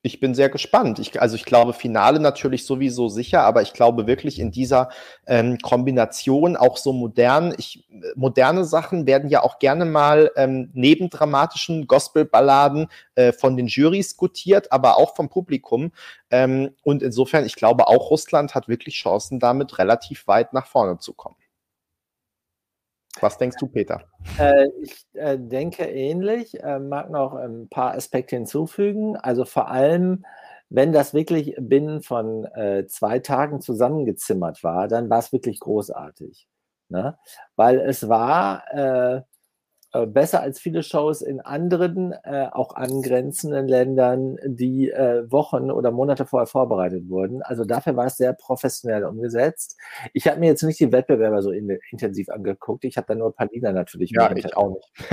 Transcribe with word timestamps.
ich 0.03 0.19
bin 0.19 0.35
sehr 0.35 0.49
gespannt. 0.49 0.99
Ich, 0.99 1.21
also 1.21 1.37
ich 1.37 1.45
glaube, 1.45 1.73
Finale 1.73 2.19
natürlich 2.19 2.67
sowieso 2.67 3.09
sicher, 3.09 3.43
aber 3.43 3.63
ich 3.63 3.73
glaube 3.73 4.09
wirklich 4.09 4.41
in 4.41 4.51
dieser 4.51 4.91
ähm, 5.27 5.59
Kombination 5.59 6.57
auch 6.57 6.77
so 6.77 6.93
modern. 6.93 7.55
Ich, 7.57 7.87
moderne 8.17 8.65
Sachen 8.65 9.07
werden 9.07 9.31
ja 9.31 9.43
auch 9.43 9.61
gerne 9.61 9.85
mal 9.85 10.33
ähm, 10.37 10.71
neben 10.75 11.09
dramatischen 11.09 11.87
Gospelballaden 11.87 12.89
äh, 13.15 13.33
von 13.33 13.57
den 13.57 13.69
Jurys 13.69 14.17
gutiert, 14.17 14.73
aber 14.73 14.99
auch 14.99 15.15
vom 15.15 15.29
Publikum. 15.29 15.93
Ähm, 16.31 16.75
und 16.83 17.03
insofern, 17.03 17.47
ich 17.47 17.55
glaube, 17.55 17.87
auch 17.87 18.11
Russland 18.11 18.57
hat 18.57 18.69
wirklich 18.69 18.97
Chancen, 18.97 19.39
damit 19.39 19.79
relativ 19.79 20.27
weit 20.27 20.53
nach 20.53 20.67
vorne 20.67 20.99
zu 20.99 21.13
kommen. 21.13 21.37
Was 23.21 23.39
denkst 23.39 23.57
du, 23.61 23.69
Peter? 23.69 24.03
Äh, 24.39 24.67
ich 24.81 25.05
äh, 25.15 25.39
denke 25.39 25.85
ähnlich, 25.85 26.61
äh, 26.63 26.79
mag 26.79 27.11
noch 27.11 27.35
ein 27.35 27.69
paar 27.69 27.95
Aspekte 27.95 28.37
hinzufügen. 28.37 29.17
Also 29.17 29.45
vor 29.45 29.69
allem, 29.69 30.25
wenn 30.71 30.93
das 30.93 31.13
wirklich 31.13 31.55
binnen 31.59 32.03
von 32.03 32.45
äh, 32.45 32.87
zwei 32.87 33.19
Tagen 33.19 33.61
zusammengezimmert 33.61 34.65
war, 34.65 34.89
dann 34.89 35.11
war 35.11 35.19
es 35.19 35.33
wirklich 35.33 35.61
großartig. 35.61 36.49
Ne? 36.89 37.19
Weil 37.57 37.81
es 37.81 38.09
war 38.09 38.65
äh, 38.73 39.23
besser 40.07 40.41
als 40.41 40.59
viele 40.59 40.83
Shows 40.83 41.21
in 41.21 41.41
anderen, 41.41 42.13
äh, 42.25 42.47
auch 42.51 42.75
angrenzenden 42.75 43.69
Ländern, 43.69 44.37
die 44.45 44.91
äh, 44.91 45.31
Wochen 45.31 45.71
oder 45.71 45.91
Monate 45.91 46.25
vorher 46.25 46.47
vorbereitet 46.47 47.09
wurden. 47.09 47.43
Also 47.43 47.65
dafür 47.65 47.95
war 47.97 48.07
es 48.07 48.17
sehr 48.17 48.33
professionell 48.33 49.05
umgesetzt. 49.05 49.77
Ich 50.15 50.27
habe 50.27 50.41
mir 50.41 50.47
jetzt 50.47 50.63
nicht 50.63 50.81
die 50.81 50.93
Wettbewerber 50.93 51.43
so 51.43 51.51
in, 51.51 51.79
intensiv 51.91 52.31
angeguckt. 52.31 52.85
Ich 52.85 52.97
habe 52.97 53.07
da 53.07 53.15
nur 53.15 53.35
Palina 53.35 53.73
natürlich 53.73 54.13
ja, 54.13 54.35
ich 54.35 54.57
auch 54.57 54.71
nicht. 55.11 55.13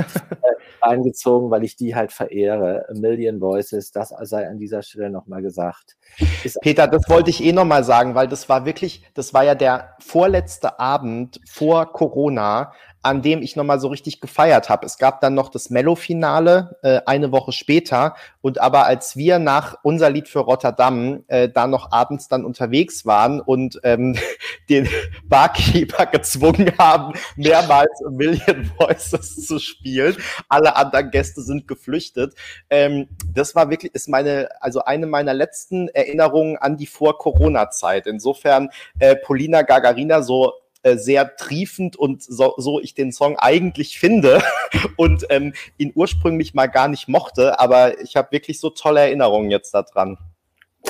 eingezogen, 0.82 1.52
weil 1.52 1.64
ich 1.64 1.76
die 1.76 1.96
halt 1.96 2.14
verehre. 2.14 2.86
A 2.90 2.94
Million 2.98 3.42
Voices, 3.42 3.92
das 3.92 4.14
sei 4.22 4.48
an 4.48 4.60
dieser 4.60 4.82
Stelle 4.82 5.10
nochmal 5.10 5.42
gesagt. 5.42 5.98
Ist 6.44 6.60
Peter, 6.62 6.88
das 6.88 7.10
wollte 7.10 7.30
ich 7.30 7.44
eh 7.44 7.52
nochmal 7.52 7.84
sagen, 7.84 8.16
weil 8.16 8.28
das 8.28 8.48
war 8.48 8.66
wirklich, 8.66 9.04
das 9.14 9.34
war 9.34 9.44
ja 9.44 9.56
der 9.56 9.96
vorletzte 10.00 10.80
Abend 10.80 11.40
vor 11.50 11.92
Corona, 11.92 12.72
an 13.02 13.22
dem 13.22 13.42
ich 13.42 13.56
nochmal 13.56 13.80
so 13.80 13.88
richtig 13.88 14.20
gefeiert 14.20 14.70
habe. 14.70 14.86
Es 14.86 14.98
gab 14.98 15.22
dann 15.22 15.34
noch 15.34 15.50
das 15.50 15.70
Mello-Finale 15.70 16.78
äh, 16.84 17.02
eine 17.06 17.32
Woche 17.32 17.52
später. 17.52 18.16
Und 18.42 18.60
aber 18.60 18.86
als 18.86 19.16
wir 19.16 19.40
nach 19.40 19.78
unser 19.84 20.10
Lied 20.10 20.28
für 20.28 20.40
Rotterdam 20.40 21.24
äh, 21.28 21.48
da 21.48 21.68
noch 21.68 21.92
abends 21.92 22.28
dann 22.28 22.44
unterwegs 22.44 23.06
waren 23.06 23.40
und 23.40 23.80
ähm, 23.84 24.18
den 24.70 24.90
Barkeeper 25.26 26.08
gezwungen 26.08 26.74
haben, 26.78 27.14
mehrmals 27.38 28.02
Million 28.10 28.70
Voices 28.78 29.48
zu 29.48 29.60
spielen, 29.60 30.18
alle 30.50 30.76
anderen 30.76 31.12
Gäste 31.12 31.42
sind 31.42 31.68
geflüchtet. 31.68 32.34
Ähm, 32.70 33.08
das 33.34 33.56
war 33.56 33.70
wirklich, 33.70 33.96
ist 33.96 34.10
meine, 34.10 34.50
also 34.60 34.84
eine 34.84 35.08
meiner 35.08 35.34
letzten 35.34 35.88
Erinnerungen 35.90 36.58
an 36.58 36.76
die 36.76 36.88
Vor-Corona-Zeit. 36.88 38.08
Insofern, 38.08 38.70
äh, 39.00 39.16
Polina 39.16 39.62
Gagarina 39.62 40.22
so 40.22 40.54
äh, 40.84 40.98
sehr 40.98 41.36
triefend 41.36 41.96
und 41.96 42.24
so, 42.24 42.54
so 42.58 42.80
ich 42.80 42.94
den 42.94 43.12
Song 43.12 43.38
eigentlich 43.38 44.00
finde 44.00 44.42
und 44.98 45.26
ähm, 45.30 45.54
ihn 45.78 45.92
ursprünglich 45.94 46.54
mal 46.54 46.68
gar 46.68 46.88
nicht 46.88 47.08
mochte, 47.08 47.60
aber 47.60 48.00
ich 48.02 48.16
habe 48.16 48.32
wirklich 48.32 48.60
so 48.60 48.70
tolle 48.70 49.02
Erinnerungen 49.02 49.52
jetzt 49.52 49.74
daran. 49.74 50.18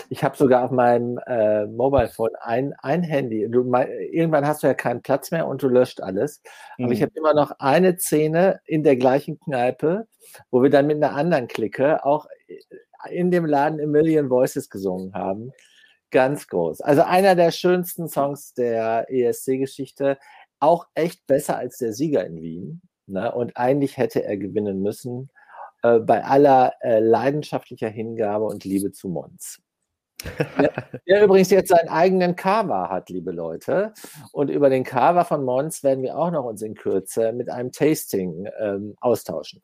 Ich 0.09 0.23
habe 0.23 0.37
sogar 0.37 0.65
auf 0.65 0.71
meinem 0.71 1.19
äh, 1.25 1.65
Mobile 1.65 2.09
Phone 2.09 2.35
ein, 2.41 2.73
ein 2.79 3.01
Handy. 3.01 3.47
Du, 3.49 3.63
mein, 3.63 3.87
irgendwann 4.11 4.45
hast 4.45 4.61
du 4.61 4.67
ja 4.67 4.75
keinen 4.75 5.01
Platz 5.01 5.31
mehr 5.31 5.47
und 5.47 5.63
du 5.63 5.67
löscht 5.67 6.01
alles. 6.01 6.41
Mhm. 6.77 6.85
Aber 6.85 6.93
ich 6.93 6.99
mhm. 6.99 7.03
habe 7.05 7.13
immer 7.15 7.33
noch 7.33 7.51
eine 7.59 7.97
Szene 7.97 8.61
in 8.65 8.83
der 8.83 8.95
gleichen 8.95 9.39
Kneipe, 9.39 10.07
wo 10.51 10.61
wir 10.61 10.69
dann 10.69 10.87
mit 10.87 10.97
einer 10.97 11.15
anderen 11.15 11.47
Clique 11.47 12.05
auch 12.05 12.27
in 13.09 13.31
dem 13.31 13.45
Laden 13.45 13.81
A 13.81 13.87
Million 13.87 14.29
Voices 14.29 14.69
gesungen 14.69 15.13
haben. 15.13 15.51
Ganz 16.11 16.47
groß. 16.47 16.81
Also 16.81 17.03
einer 17.03 17.35
der 17.35 17.51
schönsten 17.51 18.07
Songs 18.07 18.53
der 18.53 19.05
ESC-Geschichte. 19.09 20.17
Auch 20.59 20.87
echt 20.93 21.25
besser 21.27 21.57
als 21.57 21.77
der 21.77 21.93
Sieger 21.93 22.25
in 22.25 22.41
Wien. 22.41 22.81
Ne? 23.05 23.31
Und 23.33 23.55
eigentlich 23.57 23.97
hätte 23.97 24.23
er 24.23 24.37
gewinnen 24.37 24.81
müssen. 24.81 25.29
Äh, 25.81 25.99
bei 25.99 26.23
aller 26.23 26.73
äh, 26.81 26.99
leidenschaftlicher 26.99 27.89
Hingabe 27.89 28.45
und 28.45 28.65
Liebe 28.65 28.91
zu 28.91 29.07
Mons. 29.07 29.61
der, 30.59 30.73
der, 31.07 31.23
übrigens 31.23 31.49
jetzt 31.49 31.69
seinen 31.69 31.87
eigenen 31.87 32.35
Cover 32.35 32.89
hat, 32.89 33.09
liebe 33.09 33.31
Leute. 33.31 33.93
Und 34.33 34.49
über 34.49 34.69
den 34.69 34.83
Cover 34.83 35.23
von 35.23 35.45
Mons 35.45 35.81
werden 35.81 36.03
wir 36.03 36.17
auch 36.17 36.31
noch 36.31 36.43
uns 36.43 36.61
in 36.61 36.75
Kürze 36.75 37.31
mit 37.31 37.49
einem 37.49 37.71
Tasting 37.71 38.47
ähm, 38.59 38.95
austauschen. 38.99 39.61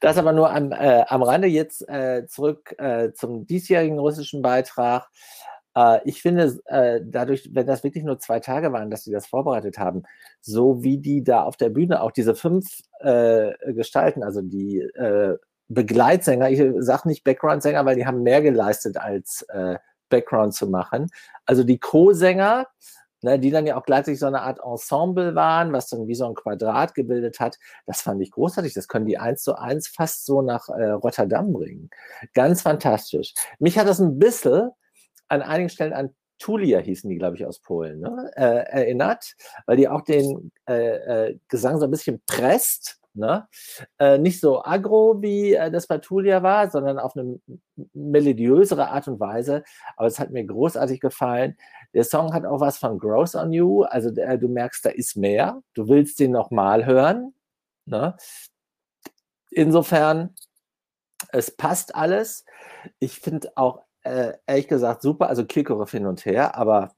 Das 0.00 0.18
aber 0.18 0.32
nur 0.32 0.50
am, 0.50 0.72
äh, 0.72 1.04
am 1.08 1.22
Rande 1.22 1.48
jetzt 1.48 1.88
äh, 1.88 2.26
zurück 2.26 2.74
äh, 2.78 3.12
zum 3.12 3.46
diesjährigen 3.46 3.98
russischen 3.98 4.42
Beitrag. 4.42 5.08
Äh, 5.76 6.00
ich 6.04 6.22
finde, 6.22 6.58
äh, 6.66 7.00
dadurch, 7.04 7.50
wenn 7.52 7.66
das 7.66 7.84
wirklich 7.84 8.04
nur 8.04 8.18
zwei 8.18 8.40
Tage 8.40 8.72
waren, 8.72 8.90
dass 8.90 9.04
sie 9.04 9.12
das 9.12 9.26
vorbereitet 9.26 9.78
haben, 9.78 10.04
so 10.40 10.82
wie 10.82 10.98
die 10.98 11.22
da 11.24 11.42
auf 11.42 11.56
der 11.56 11.70
Bühne 11.70 12.02
auch 12.02 12.12
diese 12.12 12.34
fünf 12.34 12.80
äh, 13.00 13.52
Gestalten, 13.72 14.22
also 14.22 14.40
die 14.42 14.86
Begleitsänger, 15.68 16.50
ich 16.50 16.62
sage 16.78 17.08
nicht 17.08 17.24
Background-Sänger, 17.24 17.86
weil 17.86 17.96
die 17.96 18.06
haben 18.06 18.22
mehr 18.22 18.42
geleistet 18.42 18.98
als 18.98 19.46
Background 20.10 20.54
zu 20.54 20.68
machen. 20.68 21.08
Also 21.46 21.64
die 21.64 21.78
Co-Sänger, 21.78 22.66
ne, 23.24 23.38
die 23.38 23.50
dann 23.50 23.66
ja 23.66 23.76
auch 23.76 23.84
gleichzeitig 23.84 24.20
so 24.20 24.26
eine 24.26 24.42
Art 24.42 24.60
Ensemble 24.64 25.34
waren, 25.34 25.72
was 25.72 25.88
dann 25.88 26.06
wie 26.06 26.14
so 26.14 26.26
ein 26.26 26.34
Quadrat 26.34 26.94
gebildet 26.94 27.40
hat. 27.40 27.58
Das 27.86 28.02
fand 28.02 28.22
ich 28.22 28.30
großartig. 28.30 28.74
Das 28.74 28.86
können 28.86 29.06
die 29.06 29.18
eins 29.18 29.42
zu 29.42 29.58
eins 29.58 29.88
fast 29.88 30.26
so 30.26 30.42
nach 30.42 30.68
äh, 30.68 30.90
Rotterdam 30.90 31.52
bringen. 31.52 31.90
Ganz 32.34 32.62
fantastisch. 32.62 33.34
Mich 33.58 33.78
hat 33.78 33.88
das 33.88 33.98
ein 33.98 34.18
bisschen 34.18 34.70
an 35.28 35.42
einigen 35.42 35.70
Stellen 35.70 35.92
an 35.92 36.14
Tulia 36.38 36.80
hießen 36.80 37.08
die, 37.08 37.16
glaube 37.16 37.36
ich, 37.36 37.46
aus 37.46 37.60
Polen, 37.60 38.00
ne? 38.00 38.30
äh, 38.36 38.42
erinnert, 38.42 39.34
weil 39.66 39.76
die 39.76 39.88
auch 39.88 40.02
den 40.02 40.50
äh, 40.68 41.28
äh, 41.28 41.38
Gesang 41.48 41.78
so 41.78 41.84
ein 41.86 41.90
bisschen 41.90 42.20
presst. 42.26 43.00
Ne? 43.14 43.46
Äh, 43.98 44.18
nicht 44.18 44.40
so 44.40 44.64
aggro, 44.64 45.22
wie 45.22 45.54
äh, 45.54 45.70
das 45.70 45.86
bei 45.86 45.98
Tulia 45.98 46.42
war, 46.42 46.68
sondern 46.68 46.98
auf 46.98 47.16
eine 47.16 47.38
melodiösere 47.92 48.88
Art 48.88 49.06
und 49.06 49.20
Weise. 49.20 49.62
Aber 49.96 50.08
es 50.08 50.18
hat 50.18 50.30
mir 50.30 50.44
großartig 50.44 51.00
gefallen. 51.00 51.56
Der 51.94 52.02
Song 52.02 52.34
hat 52.34 52.44
auch 52.44 52.58
was 52.58 52.78
von 52.78 52.98
Grows 52.98 53.36
on 53.36 53.52
You. 53.52 53.84
Also 53.84 54.10
der, 54.10 54.36
du 54.36 54.48
merkst, 54.48 54.84
da 54.84 54.90
ist 54.90 55.16
mehr. 55.16 55.62
Du 55.74 55.88
willst 55.88 56.18
den 56.18 56.32
nochmal 56.32 56.86
hören. 56.86 57.34
Ne? 57.86 58.16
Insofern, 59.50 60.34
es 61.30 61.50
passt 61.56 61.94
alles. 61.94 62.44
Ich 62.98 63.20
finde 63.20 63.52
auch, 63.54 63.82
äh, 64.02 64.32
ehrlich 64.46 64.68
gesagt, 64.68 65.02
super. 65.02 65.28
Also 65.28 65.44
Kirchhoff 65.44 65.92
hin 65.92 66.06
und 66.06 66.24
her, 66.24 66.56
aber 66.56 66.84
äh, 66.84 66.88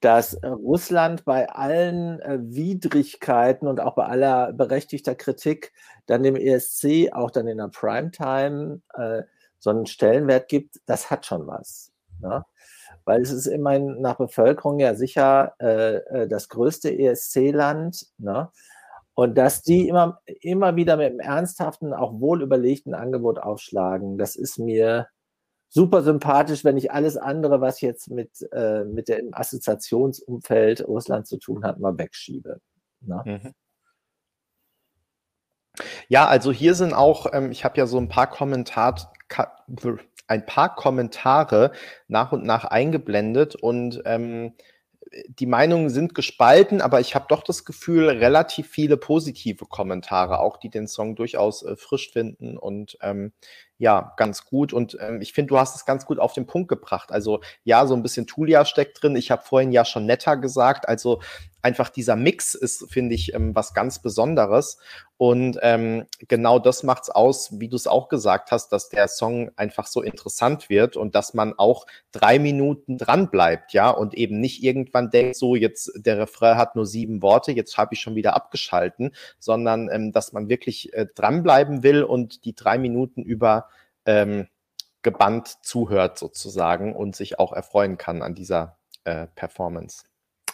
dass 0.00 0.40
Russland 0.44 1.24
bei 1.24 1.48
allen 1.48 2.20
äh, 2.20 2.38
Widrigkeiten 2.40 3.66
und 3.66 3.80
auch 3.80 3.94
bei 3.94 4.04
aller 4.04 4.52
berechtigter 4.52 5.14
Kritik 5.14 5.72
dann 6.06 6.22
dem 6.22 6.36
ESC 6.36 7.12
auch 7.12 7.30
dann 7.30 7.48
in 7.48 7.58
der 7.58 7.68
Primetime 7.68 8.80
äh, 8.94 9.22
so 9.58 9.70
einen 9.70 9.86
Stellenwert 9.86 10.48
gibt, 10.48 10.80
das 10.86 11.10
hat 11.10 11.26
schon 11.26 11.46
was. 11.46 11.92
Ne? 12.20 12.44
weil 13.06 13.22
es 13.22 13.30
ist 13.30 13.46
immerhin 13.46 14.00
nach 14.00 14.16
Bevölkerung 14.16 14.80
ja 14.80 14.94
sicher 14.94 15.54
äh, 15.60 15.96
äh 15.96 16.28
das 16.28 16.48
größte 16.50 16.90
ESC-Land. 16.90 18.06
Ne? 18.18 18.50
Und 19.14 19.38
dass 19.38 19.62
die 19.62 19.88
immer, 19.88 20.20
immer 20.40 20.76
wieder 20.76 20.98
mit 20.98 21.06
einem 21.06 21.20
ernsthaften, 21.20 21.94
auch 21.94 22.20
wohlüberlegten 22.20 22.94
Angebot 22.94 23.38
aufschlagen, 23.38 24.18
das 24.18 24.36
ist 24.36 24.58
mir 24.58 25.06
super 25.68 26.02
sympathisch, 26.02 26.64
wenn 26.64 26.76
ich 26.76 26.92
alles 26.92 27.16
andere, 27.16 27.60
was 27.60 27.80
jetzt 27.80 28.10
mit, 28.10 28.30
äh, 28.52 28.84
mit 28.84 29.08
dem 29.08 29.32
Assoziationsumfeld 29.32 30.86
Russland 30.86 31.26
zu 31.26 31.38
tun 31.38 31.64
hat, 31.64 31.78
mal 31.78 31.98
wegschiebe. 31.98 32.60
Ne? 33.00 33.22
Mhm. 33.24 33.52
Ja, 36.08 36.26
also 36.26 36.52
hier 36.52 36.74
sind 36.74 36.94
auch, 36.94 37.26
ähm, 37.32 37.50
ich 37.50 37.64
habe 37.64 37.76
ja 37.78 37.86
so 37.86 37.98
ein 37.98 38.08
paar 38.08 38.28
Kommentar 38.28 39.12
ein 40.28 40.46
paar 40.46 40.74
Kommentare 40.74 41.72
nach 42.08 42.32
und 42.32 42.44
nach 42.44 42.64
eingeblendet 42.64 43.54
und 43.54 44.02
ähm, 44.04 44.54
die 45.28 45.46
Meinungen 45.46 45.88
sind 45.88 46.14
gespalten, 46.14 46.80
aber 46.80 47.00
ich 47.00 47.14
habe 47.14 47.26
doch 47.28 47.42
das 47.42 47.64
Gefühl, 47.64 48.08
relativ 48.08 48.68
viele 48.68 48.96
positive 48.96 49.66
Kommentare, 49.66 50.40
auch 50.40 50.56
die 50.56 50.68
den 50.68 50.88
Song 50.88 51.14
durchaus 51.14 51.62
äh, 51.62 51.76
frisch 51.76 52.10
finden 52.10 52.56
und 52.58 52.98
ähm, 53.02 53.32
ja, 53.78 54.14
ganz 54.16 54.46
gut. 54.46 54.72
Und 54.72 54.96
ähm, 55.00 55.20
ich 55.20 55.32
finde, 55.32 55.48
du 55.48 55.58
hast 55.58 55.76
es 55.76 55.84
ganz 55.84 56.06
gut 56.06 56.18
auf 56.18 56.32
den 56.32 56.46
Punkt 56.46 56.68
gebracht. 56.68 57.12
Also 57.12 57.40
ja, 57.64 57.86
so 57.86 57.94
ein 57.94 58.02
bisschen 58.02 58.26
Tulia 58.26 58.64
steckt 58.64 59.02
drin. 59.02 59.16
Ich 59.16 59.30
habe 59.30 59.42
vorhin 59.42 59.72
ja 59.72 59.84
schon 59.84 60.06
netter 60.06 60.36
gesagt. 60.36 60.88
Also 60.88 61.20
einfach 61.66 61.90
dieser 61.90 62.14
Mix 62.14 62.54
ist, 62.54 62.90
finde 62.90 63.14
ich, 63.16 63.34
ähm, 63.34 63.54
was 63.54 63.74
ganz 63.74 64.00
Besonderes. 64.00 64.78
Und 65.18 65.58
ähm, 65.62 66.04
genau 66.28 66.58
das 66.58 66.84
macht's 66.84 67.10
aus, 67.10 67.58
wie 67.58 67.68
du 67.68 67.76
es 67.76 67.86
auch 67.86 68.08
gesagt 68.08 68.52
hast, 68.52 68.70
dass 68.70 68.88
der 68.88 69.08
Song 69.08 69.50
einfach 69.56 69.86
so 69.86 70.00
interessant 70.00 70.68
wird 70.68 70.96
und 70.96 71.14
dass 71.14 71.34
man 71.34 71.54
auch 71.58 71.86
drei 72.12 72.38
Minuten 72.38 72.98
dran 72.98 73.30
bleibt, 73.30 73.72
ja, 73.72 73.90
und 73.90 74.14
eben 74.14 74.40
nicht 74.40 74.62
irgendwann 74.62 75.10
denkt, 75.10 75.36
so 75.36 75.56
jetzt 75.56 75.90
der 75.96 76.18
Refrain 76.18 76.56
hat 76.56 76.76
nur 76.76 76.86
sieben 76.86 77.22
Worte, 77.22 77.52
jetzt 77.52 77.78
habe 77.78 77.94
ich 77.94 78.00
schon 78.00 78.14
wieder 78.14 78.36
abgeschalten, 78.36 79.12
sondern 79.38 79.88
ähm, 79.90 80.12
dass 80.12 80.32
man 80.32 80.48
wirklich 80.48 80.92
äh, 80.92 81.06
dranbleiben 81.14 81.82
will 81.82 82.04
und 82.04 82.44
die 82.44 82.54
drei 82.54 82.78
Minuten 82.78 83.22
über 83.22 83.68
ähm, 84.06 84.48
gebannt 85.02 85.58
zuhört 85.62 86.18
sozusagen 86.18 86.96
und 86.96 87.14
sich 87.14 87.38
auch 87.38 87.52
erfreuen 87.52 87.98
kann 87.98 88.22
an 88.22 88.34
dieser 88.34 88.78
äh, 89.04 89.26
Performance. 89.34 90.04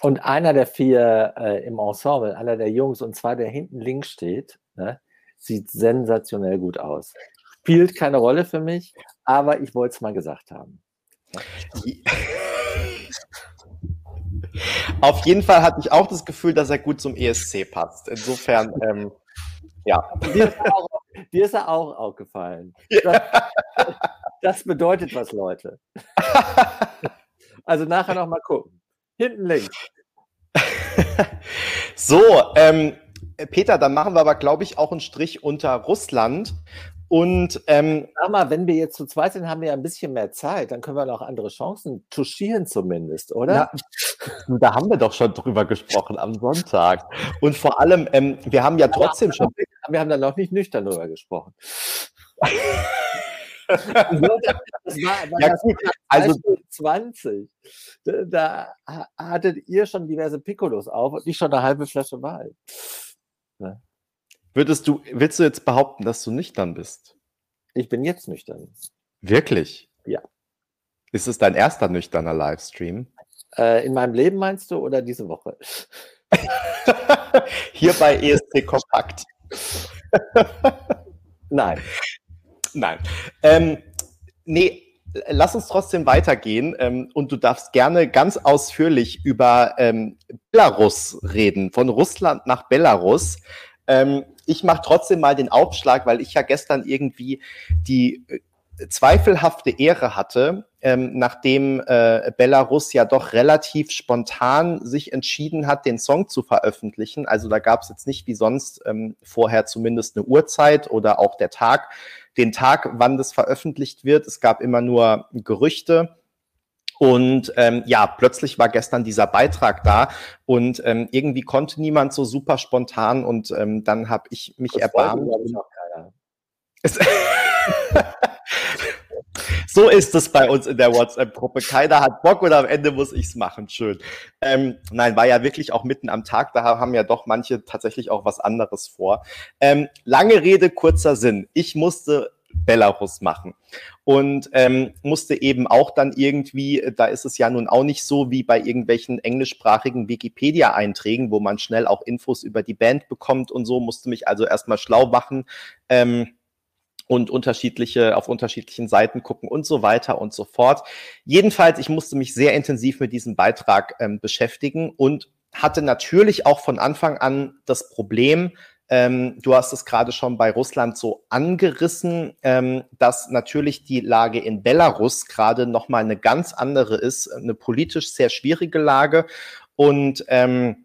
Und 0.01 0.25
einer 0.25 0.53
der 0.53 0.67
vier 0.67 1.35
äh, 1.39 1.65
im 1.65 1.79
Ensemble, 1.79 2.37
einer 2.37 2.57
der 2.57 2.71
Jungs, 2.71 3.03
und 3.03 3.15
zwar 3.15 3.37
der 3.37 3.49
hinten 3.49 3.81
links 3.81 4.11
steht, 4.11 4.59
ne, 4.75 5.01
sieht 5.39 5.71
sensationell 5.71 6.59
gut 6.59 6.79
aus. 6.79 7.15
Spielt 7.61 7.97
keine 7.97 8.17
Rolle 8.17 8.45
für 8.45 8.61
mich, 8.61 8.95
aber 9.25 9.61
ich 9.61 9.75
wollte 9.75 9.95
es 9.95 10.01
mal 10.01 10.13
gesagt 10.13 10.51
haben. 10.51 10.83
Auf 15.01 15.25
jeden 15.25 15.43
Fall 15.43 15.63
hatte 15.63 15.81
ich 15.81 15.91
auch 15.93 16.07
das 16.07 16.25
Gefühl, 16.25 16.55
dass 16.55 16.71
er 16.71 16.79
gut 16.79 17.01
zum 17.01 17.17
ESC 17.17 17.71
passt. 17.71 18.09
Insofern, 18.09 18.73
ähm, 18.83 19.13
ja. 19.85 20.03
Dir 20.35 20.49
ist, 20.49 20.61
auch, 20.61 20.89
dir 21.33 21.45
ist 21.45 21.55
er 21.55 21.69
auch 21.69 21.97
aufgefallen. 21.97 22.75
Das, 23.05 23.23
das 24.43 24.65
bedeutet 24.65 25.15
was, 25.15 25.33
Leute. 25.33 25.79
Also 27.65 27.85
nachher 27.85 28.15
noch 28.15 28.27
mal 28.27 28.41
gucken. 28.41 28.81
Hinten 29.19 29.47
links. 29.47 29.89
so, 31.95 32.21
ähm, 32.57 32.97
Peter, 33.51 33.79
dann 33.79 33.95
machen 33.95 34.15
wir 34.15 34.21
aber, 34.21 34.35
glaube 34.35 34.63
ich, 34.63 34.79
auch 34.79 34.91
einen 34.91 35.01
Strich 35.01 35.43
unter 35.43 35.75
Russland. 35.75 36.55
Und 37.13 37.63
ähm, 37.67 38.09
sag 38.15 38.31
mal, 38.31 38.49
wenn 38.49 38.67
wir 38.67 38.75
jetzt 38.75 38.97
zu 38.97 39.05
zweit 39.05 39.35
sind, 39.35 39.47
haben 39.47 39.61
wir 39.61 39.69
ja 39.69 39.75
ein 39.75 39.83
bisschen 39.83 40.15
mehr 40.15 40.33
Zeit. 40.33 40.71
Dann 40.71 40.81
können 40.81 40.97
wir 40.97 41.05
noch 41.05 41.21
andere 41.21 41.49
Chancen 41.49 42.07
touchieren, 42.09 42.67
zumindest, 42.67 43.35
oder? 43.35 43.53
Ja, 43.55 43.71
da 44.59 44.75
haben 44.75 44.89
wir 44.89 44.97
doch 44.97 45.13
schon 45.13 45.35
drüber 45.35 45.67
gesprochen 45.67 46.19
am 46.19 46.33
Sonntag. 46.33 47.05
Und 47.43 47.55
vor 47.55 47.79
allem, 47.79 48.09
ähm, 48.15 48.39
wir 48.47 48.65
haben 48.65 48.79
ja 48.79 48.89
trotzdem 48.89 49.29
ja, 49.29 49.35
schon. 49.35 49.49
Wir 49.89 50.01
haben 50.01 50.09
da 50.09 50.17
noch 50.17 50.37
nicht 50.37 50.53
nüchtern 50.53 50.87
drüber 50.87 51.07
gesprochen. 51.09 51.53
das 53.67 53.87
war, 53.91 55.31
war 55.33 55.41
ja, 55.41 55.55
gut. 55.57 55.77
Also 56.09 56.41
20. 56.71 57.51
Da, 58.05 58.25
da, 58.25 58.75
hattet 59.19 59.69
ihr 59.69 59.85
schon 59.85 60.07
diverse 60.07 60.39
Piccolos 60.39 60.89
auf 60.89 61.13
und 61.13 61.27
nicht 61.27 61.37
schon 61.37 61.53
eine 61.53 61.63
halbe 61.63 61.87
Flasche 61.87 62.23
Wein. 62.23 62.57
Ja. 63.59 63.83
Würdest 64.55 64.87
du, 64.87 65.03
willst 65.13 65.39
du 65.39 65.45
jetzt 65.45 65.65
behaupten, 65.65 66.05
dass 66.05 66.23
du 66.25 66.31
nüchtern 66.31 66.75
bist? 66.75 67.17
Ich 67.75 67.89
bin 67.89 68.05
jetzt 68.05 68.29
nüchtern. 68.29 68.75
Wirklich? 69.23 69.89
Ja. 70.05 70.21
Ist 71.11 71.27
es 71.27 71.39
dein 71.39 71.55
erster 71.55 71.89
nüchterner 71.89 72.35
Livestream? 72.35 73.07
Äh, 73.57 73.87
in 73.87 73.95
meinem 73.95 74.15
Leben 74.15 74.37
meinst 74.37 74.71
du 74.71 74.77
oder 74.77 75.01
diese 75.01 75.29
Woche? 75.29 75.57
Hier 77.73 77.95
bei 77.95 78.17
ESC 78.17 78.67
Kompakt. 78.67 79.25
Nein. 81.51 81.81
Nein. 82.75 82.99
Ähm, 83.43 83.79
nee, 84.45 84.83
lass 85.29 85.55
uns 85.55 85.69
trotzdem 85.69 86.07
weitergehen 86.07 86.75
ähm, 86.79 87.11
und 87.15 87.33
du 87.33 87.37
darfst 87.37 87.73
gerne 87.73 88.09
ganz 88.09 88.37
ausführlich 88.37 89.25
über 89.25 89.75
ähm, 89.79 90.19
Belarus 90.51 91.19
reden, 91.23 91.73
von 91.73 91.89
Russland 91.89 92.47
nach 92.47 92.69
Belarus. 92.69 93.39
Ähm, 93.87 94.25
ich 94.47 94.65
mache 94.65 94.83
trotzdem 94.85 95.21
mal 95.21 95.35
den 95.35 95.51
Aufschlag, 95.51 96.07
weil 96.07 96.21
ich 96.21 96.35
ja 96.35 96.43
gestern 96.43 96.85
irgendwie 96.85 97.41
die 97.87 98.25
äh, 98.29 98.89
zweifelhafte 98.89 99.71
Ehre 99.71 100.17
hatte, 100.17 100.67
ähm, 100.81 101.19
nachdem 101.19 101.81
äh, 101.87 102.33
Belarus 102.37 102.93
ja 102.93 103.05
doch 103.05 103.33
relativ 103.33 103.91
spontan 103.91 104.85
sich 104.85 105.13
entschieden 105.13 105.67
hat, 105.67 105.87
den 105.87 105.99
Song 105.99 106.29
zu 106.29 106.43
veröffentlichen. 106.43 107.27
Also 107.27 107.49
da 107.49 107.59
gab 107.59 107.83
es 107.83 107.89
jetzt 107.89 108.07
nicht 108.07 108.27
wie 108.27 108.35
sonst 108.35 108.81
ähm, 108.87 109.17
vorher 109.23 109.67
zumindest 109.67 110.17
eine 110.17 110.25
Uhrzeit 110.25 110.91
oder 110.91 111.19
auch 111.21 111.37
der 111.37 111.51
Tag, 111.51 111.91
den 112.37 112.51
Tag, 112.51 112.91
wann 112.95 113.17
das 113.17 113.33
veröffentlicht 113.33 114.05
wird. 114.05 114.27
Es 114.27 114.41
gab 114.41 114.61
immer 114.61 114.81
nur 114.81 115.29
Gerüchte. 115.33 116.17
Und 117.03 117.53
ähm, 117.57 117.83
ja, 117.85 118.07
plötzlich 118.07 118.61
war 118.61 118.69
gestern 118.69 119.03
dieser 119.03 119.27
Beitrag 119.27 119.83
da 119.83 120.07
und 120.47 120.81
ähm, 120.85 121.09
irgendwie 121.11 121.41
konnte 121.41 121.81
niemand 121.81 122.13
so 122.13 122.25
super 122.25 122.59
spontan 122.59 123.25
und 123.25 123.51
ähm, 123.51 123.83
dann 123.83 124.09
habe 124.09 124.29
ich 124.31 124.55
mich 124.57 124.71
das 124.71 124.83
erbarmt. 124.83 125.29
so 129.67 129.89
ist 129.89 130.15
es 130.15 130.29
bei 130.29 130.49
uns 130.49 130.69
in 130.69 130.77
der 130.77 130.95
WhatsApp-Gruppe. 130.95 131.63
Keiner 131.63 131.99
hat 131.99 132.23
Bock 132.23 132.41
und 132.43 132.53
am 132.53 132.67
Ende 132.67 132.93
muss 132.93 133.13
ich's 133.13 133.35
machen. 133.35 133.69
Schön. 133.69 133.99
Ähm, 134.41 134.77
nein, 134.93 135.17
war 135.17 135.27
ja 135.27 135.43
wirklich 135.43 135.73
auch 135.73 135.83
mitten 135.83 136.09
am 136.09 136.23
Tag. 136.23 136.53
Da 136.53 136.63
haben 136.63 136.95
ja 136.95 137.03
doch 137.03 137.27
manche 137.27 137.65
tatsächlich 137.65 138.13
auch 138.13 138.25
was 138.25 138.39
anderes 138.39 138.87
vor. 138.87 139.25
Ähm, 139.59 139.89
lange 140.05 140.41
Rede, 140.41 140.71
kurzer 140.71 141.17
Sinn. 141.17 141.49
Ich 141.53 141.75
musste 141.75 142.31
Belarus 142.55 143.21
machen. 143.21 143.55
Und 144.05 144.51
ähm, 144.53 144.93
musste 145.03 145.41
eben 145.41 145.67
auch 145.67 145.93
dann 145.93 146.13
irgendwie, 146.15 146.83
da 146.97 147.07
ist 147.07 147.25
es 147.25 147.39
ja 147.39 147.51
nun 147.51 147.69
auch 147.69 147.85
nicht 147.85 148.05
so 148.05 148.31
wie 148.31 148.43
bei 148.43 148.59
irgendwelchen 148.59 149.19
englischsprachigen 149.19 150.09
Wikipedia-Einträgen, 150.09 151.31
wo 151.31 151.41
man 151.41 151.59
schnell 151.59 151.87
auch 151.87 152.03
Infos 152.03 152.43
über 152.43 152.63
die 152.63 152.75
Band 152.75 153.09
bekommt 153.09 153.51
und 153.51 153.65
so, 153.65 153.81
musste 153.81 154.09
mich 154.09 154.29
also 154.29 154.47
erstmal 154.47 154.79
schlau 154.79 155.07
machen. 155.07 155.45
Ähm, 155.89 156.35
und 157.09 157.31
unterschiedliche, 157.31 158.17
auf 158.17 158.29
unterschiedlichen 158.29 158.89
Seiten 158.89 159.23
gucken 159.23 159.49
und 159.49 159.67
so 159.67 159.83
weiter 159.83 160.21
und 160.21 160.33
so 160.33 160.45
fort. 160.45 160.87
Jedenfalls, 161.25 161.79
ich 161.79 161.89
musste 161.89 162.17
mich 162.17 162.33
sehr 162.33 162.55
intensiv 162.55 163.01
mit 163.01 163.13
diesem 163.13 163.37
Beitrag 163.37 163.95
ähm, 164.01 164.19
beschäftigen 164.19 164.91
und 164.97 165.29
hatte 165.53 165.83
natürlich 165.83 166.47
auch 166.47 166.61
von 166.61 166.79
Anfang 166.79 167.19
an 167.19 167.59
das 167.67 167.91
Problem, 167.91 168.53
ähm, 168.95 169.39
du 169.41 169.55
hast 169.55 169.73
es 169.73 169.87
gerade 169.87 170.13
schon 170.13 170.37
bei 170.37 170.51
Russland 170.51 170.99
so 170.99 171.25
angerissen, 171.31 172.37
ähm, 172.43 172.85
dass 172.99 173.31
natürlich 173.31 173.85
die 173.85 174.01
Lage 174.01 174.39
in 174.39 174.63
Belarus 174.63 175.25
gerade 175.25 175.67
nochmal 175.67 176.05
eine 176.05 176.19
ganz 176.19 176.53
andere 176.53 176.97
ist, 176.97 177.27
eine 177.33 177.55
politisch 177.55 178.13
sehr 178.13 178.29
schwierige 178.29 178.79
Lage 178.79 179.25
und 179.77 180.27
ähm, 180.29 180.85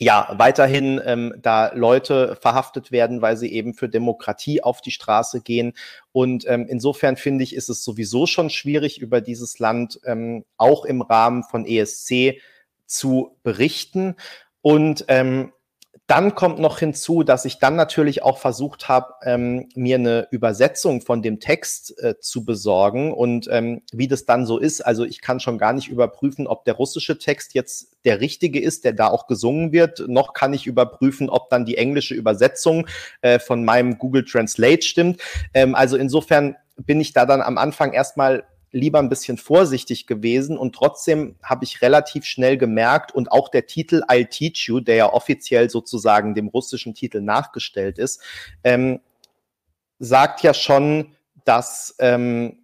ja, 0.00 0.34
weiterhin 0.36 1.00
ähm, 1.04 1.32
da 1.40 1.72
Leute 1.74 2.36
verhaftet 2.40 2.90
werden, 2.90 3.22
weil 3.22 3.36
sie 3.36 3.52
eben 3.52 3.74
für 3.74 3.88
Demokratie 3.88 4.60
auf 4.60 4.80
die 4.80 4.90
Straße 4.90 5.42
gehen. 5.42 5.74
Und 6.10 6.44
ähm, 6.48 6.66
insofern 6.68 7.16
finde 7.16 7.44
ich, 7.44 7.54
ist 7.54 7.68
es 7.68 7.84
sowieso 7.84 8.26
schon 8.26 8.50
schwierig, 8.50 9.00
über 9.00 9.20
dieses 9.20 9.60
Land 9.60 10.00
ähm, 10.04 10.44
auch 10.56 10.84
im 10.86 11.02
Rahmen 11.02 11.44
von 11.44 11.64
ESC 11.64 12.40
zu 12.84 13.38
berichten. 13.44 14.16
Und 14.60 15.04
ähm, 15.06 15.52
dann 16.12 16.34
kommt 16.34 16.58
noch 16.58 16.78
hinzu, 16.78 17.22
dass 17.22 17.46
ich 17.46 17.58
dann 17.58 17.74
natürlich 17.74 18.22
auch 18.22 18.36
versucht 18.36 18.86
habe, 18.86 19.14
ähm, 19.24 19.70
mir 19.74 19.94
eine 19.96 20.28
Übersetzung 20.30 21.00
von 21.00 21.22
dem 21.22 21.40
Text 21.40 21.98
äh, 22.02 22.20
zu 22.20 22.44
besorgen 22.44 23.14
und 23.14 23.48
ähm, 23.50 23.80
wie 23.92 24.08
das 24.08 24.26
dann 24.26 24.44
so 24.44 24.58
ist. 24.58 24.82
Also 24.82 25.06
ich 25.06 25.22
kann 25.22 25.40
schon 25.40 25.56
gar 25.56 25.72
nicht 25.72 25.88
überprüfen, 25.88 26.46
ob 26.46 26.66
der 26.66 26.74
russische 26.74 27.16
Text 27.16 27.54
jetzt 27.54 27.96
der 28.04 28.20
richtige 28.20 28.60
ist, 28.60 28.84
der 28.84 28.92
da 28.92 29.06
auch 29.06 29.26
gesungen 29.26 29.72
wird. 29.72 30.06
Noch 30.06 30.34
kann 30.34 30.52
ich 30.52 30.66
überprüfen, 30.66 31.30
ob 31.30 31.48
dann 31.48 31.64
die 31.64 31.78
englische 31.78 32.14
Übersetzung 32.14 32.86
äh, 33.22 33.38
von 33.38 33.64
meinem 33.64 33.96
Google 33.96 34.26
Translate 34.26 34.82
stimmt. 34.82 35.22
Ähm, 35.54 35.74
also 35.74 35.96
insofern 35.96 36.56
bin 36.76 37.00
ich 37.00 37.14
da 37.14 37.24
dann 37.24 37.40
am 37.40 37.56
Anfang 37.56 37.94
erstmal 37.94 38.44
lieber 38.72 38.98
ein 38.98 39.08
bisschen 39.08 39.36
vorsichtig 39.36 40.06
gewesen 40.06 40.56
und 40.58 40.74
trotzdem 40.74 41.36
habe 41.42 41.64
ich 41.64 41.82
relativ 41.82 42.24
schnell 42.24 42.56
gemerkt 42.56 43.14
und 43.14 43.30
auch 43.30 43.50
der 43.50 43.66
Titel 43.66 44.02
I'll 44.08 44.28
Teach 44.28 44.66
You, 44.66 44.80
der 44.80 44.96
ja 44.96 45.12
offiziell 45.12 45.70
sozusagen 45.70 46.34
dem 46.34 46.48
russischen 46.48 46.94
Titel 46.94 47.20
nachgestellt 47.20 47.98
ist, 47.98 48.22
ähm, 48.64 49.00
sagt 49.98 50.42
ja 50.42 50.54
schon, 50.54 51.14
dass 51.44 51.94
ähm, 51.98 52.62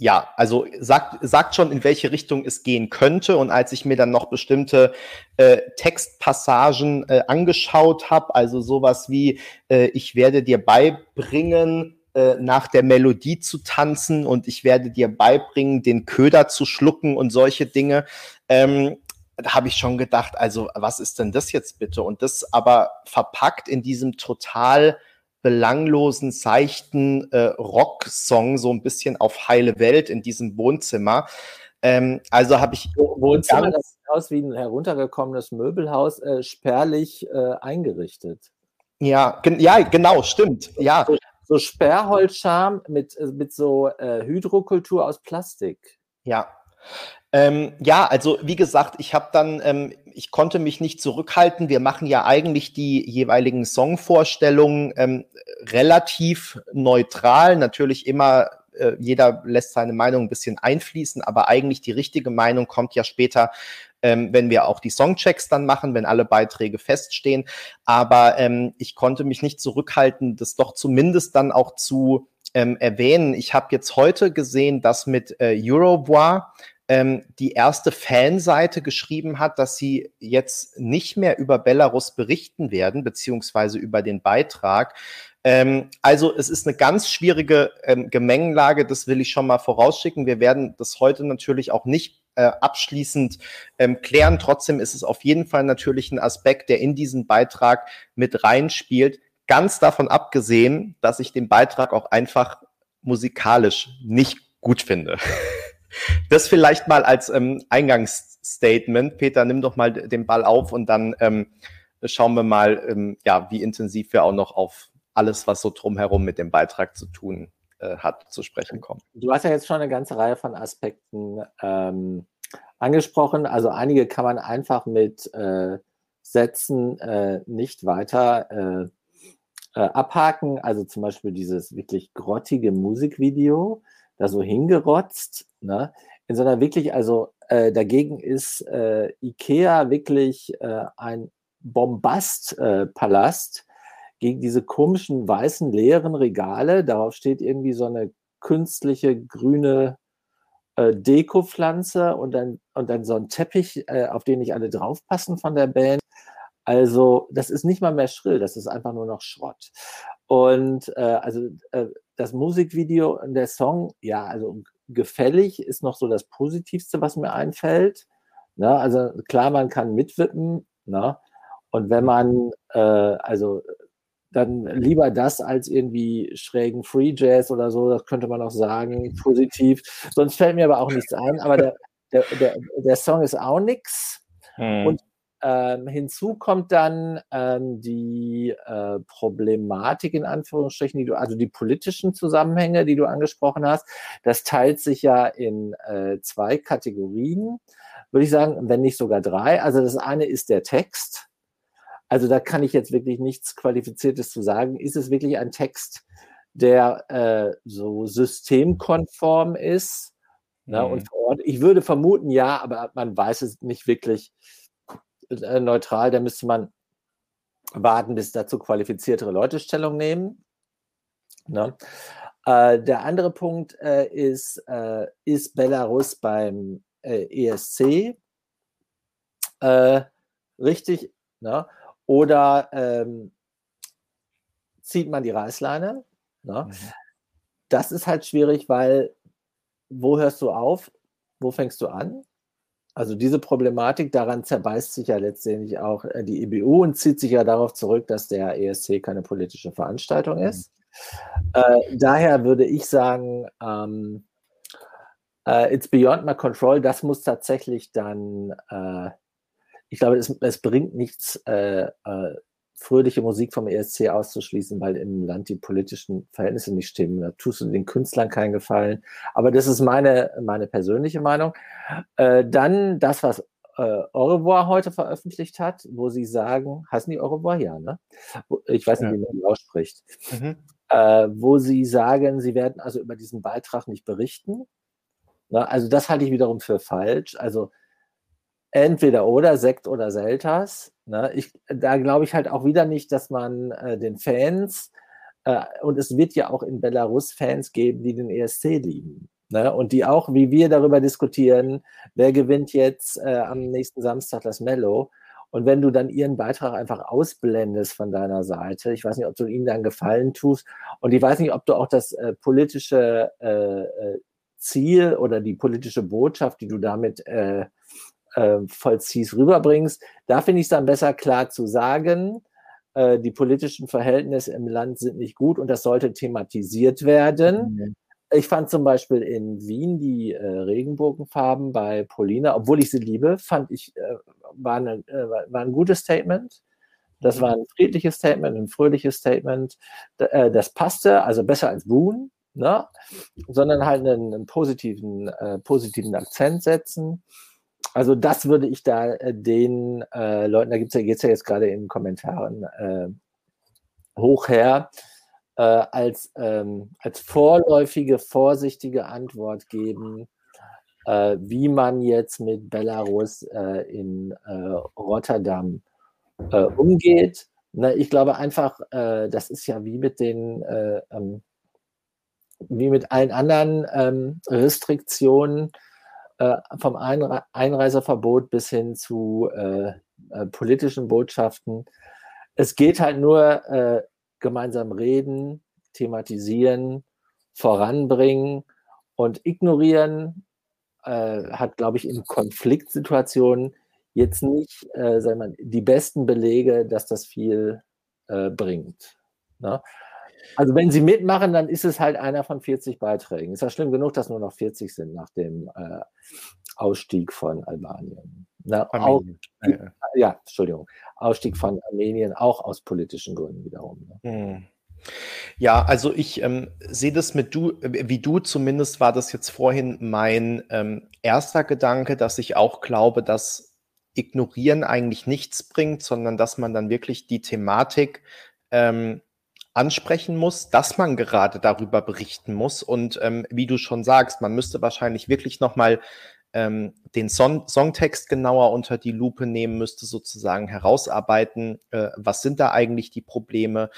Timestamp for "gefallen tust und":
309.82-311.14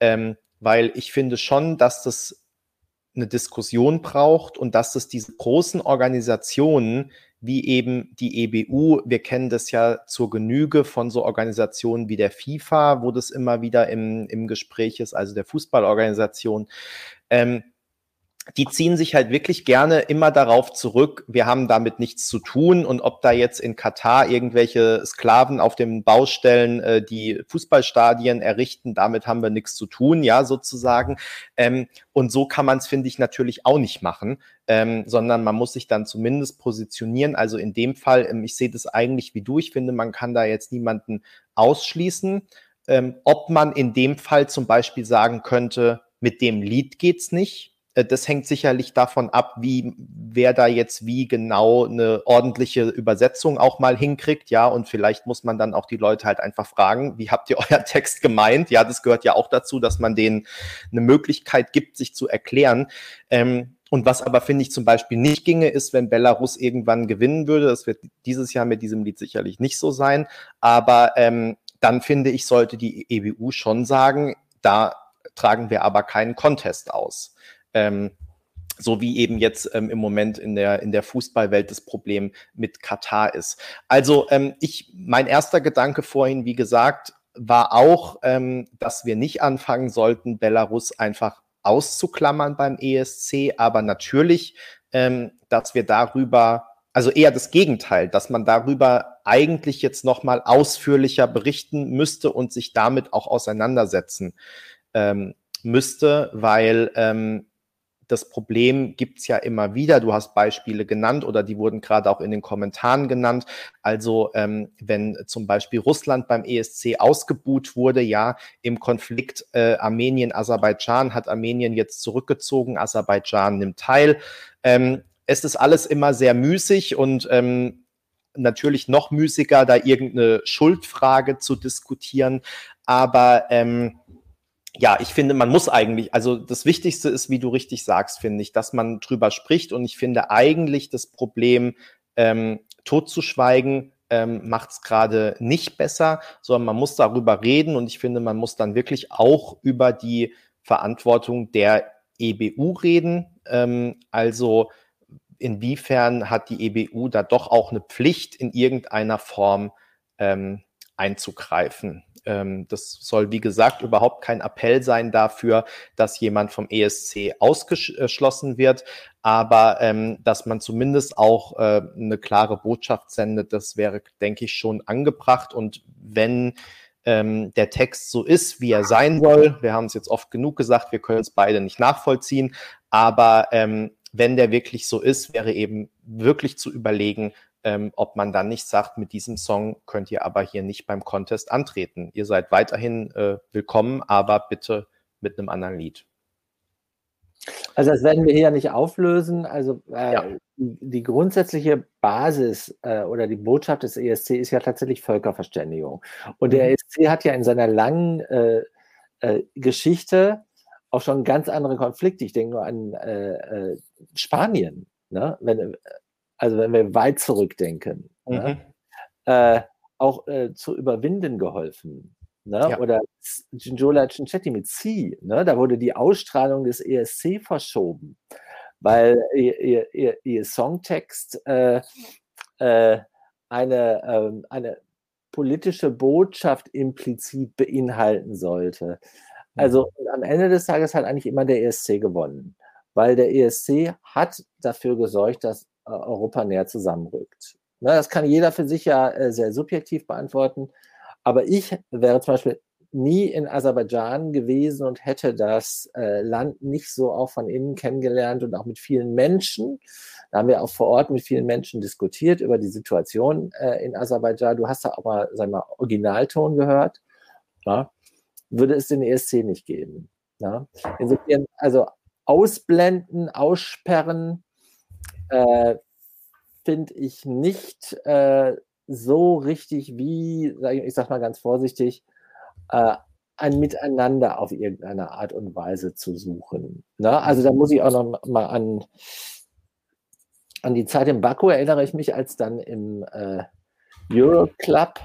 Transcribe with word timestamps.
Ähm, 0.00 0.36
weil 0.60 0.92
ich 0.94 1.12
finde 1.12 1.36
schon, 1.36 1.76
dass 1.76 2.02
das 2.02 2.44
eine 3.14 3.26
Diskussion 3.26 4.02
braucht 4.02 4.58
und 4.58 4.74
dass 4.74 4.94
es 4.94 5.08
diese 5.08 5.32
großen 5.36 5.80
Organisationen 5.80 7.12
wie 7.46 7.66
eben 7.66 8.14
die 8.18 8.42
EBU, 8.42 9.02
wir 9.04 9.20
kennen 9.20 9.48
das 9.48 9.70
ja 9.70 10.04
zur 10.06 10.30
Genüge 10.30 10.84
von 10.84 11.10
so 11.10 11.24
Organisationen 11.24 12.08
wie 12.08 12.16
der 12.16 12.30
FIFA, 12.30 13.02
wo 13.02 13.12
das 13.12 13.30
immer 13.30 13.62
wieder 13.62 13.88
im, 13.88 14.26
im 14.28 14.46
Gespräch 14.46 15.00
ist, 15.00 15.14
also 15.14 15.34
der 15.34 15.44
Fußballorganisation, 15.44 16.68
ähm, 17.30 17.62
die 18.56 18.66
ziehen 18.66 18.96
sich 18.96 19.14
halt 19.14 19.30
wirklich 19.30 19.64
gerne 19.64 20.00
immer 20.00 20.30
darauf 20.30 20.72
zurück, 20.72 21.24
wir 21.26 21.46
haben 21.46 21.66
damit 21.66 21.98
nichts 21.98 22.28
zu 22.28 22.38
tun 22.38 22.86
und 22.86 23.00
ob 23.00 23.20
da 23.20 23.32
jetzt 23.32 23.58
in 23.58 23.74
Katar 23.74 24.28
irgendwelche 24.28 25.04
Sklaven 25.04 25.58
auf 25.58 25.74
den 25.74 26.04
Baustellen 26.04 26.80
äh, 26.80 27.04
die 27.04 27.42
Fußballstadien 27.48 28.42
errichten, 28.42 28.94
damit 28.94 29.26
haben 29.26 29.42
wir 29.42 29.50
nichts 29.50 29.74
zu 29.74 29.86
tun, 29.86 30.22
ja, 30.22 30.44
sozusagen. 30.44 31.16
Ähm, 31.56 31.88
und 32.12 32.30
so 32.30 32.46
kann 32.46 32.66
man 32.66 32.78
es, 32.78 32.86
finde 32.86 33.08
ich, 33.08 33.18
natürlich 33.18 33.66
auch 33.66 33.78
nicht 33.78 34.00
machen, 34.00 34.38
ähm, 34.68 35.04
sondern 35.06 35.42
man 35.42 35.56
muss 35.56 35.72
sich 35.72 35.88
dann 35.88 36.06
zumindest 36.06 36.60
positionieren. 36.60 37.34
Also 37.34 37.58
in 37.58 37.74
dem 37.74 37.96
Fall, 37.96 38.26
ähm, 38.30 38.44
ich 38.44 38.56
sehe 38.56 38.70
das 38.70 38.86
eigentlich 38.86 39.34
wie 39.34 39.42
du, 39.42 39.58
ich 39.58 39.72
finde, 39.72 39.92
man 39.92 40.12
kann 40.12 40.34
da 40.34 40.44
jetzt 40.44 40.70
niemanden 40.70 41.24
ausschließen. 41.56 42.42
Ähm, 42.88 43.16
ob 43.24 43.50
man 43.50 43.72
in 43.72 43.92
dem 43.92 44.16
Fall 44.16 44.48
zum 44.48 44.66
Beispiel 44.66 45.04
sagen 45.04 45.42
könnte, 45.42 46.02
mit 46.20 46.40
dem 46.40 46.62
Lied 46.62 47.00
geht's 47.00 47.32
nicht, 47.32 47.75
das 48.04 48.28
hängt 48.28 48.46
sicherlich 48.46 48.92
davon 48.92 49.30
ab, 49.30 49.54
wie 49.58 49.94
wer 49.96 50.52
da 50.52 50.66
jetzt 50.66 51.06
wie 51.06 51.26
genau 51.26 51.86
eine 51.86 52.22
ordentliche 52.26 52.88
Übersetzung 52.88 53.56
auch 53.56 53.78
mal 53.78 53.96
hinkriegt, 53.96 54.50
ja, 54.50 54.66
und 54.66 54.88
vielleicht 54.88 55.26
muss 55.26 55.44
man 55.44 55.56
dann 55.56 55.72
auch 55.72 55.86
die 55.86 55.96
Leute 55.96 56.26
halt 56.26 56.40
einfach 56.40 56.66
fragen, 56.66 57.16
wie 57.18 57.30
habt 57.30 57.48
ihr 57.48 57.56
euer 57.70 57.84
Text 57.84 58.20
gemeint? 58.20 58.70
Ja, 58.70 58.84
das 58.84 59.02
gehört 59.02 59.24
ja 59.24 59.34
auch 59.34 59.48
dazu, 59.48 59.80
dass 59.80 59.98
man 59.98 60.14
denen 60.14 60.46
eine 60.92 61.00
Möglichkeit 61.00 61.72
gibt, 61.72 61.96
sich 61.96 62.14
zu 62.14 62.28
erklären. 62.28 62.88
Ähm, 63.30 63.76
und 63.88 64.04
was 64.04 64.20
aber, 64.20 64.40
finde 64.40 64.62
ich, 64.62 64.72
zum 64.72 64.84
Beispiel 64.84 65.16
nicht 65.16 65.44
ginge, 65.44 65.68
ist, 65.68 65.92
wenn 65.92 66.10
Belarus 66.10 66.56
irgendwann 66.56 67.06
gewinnen 67.06 67.46
würde. 67.46 67.66
Das 67.66 67.86
wird 67.86 68.00
dieses 68.26 68.52
Jahr 68.52 68.64
mit 68.64 68.82
diesem 68.82 69.04
Lied 69.04 69.18
sicherlich 69.18 69.60
nicht 69.60 69.78
so 69.78 69.90
sein. 69.90 70.26
Aber 70.60 71.12
ähm, 71.16 71.56
dann 71.80 72.02
finde 72.02 72.30
ich, 72.30 72.46
sollte 72.46 72.76
die 72.76 73.06
EBU 73.08 73.52
schon 73.52 73.84
sagen, 73.84 74.34
da 74.60 74.94
tragen 75.36 75.70
wir 75.70 75.82
aber 75.82 76.02
keinen 76.02 76.34
Contest 76.34 76.92
aus. 76.92 77.34
Ähm, 77.76 78.10
so 78.78 79.00
wie 79.00 79.18
eben 79.18 79.38
jetzt 79.38 79.70
ähm, 79.72 79.90
im 79.90 79.98
Moment 79.98 80.38
in 80.38 80.54
der, 80.54 80.82
in 80.82 80.92
der 80.92 81.02
Fußballwelt 81.02 81.70
das 81.70 81.80
Problem 81.80 82.32
mit 82.54 82.82
Katar 82.82 83.34
ist. 83.34 83.60
Also 83.88 84.26
ähm, 84.30 84.54
ich, 84.60 84.92
mein 84.94 85.26
erster 85.26 85.60
Gedanke 85.60 86.02
vorhin, 86.02 86.44
wie 86.44 86.54
gesagt, 86.54 87.14
war 87.34 87.72
auch, 87.72 88.18
ähm, 88.22 88.68
dass 88.78 89.04
wir 89.04 89.16
nicht 89.16 89.42
anfangen 89.42 89.90
sollten, 89.90 90.38
Belarus 90.38 90.98
einfach 90.98 91.42
auszuklammern 91.62 92.56
beim 92.56 92.76
ESC, 92.78 93.54
aber 93.56 93.82
natürlich, 93.82 94.56
ähm, 94.92 95.32
dass 95.48 95.74
wir 95.74 95.84
darüber, 95.84 96.68
also 96.92 97.10
eher 97.10 97.30
das 97.30 97.50
Gegenteil, 97.50 98.08
dass 98.08 98.30
man 98.30 98.44
darüber 98.44 99.18
eigentlich 99.24 99.82
jetzt 99.82 100.04
nochmal 100.04 100.40
ausführlicher 100.44 101.26
berichten 101.26 101.90
müsste 101.90 102.32
und 102.32 102.52
sich 102.52 102.72
damit 102.72 103.12
auch 103.12 103.26
auseinandersetzen 103.26 104.34
ähm, 104.94 105.34
müsste, 105.62 106.30
weil 106.32 106.90
ähm, 106.94 107.46
das 108.08 108.28
Problem 108.28 108.96
gibt's 108.96 109.26
ja 109.26 109.36
immer 109.36 109.74
wieder. 109.74 110.00
Du 110.00 110.12
hast 110.12 110.34
Beispiele 110.34 110.86
genannt 110.86 111.24
oder 111.24 111.42
die 111.42 111.56
wurden 111.56 111.80
gerade 111.80 112.10
auch 112.10 112.20
in 112.20 112.30
den 112.30 112.42
Kommentaren 112.42 113.08
genannt. 113.08 113.46
Also 113.82 114.30
ähm, 114.34 114.70
wenn 114.80 115.16
zum 115.26 115.46
Beispiel 115.46 115.80
Russland 115.80 116.28
beim 116.28 116.44
ESC 116.44 116.96
ausgebuht 116.98 117.76
wurde, 117.76 118.00
ja, 118.00 118.36
im 118.62 118.80
Konflikt 118.80 119.44
äh, 119.52 119.74
Armenien-Aserbaidschan 119.74 121.14
hat 121.14 121.28
Armenien 121.28 121.72
jetzt 121.72 122.02
zurückgezogen, 122.02 122.78
Aserbaidschan 122.78 123.58
nimmt 123.58 123.78
teil. 123.78 124.18
Ähm, 124.62 125.02
es 125.26 125.44
ist 125.44 125.56
alles 125.56 125.86
immer 125.86 126.14
sehr 126.14 126.34
müßig 126.34 126.96
und 126.96 127.28
ähm, 127.30 127.86
natürlich 128.36 128.88
noch 128.88 129.10
müßiger, 129.10 129.66
da 129.66 129.76
irgendeine 129.76 130.40
Schuldfrage 130.44 131.38
zu 131.38 131.56
diskutieren. 131.56 132.42
Aber 132.84 133.46
ähm, 133.50 133.98
ja, 134.78 134.98
ich 135.00 135.08
finde, 135.08 135.34
man 135.34 135.48
muss 135.48 135.68
eigentlich, 135.68 136.12
also 136.12 136.36
das 136.36 136.64
Wichtigste 136.64 137.08
ist, 137.08 137.30
wie 137.30 137.38
du 137.38 137.48
richtig 137.48 137.84
sagst, 137.84 138.20
finde 138.20 138.42
ich, 138.42 138.52
dass 138.52 138.72
man 138.72 139.00
drüber 139.00 139.30
spricht. 139.30 139.72
Und 139.72 139.84
ich 139.84 139.96
finde 139.96 140.30
eigentlich 140.30 140.90
das 140.90 141.06
Problem, 141.06 141.74
ähm, 142.16 142.60
totzuschweigen, 142.84 143.92
ähm, 144.10 144.48
macht 144.48 144.70
es 144.70 144.82
gerade 144.82 145.36
nicht 145.40 145.76
besser, 145.78 146.20
sondern 146.40 146.66
man 146.66 146.76
muss 146.76 146.94
darüber 146.94 147.42
reden. 147.42 147.76
Und 147.76 147.86
ich 147.86 147.98
finde, 147.98 148.20
man 148.20 148.36
muss 148.36 148.56
dann 148.56 148.74
wirklich 148.74 149.10
auch 149.10 149.58
über 149.62 149.92
die 149.92 150.34
Verantwortung 150.62 151.52
der 151.52 151.92
EBU 152.18 152.72
reden. 152.72 153.40
Ähm, 153.46 154.00
also 154.10 154.70
inwiefern 155.38 156.30
hat 156.30 156.50
die 156.50 156.64
EBU 156.66 157.08
da 157.08 157.22
doch 157.22 157.48
auch 157.48 157.70
eine 157.70 157.80
Pflicht 157.80 158.34
in 158.36 158.52
irgendeiner 158.52 159.18
Form 159.18 159.72
ähm, 160.18 160.62
einzugreifen. 160.96 162.04
Ähm, 162.26 162.66
das 162.68 162.98
soll, 163.00 163.30
wie 163.30 163.40
gesagt, 163.40 163.82
überhaupt 163.82 164.22
kein 164.22 164.40
Appell 164.40 164.82
sein 164.82 165.12
dafür, 165.12 165.64
dass 165.94 166.20
jemand 166.20 166.52
vom 166.52 166.66
ESC 166.68 167.34
ausgeschlossen 167.38 168.58
wird, 168.58 168.84
aber 169.22 169.78
ähm, 169.80 170.18
dass 170.22 170.44
man 170.44 170.60
zumindest 170.60 171.16
auch 171.16 171.58
äh, 171.58 171.82
eine 171.96 172.18
klare 172.18 172.58
Botschaft 172.58 173.10
sendet, 173.10 173.52
das 173.52 173.76
wäre, 173.76 174.02
denke 174.20 174.44
ich, 174.44 174.54
schon 174.54 174.82
angebracht. 174.86 175.54
Und 175.54 175.82
wenn 176.02 176.54
ähm, 177.04 177.52
der 177.54 177.70
Text 177.70 178.10
so 178.10 178.24
ist, 178.24 178.60
wie 178.60 178.72
er 178.72 178.84
sein 178.84 179.20
soll, 179.22 179.56
wir 179.62 179.72
haben 179.72 179.86
es 179.86 179.94
jetzt 179.94 180.08
oft 180.08 180.30
genug 180.30 180.56
gesagt, 180.56 180.90
wir 180.90 180.98
können 180.98 181.20
es 181.20 181.30
beide 181.30 181.60
nicht 181.60 181.78
nachvollziehen, 181.78 182.54
aber 182.90 183.48
wenn 184.12 184.36
der 184.36 184.50
wirklich 184.50 184.88
so 184.88 185.00
ist, 185.00 185.34
wäre 185.34 185.52
eben 185.52 185.90
wirklich 186.02 186.58
zu 186.58 186.72
überlegen, 186.72 187.32
ähm, 187.66 187.92
ob 187.96 188.14
man 188.14 188.32
dann 188.32 188.46
nicht 188.46 188.64
sagt, 188.64 188.96
mit 188.96 189.12
diesem 189.12 189.36
Song 189.36 189.76
könnt 189.86 190.12
ihr 190.12 190.24
aber 190.24 190.40
hier 190.40 190.62
nicht 190.62 190.86
beim 190.86 191.04
Contest 191.04 191.50
antreten. 191.50 192.10
Ihr 192.14 192.24
seid 192.24 192.52
weiterhin 192.52 193.10
äh, 193.16 193.38
willkommen, 193.50 194.04
aber 194.04 194.46
bitte 194.48 194.86
mit 195.20 195.36
einem 195.36 195.48
anderen 195.48 195.76
Lied. 195.76 196.06
Also 197.74 197.90
das 197.90 198.04
werden 198.04 198.24
wir 198.24 198.34
hier 198.34 198.52
nicht 198.52 198.70
auflösen. 198.70 199.46
Also 199.46 199.82
äh, 199.92 200.12
ja. 200.12 200.24
die 200.56 201.02
grundsätzliche 201.02 201.84
Basis 202.00 202.78
äh, 202.82 203.02
oder 203.02 203.26
die 203.26 203.34
Botschaft 203.34 203.82
des 203.82 203.96
ESC 203.96 204.30
ist 204.30 204.52
ja 204.52 204.60
tatsächlich 204.60 205.02
Völkerverständigung. 205.02 206.04
Und 206.38 206.52
der 206.52 206.68
mhm. 206.68 206.74
ESC 206.74 207.08
hat 207.08 207.24
ja 207.24 207.32
in 207.32 207.42
seiner 207.42 207.66
langen 207.66 208.20
äh, 208.20 208.62
äh 209.18 209.42
Geschichte 209.56 210.44
auch 210.90 211.02
schon 211.02 211.24
ganz 211.24 211.48
andere 211.48 211.76
Konflikte. 211.76 212.24
Ich 212.24 212.32
denke 212.32 212.52
nur 212.52 212.64
an 212.64 212.92
äh, 212.94 213.32
äh, 213.72 213.78
Spanien, 214.14 214.86
ne? 215.10 215.36
wenn, 215.40 215.76
also 216.38 216.58
wenn 216.58 216.72
wir 216.72 216.94
weit 216.94 217.18
zurückdenken. 217.18 218.10
Ne? 218.26 218.38
Mhm. 218.38 218.44
Ne? 218.44 218.74
Äh, 219.56 219.62
auch 219.98 220.26
äh, 220.28 220.52
zu 220.54 220.76
überwinden 220.76 221.38
geholfen. 221.38 222.14
Ne? 222.44 222.58
Ja. 222.58 222.78
Oder 222.78 223.00
Ginjola 223.52 224.08
Cincetti 224.08 224.50
mit 224.50 224.66
C, 224.68 225.18
ne? 225.20 225.44
da 225.44 225.56
wurde 225.56 225.78
die 225.78 225.96
Ausstrahlung 225.96 226.64
des 226.64 226.80
ESC 226.80 227.40
verschoben, 227.42 228.16
weil 228.80 229.20
ihr, 229.34 229.92
ihr, 229.92 230.16
ihr 230.22 230.44
Songtext 230.44 231.40
äh, 231.46 231.80
äh, 232.58 233.00
eine, 233.48 234.02
ähm, 234.06 234.46
eine 234.48 234.78
politische 235.32 235.90
Botschaft 235.90 236.68
implizit 236.68 237.56
beinhalten 237.56 238.36
sollte. 238.36 239.00
Also 239.56 239.90
mhm. 239.98 240.08
am 240.14 240.22
Ende 240.22 240.48
des 240.48 240.66
Tages 240.66 240.94
hat 240.94 241.04
eigentlich 241.04 241.26
immer 241.26 241.44
der 241.44 241.64
ESC 241.64 242.00
gewonnen, 242.00 242.54
weil 242.94 243.16
der 243.16 243.34
ESC 243.34 243.94
hat 244.04 244.42
dafür 244.60 244.96
gesorgt, 244.96 245.42
dass 245.42 245.66
Europa 245.86 246.44
näher 246.44 246.66
zusammenrückt. 246.66 247.56
Ne, 247.80 247.90
das 247.90 248.08
kann 248.08 248.24
jeder 248.24 248.52
für 248.52 248.66
sich 248.66 248.84
ja 248.84 249.10
äh, 249.10 249.32
sehr 249.32 249.52
subjektiv 249.52 250.06
beantworten. 250.06 250.70
Aber 251.24 251.44
ich 251.44 251.78
wäre 251.90 252.20
zum 252.20 252.34
Beispiel 252.34 252.60
nie 252.92 253.26
in 253.26 253.46
Aserbaidschan 253.46 254.32
gewesen 254.32 254.86
und 254.86 255.04
hätte 255.04 255.34
das 255.34 255.90
äh, 255.94 256.22
Land 256.22 256.62
nicht 256.62 256.92
so 256.92 257.12
auch 257.12 257.30
von 257.30 257.48
innen 257.48 257.74
kennengelernt 257.74 258.42
und 258.42 258.54
auch 258.54 258.64
mit 258.64 258.78
vielen 258.78 259.14
Menschen. 259.14 259.78
Da 260.30 260.38
haben 260.38 260.48
wir 260.48 260.62
auch 260.62 260.70
vor 260.70 260.88
Ort 260.88 261.10
mit 261.10 261.22
vielen 261.22 261.46
Menschen 261.46 261.80
diskutiert 261.80 262.40
über 262.40 262.58
die 262.58 262.68
Situation 262.68 263.50
äh, 263.60 263.84
in 263.84 263.94
Aserbaidschan. 263.94 264.56
Du 264.56 264.66
hast 264.66 264.84
da 264.84 264.90
auch 264.90 265.04
mal, 265.04 265.28
sag 265.34 265.50
mal, 265.50 265.64
Originalton 265.78 266.56
gehört. 266.56 267.02
Ja? 267.66 267.90
Würde 268.50 268.74
es 268.74 268.88
den 268.88 269.02
ESC 269.02 269.44
nicht 269.44 269.66
geben. 269.66 270.08
Ja? 270.38 270.66
Insofern, 270.98 271.44
also 271.58 271.86
ausblenden, 272.24 273.28
aussperren, 273.28 274.42
äh, 275.28 275.76
finde 276.64 276.94
ich 276.94 277.24
nicht 277.24 277.94
äh, 278.04 278.56
so 278.86 279.36
richtig 279.36 279.96
wie, 279.96 280.54
ich 280.84 280.94
sag 280.94 281.10
mal 281.10 281.20
ganz 281.20 281.38
vorsichtig, 281.38 282.04
äh, 282.70 282.96
ein 283.36 283.58
Miteinander 283.58 284.38
auf 284.40 284.52
irgendeine 284.52 285.10
Art 285.10 285.32
und 285.32 285.54
Weise 285.54 285.94
zu 285.94 286.16
suchen. 286.16 286.84
Ne? 286.98 287.20
Also 287.20 287.42
da 287.42 287.52
muss 287.52 287.70
ich 287.70 287.82
auch 287.82 287.92
noch 287.92 288.24
mal 288.26 288.46
an, 288.46 288.84
an 290.62 290.74
die 290.74 290.86
Zeit 290.86 291.08
in 291.08 291.20
Baku 291.20 291.50
erinnere 291.50 291.84
ich 291.84 291.92
mich, 291.92 292.14
als 292.14 292.36
dann 292.36 292.58
im 292.58 293.04
äh, 293.12 293.44
Euroclub 294.12 295.00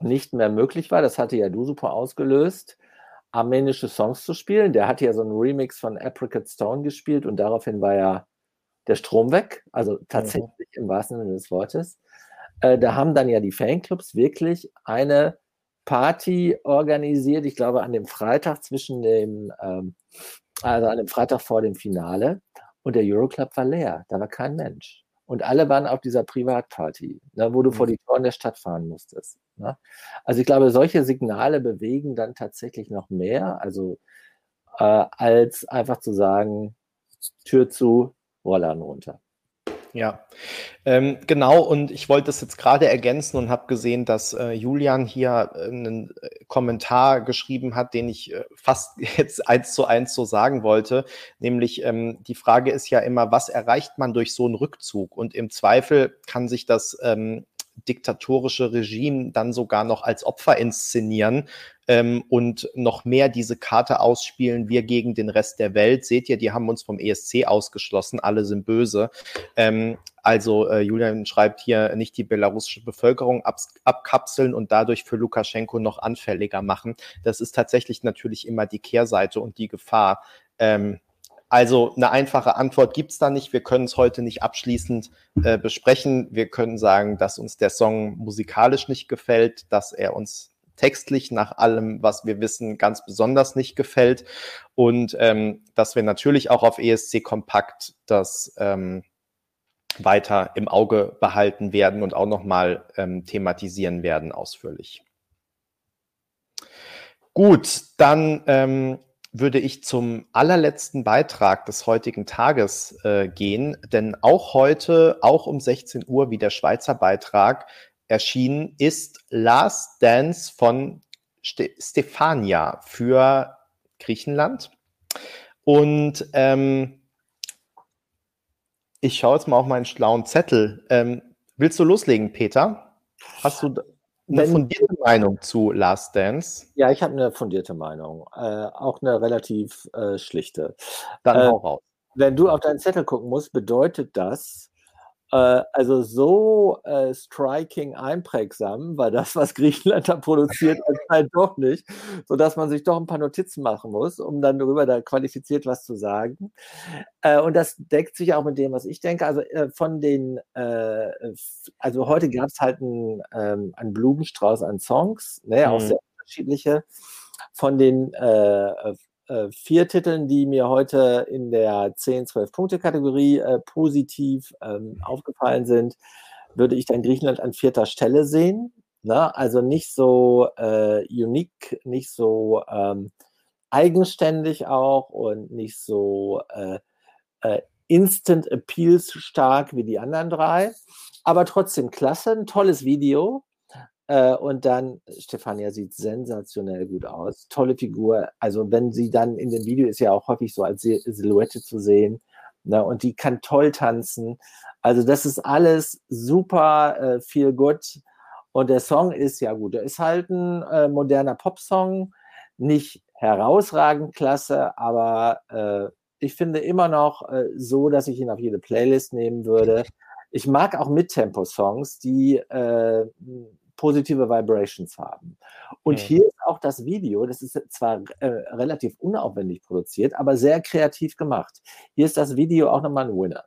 nicht 0.00 0.32
mehr 0.32 0.48
möglich 0.48 0.90
war, 0.90 1.00
das 1.00 1.18
hatte 1.18 1.36
ja 1.36 1.48
du 1.48 1.64
super 1.64 1.92
ausgelöst, 1.92 2.76
armenische 3.30 3.88
Songs 3.88 4.24
zu 4.24 4.34
spielen. 4.34 4.72
Der 4.72 4.88
hatte 4.88 5.04
ja 5.04 5.12
so 5.12 5.22
einen 5.22 5.32
Remix 5.32 5.78
von 5.78 5.96
Apricot 5.96 6.48
Stone 6.48 6.82
gespielt 6.82 7.24
und 7.24 7.36
daraufhin 7.36 7.80
war 7.80 7.94
ja 7.94 8.26
der 8.86 8.96
Strom 8.96 9.32
weg, 9.32 9.64
also 9.72 9.98
tatsächlich 10.08 10.50
mhm. 10.76 10.82
im 10.82 10.88
wahrsten 10.88 11.18
Sinne 11.18 11.32
des 11.34 11.50
Wortes. 11.50 11.98
Äh, 12.60 12.78
da 12.78 12.94
haben 12.94 13.14
dann 13.14 13.28
ja 13.28 13.40
die 13.40 13.52
Fanclubs 13.52 14.14
wirklich 14.14 14.70
eine 14.84 15.38
Party 15.84 16.56
organisiert, 16.64 17.44
ich 17.44 17.56
glaube 17.56 17.82
an 17.82 17.92
dem 17.92 18.06
Freitag 18.06 18.62
zwischen 18.62 19.02
dem, 19.02 19.52
ähm, 19.60 19.94
also 20.62 20.86
an 20.86 20.98
dem 20.98 21.08
Freitag 21.08 21.40
vor 21.40 21.62
dem 21.62 21.74
Finale 21.74 22.40
und 22.82 22.96
der 22.96 23.02
Euroclub 23.04 23.56
war 23.56 23.64
leer, 23.64 24.04
da 24.08 24.20
war 24.20 24.28
kein 24.28 24.56
Mensch. 24.56 25.04
Und 25.24 25.42
alle 25.42 25.68
waren 25.68 25.86
auf 25.86 26.00
dieser 26.00 26.24
Privatparty, 26.24 27.20
ne, 27.34 27.54
wo 27.54 27.62
du 27.62 27.70
mhm. 27.70 27.74
vor 27.74 27.86
die 27.86 27.98
Toren 28.06 28.22
der 28.22 28.32
Stadt 28.32 28.58
fahren 28.58 28.88
musstest. 28.88 29.38
Ne? 29.56 29.78
Also 30.24 30.40
ich 30.40 30.46
glaube, 30.46 30.70
solche 30.70 31.04
Signale 31.04 31.60
bewegen 31.60 32.16
dann 32.16 32.34
tatsächlich 32.34 32.90
noch 32.90 33.08
mehr, 33.08 33.60
also 33.62 33.98
äh, 34.78 35.04
als 35.10 35.64
einfach 35.66 36.00
zu 36.00 36.12
sagen, 36.12 36.76
Tür 37.44 37.70
zu, 37.70 38.14
Rollladen 38.44 38.82
runter. 38.82 39.20
Ja, 39.94 40.24
ähm, 40.86 41.18
genau. 41.26 41.60
Und 41.60 41.90
ich 41.90 42.08
wollte 42.08 42.26
das 42.26 42.40
jetzt 42.40 42.56
gerade 42.56 42.88
ergänzen 42.88 43.36
und 43.36 43.50
habe 43.50 43.66
gesehen, 43.66 44.06
dass 44.06 44.32
äh, 44.32 44.52
Julian 44.52 45.04
hier 45.04 45.50
äh, 45.54 45.66
einen 45.66 46.14
äh, 46.22 46.44
Kommentar 46.46 47.20
geschrieben 47.20 47.74
hat, 47.74 47.92
den 47.92 48.08
ich 48.08 48.32
äh, 48.32 48.44
fast 48.54 48.92
jetzt 49.18 49.46
eins 49.46 49.74
zu 49.74 49.84
eins 49.84 50.14
so 50.14 50.24
sagen 50.24 50.62
wollte. 50.62 51.04
Nämlich 51.40 51.84
ähm, 51.84 52.22
die 52.22 52.34
Frage 52.34 52.70
ist 52.70 52.88
ja 52.88 53.00
immer, 53.00 53.30
was 53.32 53.50
erreicht 53.50 53.98
man 53.98 54.14
durch 54.14 54.34
so 54.34 54.46
einen 54.46 54.54
Rückzug? 54.54 55.14
Und 55.14 55.34
im 55.34 55.50
Zweifel 55.50 56.18
kann 56.26 56.48
sich 56.48 56.64
das 56.64 56.96
ähm, 57.02 57.44
diktatorische 57.86 58.72
Regime 58.72 59.32
dann 59.32 59.52
sogar 59.52 59.84
noch 59.84 60.02
als 60.02 60.24
Opfer 60.24 60.56
inszenieren 60.56 61.48
ähm, 61.88 62.24
und 62.28 62.68
noch 62.74 63.04
mehr 63.04 63.28
diese 63.28 63.56
Karte 63.56 64.00
ausspielen, 64.00 64.68
wir 64.68 64.82
gegen 64.82 65.14
den 65.14 65.28
Rest 65.28 65.58
der 65.58 65.74
Welt. 65.74 66.04
Seht 66.04 66.28
ihr, 66.28 66.36
die 66.36 66.52
haben 66.52 66.68
uns 66.68 66.82
vom 66.82 66.98
ESC 66.98 67.44
ausgeschlossen, 67.46 68.20
alle 68.20 68.44
sind 68.44 68.64
böse. 68.64 69.10
Ähm, 69.56 69.98
also 70.22 70.68
äh, 70.68 70.80
Julian 70.80 71.26
schreibt 71.26 71.60
hier, 71.60 71.94
nicht 71.96 72.16
die 72.16 72.24
belarussische 72.24 72.84
Bevölkerung 72.84 73.44
ab, 73.44 73.56
abkapseln 73.84 74.54
und 74.54 74.70
dadurch 74.70 75.04
für 75.04 75.16
Lukaschenko 75.16 75.80
noch 75.80 75.98
anfälliger 75.98 76.62
machen. 76.62 76.94
Das 77.24 77.40
ist 77.40 77.54
tatsächlich 77.54 78.04
natürlich 78.04 78.46
immer 78.46 78.66
die 78.66 78.78
Kehrseite 78.78 79.40
und 79.40 79.58
die 79.58 79.68
Gefahr. 79.68 80.22
Ähm, 80.58 81.00
also 81.48 81.94
eine 81.96 82.10
einfache 82.10 82.56
Antwort 82.56 82.94
gibt's 82.94 83.18
da 83.18 83.28
nicht. 83.28 83.52
Wir 83.52 83.62
können 83.62 83.84
es 83.84 83.98
heute 83.98 84.22
nicht 84.22 84.42
abschließend 84.42 85.10
äh, 85.44 85.58
besprechen. 85.58 86.28
Wir 86.30 86.48
können 86.48 86.78
sagen, 86.78 87.18
dass 87.18 87.38
uns 87.38 87.58
der 87.58 87.68
Song 87.68 88.16
musikalisch 88.16 88.88
nicht 88.88 89.06
gefällt, 89.06 89.70
dass 89.70 89.92
er 89.92 90.16
uns 90.16 90.51
textlich 90.76 91.30
nach 91.30 91.58
allem, 91.58 92.02
was 92.02 92.24
wir 92.24 92.40
wissen, 92.40 92.78
ganz 92.78 93.04
besonders 93.04 93.56
nicht 93.56 93.76
gefällt 93.76 94.24
und 94.74 95.16
ähm, 95.18 95.64
dass 95.74 95.96
wir 95.96 96.02
natürlich 96.02 96.50
auch 96.50 96.62
auf 96.62 96.78
ESC 96.78 97.22
Kompakt 97.22 97.94
das 98.06 98.54
ähm, 98.58 99.02
weiter 99.98 100.52
im 100.54 100.68
Auge 100.68 101.16
behalten 101.20 101.72
werden 101.72 102.02
und 102.02 102.14
auch 102.14 102.26
nochmal 102.26 102.86
ähm, 102.96 103.24
thematisieren 103.24 104.02
werden 104.02 104.32
ausführlich. 104.32 105.02
Gut, 107.34 107.82
dann 107.96 108.42
ähm, 108.46 108.98
würde 109.32 109.58
ich 109.58 109.82
zum 109.82 110.26
allerletzten 110.32 111.04
Beitrag 111.04 111.64
des 111.64 111.86
heutigen 111.86 112.26
Tages 112.26 112.98
äh, 113.04 113.28
gehen, 113.28 113.78
denn 113.90 114.14
auch 114.20 114.52
heute, 114.52 115.18
auch 115.22 115.46
um 115.46 115.58
16 115.58 116.04
Uhr, 116.06 116.30
wie 116.30 116.36
der 116.36 116.50
Schweizer 116.50 116.94
Beitrag 116.94 117.66
erschienen 118.08 118.74
ist, 118.78 119.24
Last 119.30 120.02
Dance 120.02 120.52
von 120.56 121.02
Ste 121.42 121.70
Stefania 121.78 122.80
für 122.84 123.56
Griechenland. 123.98 124.70
Und 125.64 126.26
ähm, 126.32 127.00
ich 129.00 129.18
schaue 129.18 129.36
jetzt 129.36 129.48
mal 129.48 129.56
auf 129.56 129.66
meinen 129.66 129.84
schlauen 129.84 130.26
Zettel. 130.26 130.84
Ähm, 130.90 131.22
willst 131.56 131.78
du 131.78 131.84
loslegen, 131.84 132.32
Peter? 132.32 132.96
Hast 133.42 133.62
du 133.62 133.74
eine 134.28 134.46
fundierte 134.46 134.94
Meinung 135.00 135.40
zu 135.40 135.72
Last 135.72 136.14
Dance? 136.14 136.66
Ja, 136.74 136.90
ich 136.90 137.02
habe 137.02 137.12
eine 137.12 137.32
fundierte 137.32 137.74
Meinung. 137.74 138.26
Äh, 138.34 138.40
auch 138.40 139.02
eine 139.02 139.20
relativ 139.20 139.88
äh, 139.92 140.18
schlichte. 140.18 140.76
Dann 141.22 141.36
äh, 141.36 141.46
hau 141.48 141.56
raus. 141.56 141.80
Wenn 142.14 142.36
du 142.36 142.48
auf 142.48 142.60
deinen 142.60 142.78
Zettel 142.78 143.04
gucken 143.04 143.28
musst, 143.28 143.52
bedeutet 143.52 144.16
das, 144.16 144.70
also 145.32 146.02
so 146.02 146.80
äh, 146.84 147.14
striking 147.14 147.94
einprägsam 147.94 148.98
war 148.98 149.10
das, 149.10 149.34
was 149.34 149.54
Griechenland 149.54 150.08
da 150.08 150.16
produziert, 150.16 150.78
halt 151.10 151.30
doch 151.32 151.56
nicht, 151.56 151.86
sodass 152.26 152.56
man 152.56 152.68
sich 152.68 152.82
doch 152.82 152.98
ein 152.98 153.06
paar 153.06 153.18
Notizen 153.18 153.62
machen 153.62 153.92
muss, 153.92 154.20
um 154.20 154.42
dann 154.42 154.58
darüber 154.58 154.84
da 154.84 155.00
qualifiziert 155.00 155.64
was 155.64 155.84
zu 155.84 155.96
sagen. 155.96 156.52
Äh, 157.22 157.40
und 157.40 157.54
das 157.54 157.76
deckt 157.78 158.16
sich 158.16 158.34
auch 158.34 158.44
mit 158.44 158.58
dem, 158.58 158.72
was 158.72 158.84
ich 158.84 159.00
denke. 159.00 159.26
Also 159.26 159.40
äh, 159.40 159.70
von 159.70 160.00
den, 160.00 160.38
äh, 160.54 161.10
also 161.78 162.06
heute 162.08 162.28
gab 162.28 162.48
es 162.48 162.60
halt 162.60 162.82
einen, 162.82 163.22
ähm, 163.34 163.72
einen 163.76 163.94
Blumenstrauß 163.94 164.62
an 164.62 164.80
Songs, 164.80 165.40
ne, 165.44 165.70
auch 165.70 165.80
mhm. 165.80 165.86
sehr 165.86 165.98
unterschiedliche. 166.18 166.84
Von 167.54 167.78
den 167.78 168.12
äh, 169.28 169.48
vier 169.52 169.88
Titeln, 169.88 170.28
die 170.28 170.46
mir 170.46 170.68
heute 170.68 171.26
in 171.30 171.50
der 171.50 171.94
10-12-Punkte-Kategorie 171.96 173.38
äh, 173.38 173.58
positiv 173.60 174.52
ähm, 174.60 174.98
aufgefallen 175.02 175.66
sind, 175.66 175.96
würde 176.54 176.76
ich 176.76 176.86
dann 176.86 177.02
Griechenland 177.02 177.40
an 177.40 177.52
vierter 177.52 177.86
Stelle 177.86 178.24
sehen. 178.24 178.72
Ne? 179.02 179.34
Also 179.34 179.60
nicht 179.60 179.94
so 179.94 180.48
äh, 180.56 181.04
unique, 181.10 181.80
nicht 181.84 182.10
so 182.10 182.62
ähm, 182.68 183.10
eigenständig 183.70 184.66
auch 184.66 185.08
und 185.10 185.50
nicht 185.50 185.80
so 185.80 186.42
äh, 186.50 186.78
äh, 187.40 187.62
Instant 187.88 188.50
Appeals 188.50 189.12
stark 189.12 189.74
wie 189.74 189.84
die 189.84 189.98
anderen 189.98 190.30
drei. 190.30 190.72
Aber 191.24 191.44
trotzdem 191.44 191.90
klasse, 191.90 192.32
ein 192.32 192.46
tolles 192.46 192.84
Video. 192.84 193.44
Äh, 194.08 194.34
und 194.34 194.64
dann, 194.64 195.00
Stefania 195.18 195.70
sieht 195.70 195.94
sensationell 195.94 196.86
gut 196.86 197.06
aus. 197.06 197.46
Tolle 197.48 197.76
Figur. 197.76 198.28
Also, 198.38 198.70
wenn 198.70 198.92
sie 198.92 199.10
dann 199.10 199.38
in 199.38 199.50
dem 199.50 199.64
Video 199.64 199.88
ist 199.88 200.00
ja 200.00 200.12
auch 200.12 200.28
häufig 200.28 200.54
so 200.54 200.64
als 200.64 200.82
Silhouette 200.82 201.62
zu 201.62 201.78
sehen. 201.78 202.20
Ne? 202.64 202.84
Und 202.84 203.02
die 203.02 203.14
kann 203.14 203.40
toll 203.42 203.72
tanzen. 203.72 204.38
Also, 204.82 205.04
das 205.04 205.26
ist 205.26 205.38
alles 205.40 206.00
super 206.08 206.96
äh, 207.00 207.20
viel 207.20 207.52
gut. 207.52 208.00
Und 208.52 208.70
der 208.70 208.80
Song 208.80 209.12
ist 209.12 209.40
ja 209.40 209.52
gut. 209.54 209.74
Er 209.74 209.82
ist 209.82 209.98
halt 209.98 210.30
ein 210.30 210.62
äh, 210.62 210.88
moderner 210.88 211.34
Popsong. 211.34 212.14
Nicht 212.58 213.02
herausragend 213.14 214.14
klasse, 214.14 214.76
aber 214.76 215.40
äh, 215.48 215.88
ich 216.18 216.34
finde 216.34 216.58
immer 216.60 216.88
noch 216.88 217.28
äh, 217.30 217.48
so, 217.56 217.88
dass 217.88 218.08
ich 218.08 218.18
ihn 218.20 218.30
auf 218.30 218.38
jede 218.38 218.58
Playlist 218.58 219.12
nehmen 219.12 219.44
würde. 219.44 219.84
Ich 220.30 220.46
mag 220.46 220.78
auch 220.78 220.88
Mittempo-Songs, 220.88 221.98
die 221.98 222.36
äh, 222.36 223.06
positive 223.76 224.28
Vibrations 224.28 224.96
haben. 224.98 225.36
Und 225.82 225.98
mhm. 225.98 226.06
hier 226.06 226.22
ist 226.24 226.38
auch 226.46 226.58
das 226.58 226.84
Video, 226.84 227.26
das 227.26 227.42
ist 227.42 227.58
zwar 227.70 228.02
äh, 228.20 228.26
relativ 228.26 228.96
unaufwendig 228.98 229.62
produziert, 229.62 230.14
aber 230.14 230.36
sehr 230.36 230.60
kreativ 230.60 231.16
gemacht. 231.16 231.60
Hier 231.94 232.06
ist 232.06 232.16
das 232.16 232.36
Video 232.36 232.70
auch 232.70 232.82
nochmal 232.82 233.06
ein 233.06 233.16
Winner. 233.16 233.44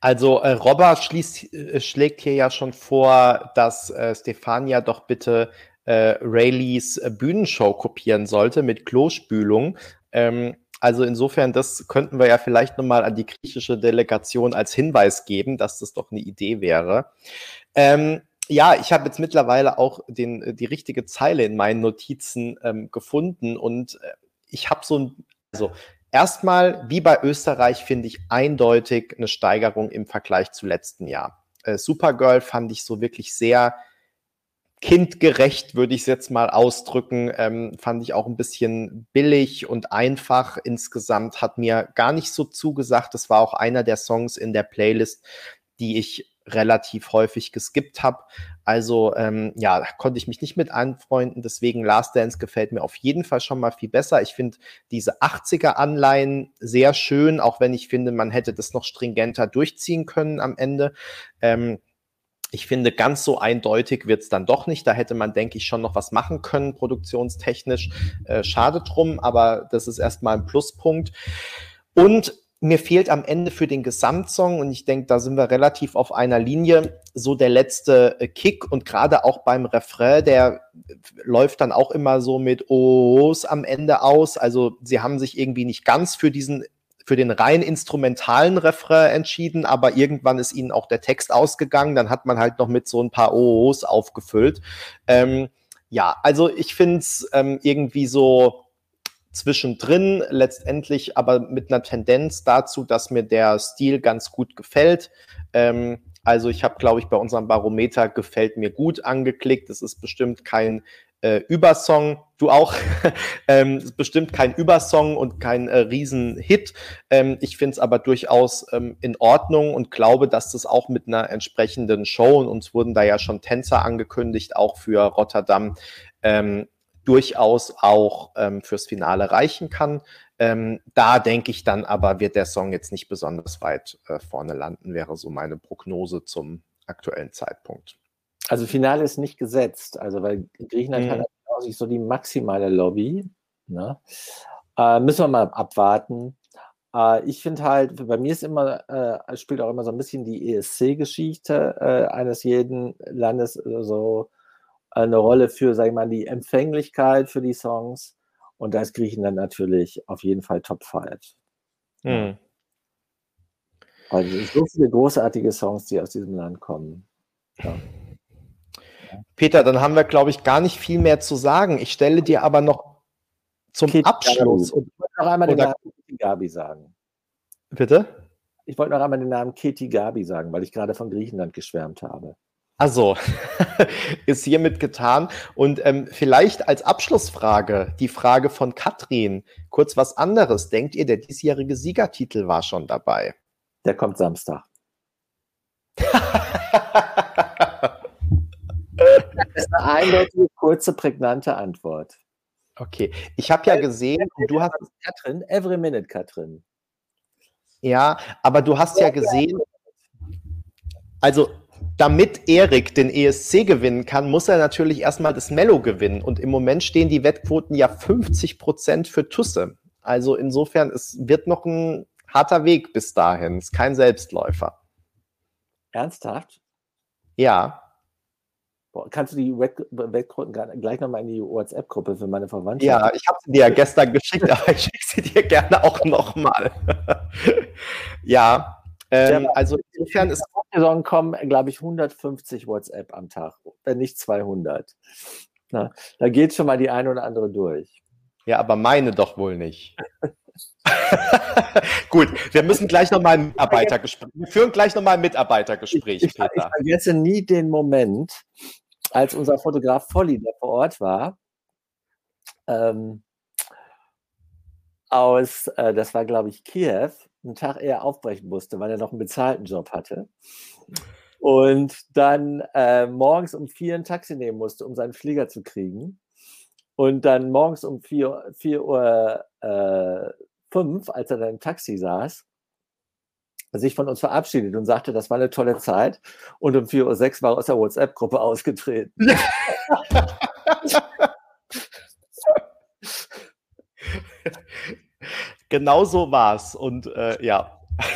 Also 0.00 0.38
äh, 0.40 0.52
Robber 0.52 0.96
schließt, 0.96 1.54
äh, 1.54 1.80
schlägt 1.80 2.22
hier 2.22 2.34
ja 2.34 2.50
schon 2.50 2.72
vor, 2.72 3.52
dass 3.54 3.90
äh, 3.90 4.14
Stefania 4.14 4.80
doch 4.80 5.06
bitte 5.06 5.52
äh, 5.84 6.16
Rayleigh 6.20 6.98
äh, 7.00 7.10
Bühnenshow 7.10 7.72
kopieren 7.74 8.26
sollte 8.26 8.62
mit 8.62 8.84
Klospülung. 8.84 9.78
Ähm, 10.10 10.56
also 10.82 11.04
insofern, 11.04 11.52
das 11.52 11.86
könnten 11.86 12.18
wir 12.18 12.26
ja 12.26 12.38
vielleicht 12.38 12.76
nochmal 12.76 13.04
an 13.04 13.14
die 13.14 13.24
griechische 13.24 13.78
Delegation 13.78 14.52
als 14.52 14.74
Hinweis 14.74 15.24
geben, 15.26 15.56
dass 15.56 15.78
das 15.78 15.94
doch 15.94 16.10
eine 16.10 16.18
Idee 16.18 16.60
wäre. 16.60 17.06
Ähm, 17.76 18.22
ja, 18.48 18.74
ich 18.74 18.92
habe 18.92 19.04
jetzt 19.04 19.20
mittlerweile 19.20 19.78
auch 19.78 20.00
den, 20.08 20.42
äh, 20.42 20.54
die 20.54 20.64
richtige 20.64 21.06
Zeile 21.06 21.44
in 21.44 21.54
meinen 21.54 21.82
Notizen 21.82 22.58
ähm, 22.64 22.90
gefunden 22.90 23.56
und 23.56 24.00
äh, 24.02 24.14
ich 24.50 24.70
habe 24.70 24.80
so 24.82 24.98
ein, 24.98 25.24
also 25.52 25.70
erstmal, 26.10 26.84
wie 26.88 27.00
bei 27.00 27.16
Österreich, 27.22 27.84
finde 27.84 28.08
ich 28.08 28.18
eindeutig 28.28 29.14
eine 29.16 29.28
Steigerung 29.28 29.88
im 29.88 30.06
Vergleich 30.08 30.50
zu 30.50 30.66
letzten 30.66 31.06
Jahr. 31.06 31.44
Äh, 31.62 31.78
Supergirl 31.78 32.40
fand 32.40 32.72
ich 32.72 32.82
so 32.82 33.00
wirklich 33.00 33.34
sehr 33.34 33.76
kindgerecht, 34.82 35.76
würde 35.76 35.94
ich 35.94 36.02
es 36.02 36.06
jetzt 36.06 36.30
mal 36.30 36.50
ausdrücken. 36.50 37.32
Ähm, 37.36 37.72
fand 37.78 38.02
ich 38.02 38.14
auch 38.14 38.26
ein 38.26 38.36
bisschen 38.36 39.06
billig 39.12 39.68
und 39.68 39.92
einfach 39.92 40.58
insgesamt. 40.62 41.40
Hat 41.40 41.56
mir 41.56 41.88
gar 41.94 42.12
nicht 42.12 42.32
so 42.32 42.42
zugesagt. 42.44 43.14
Das 43.14 43.30
war 43.30 43.40
auch 43.40 43.54
einer 43.54 43.84
der 43.84 43.96
Songs 43.96 44.36
in 44.36 44.52
der 44.52 44.64
Playlist, 44.64 45.24
die 45.78 45.98
ich 45.98 46.28
relativ 46.48 47.12
häufig 47.12 47.52
geskippt 47.52 48.02
habe. 48.02 48.24
Also 48.64 49.14
ähm, 49.14 49.52
ja, 49.56 49.78
da 49.78 49.86
konnte 49.98 50.18
ich 50.18 50.26
mich 50.26 50.42
nicht 50.42 50.56
mit 50.56 50.72
anfreunden. 50.72 51.42
Deswegen 51.42 51.84
Last 51.84 52.16
Dance 52.16 52.38
gefällt 52.38 52.72
mir 52.72 52.82
auf 52.82 52.96
jeden 52.96 53.22
Fall 53.22 53.40
schon 53.40 53.60
mal 53.60 53.70
viel 53.70 53.88
besser. 53.88 54.20
Ich 54.20 54.34
finde 54.34 54.58
diese 54.90 55.22
80er-Anleihen 55.22 56.52
sehr 56.58 56.92
schön, 56.92 57.38
auch 57.38 57.60
wenn 57.60 57.72
ich 57.72 57.86
finde, 57.86 58.10
man 58.10 58.32
hätte 58.32 58.52
das 58.52 58.74
noch 58.74 58.84
stringenter 58.84 59.46
durchziehen 59.46 60.06
können 60.06 60.40
am 60.40 60.56
Ende. 60.56 60.92
Ähm, 61.40 61.78
ich 62.52 62.66
finde, 62.66 62.92
ganz 62.92 63.24
so 63.24 63.38
eindeutig 63.38 64.06
wird 64.06 64.22
es 64.22 64.28
dann 64.28 64.44
doch 64.44 64.66
nicht. 64.66 64.86
Da 64.86 64.92
hätte 64.92 65.14
man, 65.14 65.32
denke 65.32 65.56
ich, 65.56 65.66
schon 65.66 65.80
noch 65.80 65.94
was 65.94 66.12
machen 66.12 66.42
können, 66.42 66.74
produktionstechnisch. 66.74 67.90
Äh, 68.24 68.44
schade 68.44 68.82
drum, 68.86 69.18
aber 69.18 69.68
das 69.72 69.88
ist 69.88 69.98
erstmal 69.98 70.36
ein 70.36 70.44
Pluspunkt. 70.44 71.12
Und 71.94 72.34
mir 72.60 72.78
fehlt 72.78 73.10
am 73.10 73.24
Ende 73.24 73.50
für 73.50 73.66
den 73.66 73.82
Gesamtsong, 73.82 74.60
und 74.60 74.70
ich 74.70 74.84
denke, 74.84 75.06
da 75.06 75.18
sind 75.18 75.36
wir 75.36 75.50
relativ 75.50 75.96
auf 75.96 76.14
einer 76.14 76.38
Linie, 76.38 77.00
so 77.14 77.34
der 77.34 77.48
letzte 77.48 78.20
äh, 78.20 78.28
Kick 78.28 78.70
und 78.70 78.84
gerade 78.84 79.24
auch 79.24 79.44
beim 79.44 79.64
Refrain, 79.66 80.24
der 80.24 80.60
läuft 81.24 81.60
dann 81.62 81.72
auch 81.72 81.90
immer 81.90 82.20
so 82.20 82.38
mit 82.38 82.70
O's 82.70 83.46
am 83.46 83.64
Ende 83.64 84.02
aus. 84.02 84.36
Also 84.36 84.76
sie 84.82 85.00
haben 85.00 85.18
sich 85.18 85.38
irgendwie 85.38 85.64
nicht 85.64 85.84
ganz 85.84 86.14
für 86.14 86.30
diesen 86.30 86.64
für 87.04 87.16
den 87.16 87.30
rein 87.30 87.62
instrumentalen 87.62 88.58
Refrain 88.58 89.10
entschieden, 89.10 89.64
aber 89.66 89.96
irgendwann 89.96 90.38
ist 90.38 90.52
ihnen 90.52 90.72
auch 90.72 90.86
der 90.86 91.00
Text 91.00 91.32
ausgegangen. 91.32 91.94
Dann 91.94 92.10
hat 92.10 92.26
man 92.26 92.38
halt 92.38 92.58
noch 92.58 92.68
mit 92.68 92.88
so 92.88 93.02
ein 93.02 93.10
paar 93.10 93.34
OOs 93.34 93.84
aufgefüllt. 93.84 94.60
Ähm, 95.06 95.48
ja, 95.88 96.16
also 96.22 96.54
ich 96.54 96.74
finde 96.74 96.98
es 96.98 97.28
ähm, 97.32 97.58
irgendwie 97.62 98.06
so 98.06 98.64
zwischendrin, 99.32 100.22
letztendlich 100.28 101.16
aber 101.16 101.40
mit 101.40 101.72
einer 101.72 101.82
Tendenz 101.82 102.44
dazu, 102.44 102.84
dass 102.84 103.10
mir 103.10 103.22
der 103.22 103.58
Stil 103.58 104.00
ganz 104.00 104.30
gut 104.30 104.56
gefällt. 104.56 105.10
Ähm, 105.52 106.00
also 106.24 106.48
ich 106.48 106.62
habe, 106.62 106.76
glaube 106.78 107.00
ich, 107.00 107.06
bei 107.06 107.16
unserem 107.16 107.48
Barometer 107.48 108.08
gefällt 108.08 108.56
mir 108.56 108.70
gut 108.70 109.04
angeklickt. 109.04 109.70
Es 109.70 109.82
ist 109.82 110.00
bestimmt 110.00 110.44
kein 110.44 110.82
äh, 111.22 111.38
Übersong, 111.48 112.22
du 112.36 112.50
auch, 112.50 112.74
ähm, 113.48 113.92
bestimmt 113.96 114.32
kein 114.32 114.54
Übersong 114.54 115.16
und 115.16 115.40
kein 115.40 115.68
äh, 115.68 115.78
Riesenhit. 115.78 116.74
Ähm, 117.10 117.38
ich 117.40 117.56
finde 117.56 117.72
es 117.72 117.78
aber 117.78 117.98
durchaus 117.98 118.66
ähm, 118.72 118.96
in 119.00 119.16
Ordnung 119.18 119.74
und 119.74 119.90
glaube, 119.90 120.28
dass 120.28 120.52
das 120.52 120.66
auch 120.66 120.88
mit 120.88 121.06
einer 121.06 121.30
entsprechenden 121.30 122.04
Show, 122.04 122.40
und 122.40 122.48
uns 122.48 122.74
wurden 122.74 122.92
da 122.92 123.02
ja 123.02 123.18
schon 123.18 123.40
Tänzer 123.40 123.84
angekündigt, 123.84 124.56
auch 124.56 124.76
für 124.76 125.00
Rotterdam, 125.00 125.76
ähm, 126.22 126.68
durchaus 127.04 127.74
auch 127.78 128.32
ähm, 128.36 128.62
fürs 128.62 128.86
Finale 128.86 129.30
reichen 129.30 129.70
kann. 129.70 130.02
Ähm, 130.38 130.80
da 130.94 131.18
denke 131.18 131.50
ich 131.50 131.64
dann 131.64 131.84
aber, 131.84 132.20
wird 132.20 132.36
der 132.36 132.46
Song 132.46 132.72
jetzt 132.72 132.92
nicht 132.92 133.08
besonders 133.08 133.60
weit 133.60 133.98
äh, 134.08 134.18
vorne 134.18 134.54
landen, 134.54 134.94
wäre 134.94 135.16
so 135.16 135.30
meine 135.30 135.56
Prognose 135.56 136.24
zum 136.24 136.62
aktuellen 136.86 137.32
Zeitpunkt. 137.32 137.96
Also 138.48 138.66
Finale 138.66 139.04
ist 139.04 139.18
nicht 139.18 139.38
gesetzt, 139.38 139.98
also 139.98 140.22
weil 140.22 140.48
Griechenland 140.68 141.06
mhm. 141.06 141.10
hat 141.10 141.26
sich 141.62 141.76
so 141.76 141.86
die 141.86 141.98
maximale 141.98 142.68
Lobby. 142.68 143.28
Ne? 143.66 143.98
Äh, 144.76 145.00
müssen 145.00 145.24
wir 145.24 145.28
mal 145.28 145.48
abwarten. 145.48 146.36
Äh, 146.94 147.24
ich 147.24 147.42
finde 147.42 147.62
halt, 147.62 148.06
bei 148.06 148.16
mir 148.16 148.32
ist 148.32 148.42
immer, 148.42 148.88
äh, 148.88 149.36
spielt 149.36 149.60
auch 149.60 149.70
immer 149.70 149.84
so 149.84 149.90
ein 149.90 149.98
bisschen 149.98 150.24
die 150.24 150.54
ESC-Geschichte 150.54 151.76
äh, 151.80 152.12
eines 152.12 152.42
jeden 152.42 152.94
Landes 152.98 153.56
äh, 153.56 153.82
so 153.82 154.30
eine 154.90 155.16
Rolle 155.16 155.48
für, 155.48 155.74
sag 155.74 155.86
ich 155.86 155.92
mal, 155.92 156.08
die 156.08 156.26
Empfänglichkeit 156.26 157.30
für 157.30 157.40
die 157.40 157.54
Songs. 157.54 158.16
Und 158.58 158.74
da 158.74 158.82
ist 158.82 158.94
Griechenland 158.94 159.36
natürlich 159.36 160.06
auf 160.08 160.22
jeden 160.22 160.42
Fall 160.42 160.60
Top 160.60 160.84
5. 160.84 161.18
Mhm. 162.02 162.38
Also 164.10 164.38
so 164.44 164.66
viele 164.66 164.90
großartige 164.90 165.50
Songs, 165.52 165.86
die 165.86 166.00
aus 166.00 166.10
diesem 166.10 166.36
Land 166.36 166.60
kommen. 166.60 167.06
Ja. 167.58 167.74
Peter, 169.36 169.64
dann 169.64 169.80
haben 169.80 169.94
wir, 169.94 170.04
glaube 170.04 170.30
ich, 170.30 170.44
gar 170.44 170.60
nicht 170.60 170.78
viel 170.78 170.98
mehr 170.98 171.20
zu 171.20 171.36
sagen. 171.36 171.78
Ich 171.78 171.92
stelle 171.92 172.22
dir 172.22 172.42
aber 172.42 172.60
noch 172.60 173.02
zum 173.72 173.90
Kit 173.90 174.06
Abschluss. 174.06 174.70
Und, 174.70 174.88
ich 174.88 174.98
wollte 174.98 175.14
noch 175.18 175.26
einmal 175.26 175.48
den 175.48 175.58
Namen 175.58 175.74
Kitty 175.82 176.16
Gabi 176.16 176.48
sagen. 176.48 176.94
Bitte? 177.70 178.06
Ich 178.64 178.78
wollte 178.78 178.92
noch 178.92 179.00
einmal 179.00 179.18
den 179.18 179.28
Namen 179.28 179.54
Kitty 179.54 179.88
Gabi 179.88 180.24
sagen, 180.24 180.52
weil 180.52 180.62
ich 180.62 180.72
gerade 180.72 180.94
von 180.94 181.10
Griechenland 181.10 181.52
geschwärmt 181.52 182.02
habe. 182.02 182.36
Also, 182.78 183.16
ist 184.26 184.44
hiermit 184.44 184.80
getan. 184.80 185.28
Und 185.54 185.80
ähm, 185.84 186.06
vielleicht 186.06 186.68
als 186.68 186.82
Abschlussfrage 186.82 187.94
die 188.00 188.08
Frage 188.08 188.50
von 188.50 188.74
Katrin. 188.74 189.44
Kurz 189.70 189.96
was 189.96 190.16
anderes. 190.16 190.68
Denkt 190.68 190.94
ihr, 190.94 191.06
der 191.06 191.18
diesjährige 191.18 191.76
Siegertitel 191.76 192.48
war 192.48 192.62
schon 192.62 192.86
dabei? 192.86 193.34
Der 193.84 193.96
kommt 193.96 194.18
Samstag. 194.18 194.64
Das 199.36 199.46
ist 199.54 199.74
eine 199.74 199.92
eindeutige, 199.92 200.46
kurze, 200.54 200.92
prägnante 200.92 201.56
Antwort. 201.56 202.18
Okay, 202.76 203.12
ich 203.36 203.50
habe 203.50 203.64
ja 203.66 203.76
gesehen, 203.76 204.28
du 204.48 204.60
hast 204.60 204.72
Katrin, 205.04 205.42
every 205.48 205.76
minute, 205.76 206.06
Katrin. 206.06 206.64
Ja, 207.80 208.16
aber 208.42 208.62
du 208.62 208.78
hast 208.78 208.98
ja 208.98 209.10
gesehen, 209.10 209.58
also 211.20 211.50
damit 211.96 212.48
Erik 212.48 212.94
den 212.94 213.10
ESC 213.10 213.66
gewinnen 213.66 214.06
kann, 214.06 214.30
muss 214.30 214.48
er 214.48 214.58
natürlich 214.58 215.00
erstmal 215.00 215.34
das 215.34 215.50
Mello 215.50 215.80
gewinnen. 215.80 216.22
Und 216.22 216.40
im 216.40 216.50
Moment 216.50 216.82
stehen 216.82 217.08
die 217.08 217.24
Wettquoten 217.24 217.74
ja 217.74 217.88
50 217.88 218.58
Prozent 218.58 219.08
für 219.08 219.28
Tusse. 219.28 219.76
Also 220.00 220.36
insofern, 220.36 220.90
es 220.90 221.16
wird 221.20 221.46
noch 221.46 221.64
ein 221.64 222.06
harter 222.28 222.64
Weg 222.64 222.92
bis 222.92 223.14
dahin. 223.14 223.58
Es 223.58 223.64
ist 223.66 223.72
kein 223.72 223.94
Selbstläufer. 223.94 224.80
Ernsthaft? 225.92 226.60
Ja. 227.36 227.81
Boah, 228.92 229.08
kannst 229.08 229.32
du 229.32 229.38
die 229.38 229.58
Wettquoten 229.58 230.52
gleich 230.80 231.00
nochmal 231.00 231.22
in 231.22 231.28
die 231.28 231.42
WhatsApp-Gruppe 231.42 232.14
für 232.16 232.26
meine 232.26 232.46
Verwandtschaft? 232.46 233.02
Ja, 233.02 233.10
ich 233.14 233.26
habe 233.26 233.38
sie 233.42 233.52
dir 233.52 233.60
ja 233.60 233.68
gestern 233.70 234.12
geschickt, 234.12 234.50
aber 234.50 234.68
ich 234.70 234.82
schicke 234.82 234.98
sie 235.00 235.22
dir 235.22 235.42
gerne 235.42 235.82
auch 235.82 236.04
nochmal. 236.04 236.70
ja, 238.22 238.82
ähm, 239.10 239.48
also 239.54 239.78
insofern 239.92 240.30
ist. 240.30 240.44
Saison 240.74 241.02
kommen, 241.02 241.48
glaube 241.48 241.70
ich, 241.70 241.80
150 241.80 242.66
WhatsApp 242.66 243.12
am 243.14 243.28
Tag, 243.28 243.54
wenn 243.84 243.98
nicht 243.98 244.18
200. 244.18 244.94
Na, 245.70 245.90
da 246.18 246.28
geht 246.28 246.54
schon 246.54 246.66
mal 246.66 246.78
die 246.78 246.90
eine 246.90 247.10
oder 247.10 247.24
andere 247.24 247.50
durch. 247.50 248.02
Ja, 248.46 248.58
aber 248.58 248.76
meine 248.76 249.10
doch 249.10 249.36
wohl 249.36 249.56
nicht. 249.56 249.96
Gut, 252.10 252.28
wir 252.54 252.62
müssen 252.62 252.88
gleich 252.88 253.10
nochmal 253.10 253.34
ein 253.34 253.48
Mitarbeitergespräch. 253.48 254.30
Wir 254.34 254.46
führen 254.46 254.72
gleich 254.72 254.94
nochmal 254.94 255.14
ein 255.14 255.20
Mitarbeitergespräch, 255.20 256.22
ich, 256.22 256.24
ich, 256.24 256.34
Peter. 256.34 256.50
Ich 256.54 256.62
vergesse 256.62 257.14
nie 257.14 257.44
den 257.44 257.68
Moment, 257.70 258.32
als 259.12 259.34
unser 259.34 259.58
Fotograf 259.58 260.08
Volli, 260.10 260.38
der 260.38 260.54
vor 260.58 260.70
Ort 260.70 261.00
war, 261.00 261.38
ähm, 262.66 263.22
aus, 265.10 265.68
äh, 265.76 265.92
das 265.94 266.14
war 266.14 266.24
glaube 266.24 266.48
ich 266.48 266.64
Kiew, 266.64 267.10
einen 267.44 267.54
Tag 267.54 267.82
eher 267.82 268.04
aufbrechen 268.04 268.48
musste, 268.48 268.80
weil 268.80 268.90
er 268.90 268.98
noch 268.98 269.10
einen 269.10 269.18
bezahlten 269.18 269.64
Job 269.64 269.90
hatte. 269.90 270.28
Und 271.40 272.16
dann 272.16 272.62
äh, 272.74 273.06
morgens 273.06 273.54
um 273.54 273.68
vier 273.68 273.96
ein 273.96 274.04
Taxi 274.04 274.36
nehmen 274.36 274.58
musste, 274.58 274.86
um 274.86 274.94
seinen 274.94 275.12
Flieger 275.12 275.48
zu 275.48 275.62
kriegen. 275.62 276.20
Und 276.94 277.24
dann 277.24 277.50
morgens 277.50 277.84
um 277.84 278.00
4, 278.00 278.52
4 278.56 278.84
Uhr 278.84 279.44
äh, 279.60 280.30
5, 280.70 281.10
als 281.10 281.30
er 281.30 281.38
dann 281.38 281.48
im 281.50 281.60
Taxi 281.60 281.96
saß, 281.96 282.44
sich 283.78 283.94
von 283.94 284.08
uns 284.08 284.20
verabschiedet 284.20 284.76
und 284.76 284.84
sagte, 284.84 285.12
das 285.12 285.30
war 285.30 285.36
eine 285.38 285.50
tolle 285.50 285.78
Zeit. 285.78 286.20
Und 286.58 286.76
um 286.76 286.84
4.06 286.84 287.36
Uhr 287.36 287.42
war 287.42 287.52
er 287.52 287.58
aus 287.58 287.66
der 287.66 287.76
WhatsApp-Gruppe 287.76 288.40
ausgetreten. 288.40 289.12
genau 295.68 296.04
so 296.04 296.30
war 296.30 296.54
es. 296.56 296.74
Und 296.74 297.06
äh, 297.06 297.42
ja. 297.42 297.80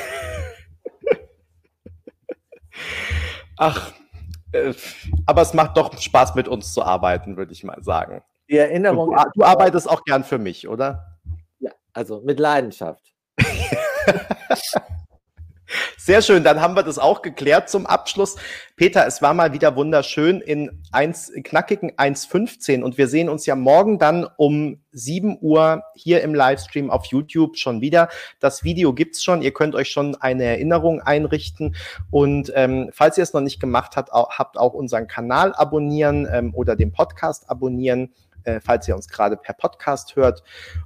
Ach, 3.56 3.92
äh, 4.52 4.74
aber 5.24 5.42
es 5.42 5.54
macht 5.54 5.76
doch 5.76 5.98
Spaß, 5.98 6.34
mit 6.34 6.48
uns 6.48 6.72
zu 6.74 6.82
arbeiten, 6.82 7.36
würde 7.36 7.52
ich 7.52 7.64
mal 7.64 7.82
sagen. 7.82 8.22
Die 8.50 8.58
Erinnerung. 8.58 9.10
Du, 9.16 9.40
du 9.40 9.44
arbeitest 9.44 9.88
auch 9.88 10.04
gern 10.04 10.22
für 10.22 10.38
mich, 10.38 10.68
oder? 10.68 11.18
Ja, 11.58 11.72
also 11.92 12.20
mit 12.20 12.38
Leidenschaft. 12.38 13.14
Sehr 15.96 16.22
schön, 16.22 16.44
dann 16.44 16.60
haben 16.60 16.74
wir 16.74 16.82
das 16.82 16.98
auch 16.98 17.22
geklärt 17.22 17.68
zum 17.68 17.86
Abschluss. 17.86 18.36
Peter, 18.76 19.06
es 19.06 19.22
war 19.22 19.34
mal 19.34 19.52
wieder 19.52 19.74
wunderschön 19.76 20.40
in, 20.40 20.82
1, 20.92 21.30
in 21.30 21.42
knackigen 21.42 21.92
1.15 21.92 22.82
und 22.82 22.98
wir 22.98 23.08
sehen 23.08 23.28
uns 23.28 23.46
ja 23.46 23.56
morgen 23.56 23.98
dann 23.98 24.26
um 24.36 24.82
7 24.92 25.38
Uhr 25.40 25.82
hier 25.94 26.22
im 26.22 26.34
Livestream 26.34 26.90
auf 26.90 27.06
YouTube 27.06 27.56
schon 27.56 27.80
wieder. 27.80 28.08
Das 28.40 28.64
Video 28.64 28.92
gibt's 28.92 29.24
schon, 29.24 29.42
ihr 29.42 29.52
könnt 29.52 29.74
euch 29.74 29.90
schon 29.90 30.14
eine 30.16 30.44
Erinnerung 30.44 31.00
einrichten 31.00 31.74
und 32.10 32.52
ähm, 32.54 32.90
falls 32.92 33.18
ihr 33.18 33.24
es 33.24 33.32
noch 33.32 33.40
nicht 33.40 33.60
gemacht 33.60 33.96
habt, 33.96 34.12
auch, 34.12 34.30
habt 34.38 34.58
auch 34.58 34.74
unseren 34.74 35.06
Kanal 35.06 35.54
abonnieren 35.54 36.28
ähm, 36.30 36.54
oder 36.54 36.76
den 36.76 36.92
Podcast 36.92 37.50
abonnieren, 37.50 38.12
äh, 38.44 38.60
falls 38.60 38.86
ihr 38.88 38.94
uns 38.94 39.08
gerade 39.08 39.36
per 39.36 39.54
Podcast 39.54 40.16
hört. 40.16 40.42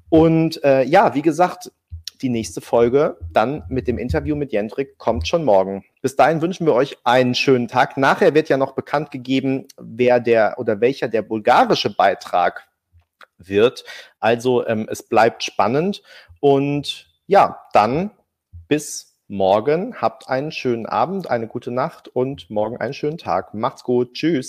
Und 0.09 0.63
äh, 0.65 0.83
ja, 0.85 1.15
wie 1.15 1.23
gesagt, 1.23 1.71
die 2.23 2.29
nächste 2.29 2.61
Folge 2.61 3.19
dann 3.33 3.65
mit 3.69 3.89
dem 3.89 3.99
Interview 3.99 4.37
mit 4.37 4.53
Jendrik 4.53 4.99
kommt 4.99 5.27
schon 5.27 5.45
morgen. 5.45 5.85
Bis 6.03 6.17
dahin 6.17 6.41
wünschen 6.41 6.67
wir 6.67 6.75
euch 6.75 6.99
einen 7.05 7.35
schönen 7.35 7.69
Tag. 7.69 7.97
Nachher 7.97 8.35
wird 8.35 8.49
ja 8.49 8.57
noch 8.57 8.73
bekannt 8.73 9.11
gegeben, 9.11 9.67
wer 9.79 10.21
der 10.21 10.57
oder 10.59 10.81
welcher 10.81 11.09
der 11.09 11.23
bulgarische 11.23 11.95
Beitrag 11.95 12.69
wird. 13.39 13.85
Also 14.19 14.67
ähm, 14.67 14.87
es 14.91 15.03
bleibt 15.03 15.43
spannend 15.43 16.03
und 16.41 17.09
ja, 17.27 17.61
dann 17.73 18.11
bis 18.69 19.11
morgen. 19.31 19.95
Habt 20.01 20.29
einen 20.29 20.53
schönen 20.53 20.87
Abend, 20.87 21.31
eine 21.31 21.47
gute 21.47 21.71
Nacht 21.71 22.09
und 22.09 22.51
morgen 22.51 22.77
einen 22.77 22.95
schönen 22.95 23.19
Tag. 23.19 23.55
Macht's 23.55 23.85
gut. 23.85 24.15
Tschüss. 24.15 24.39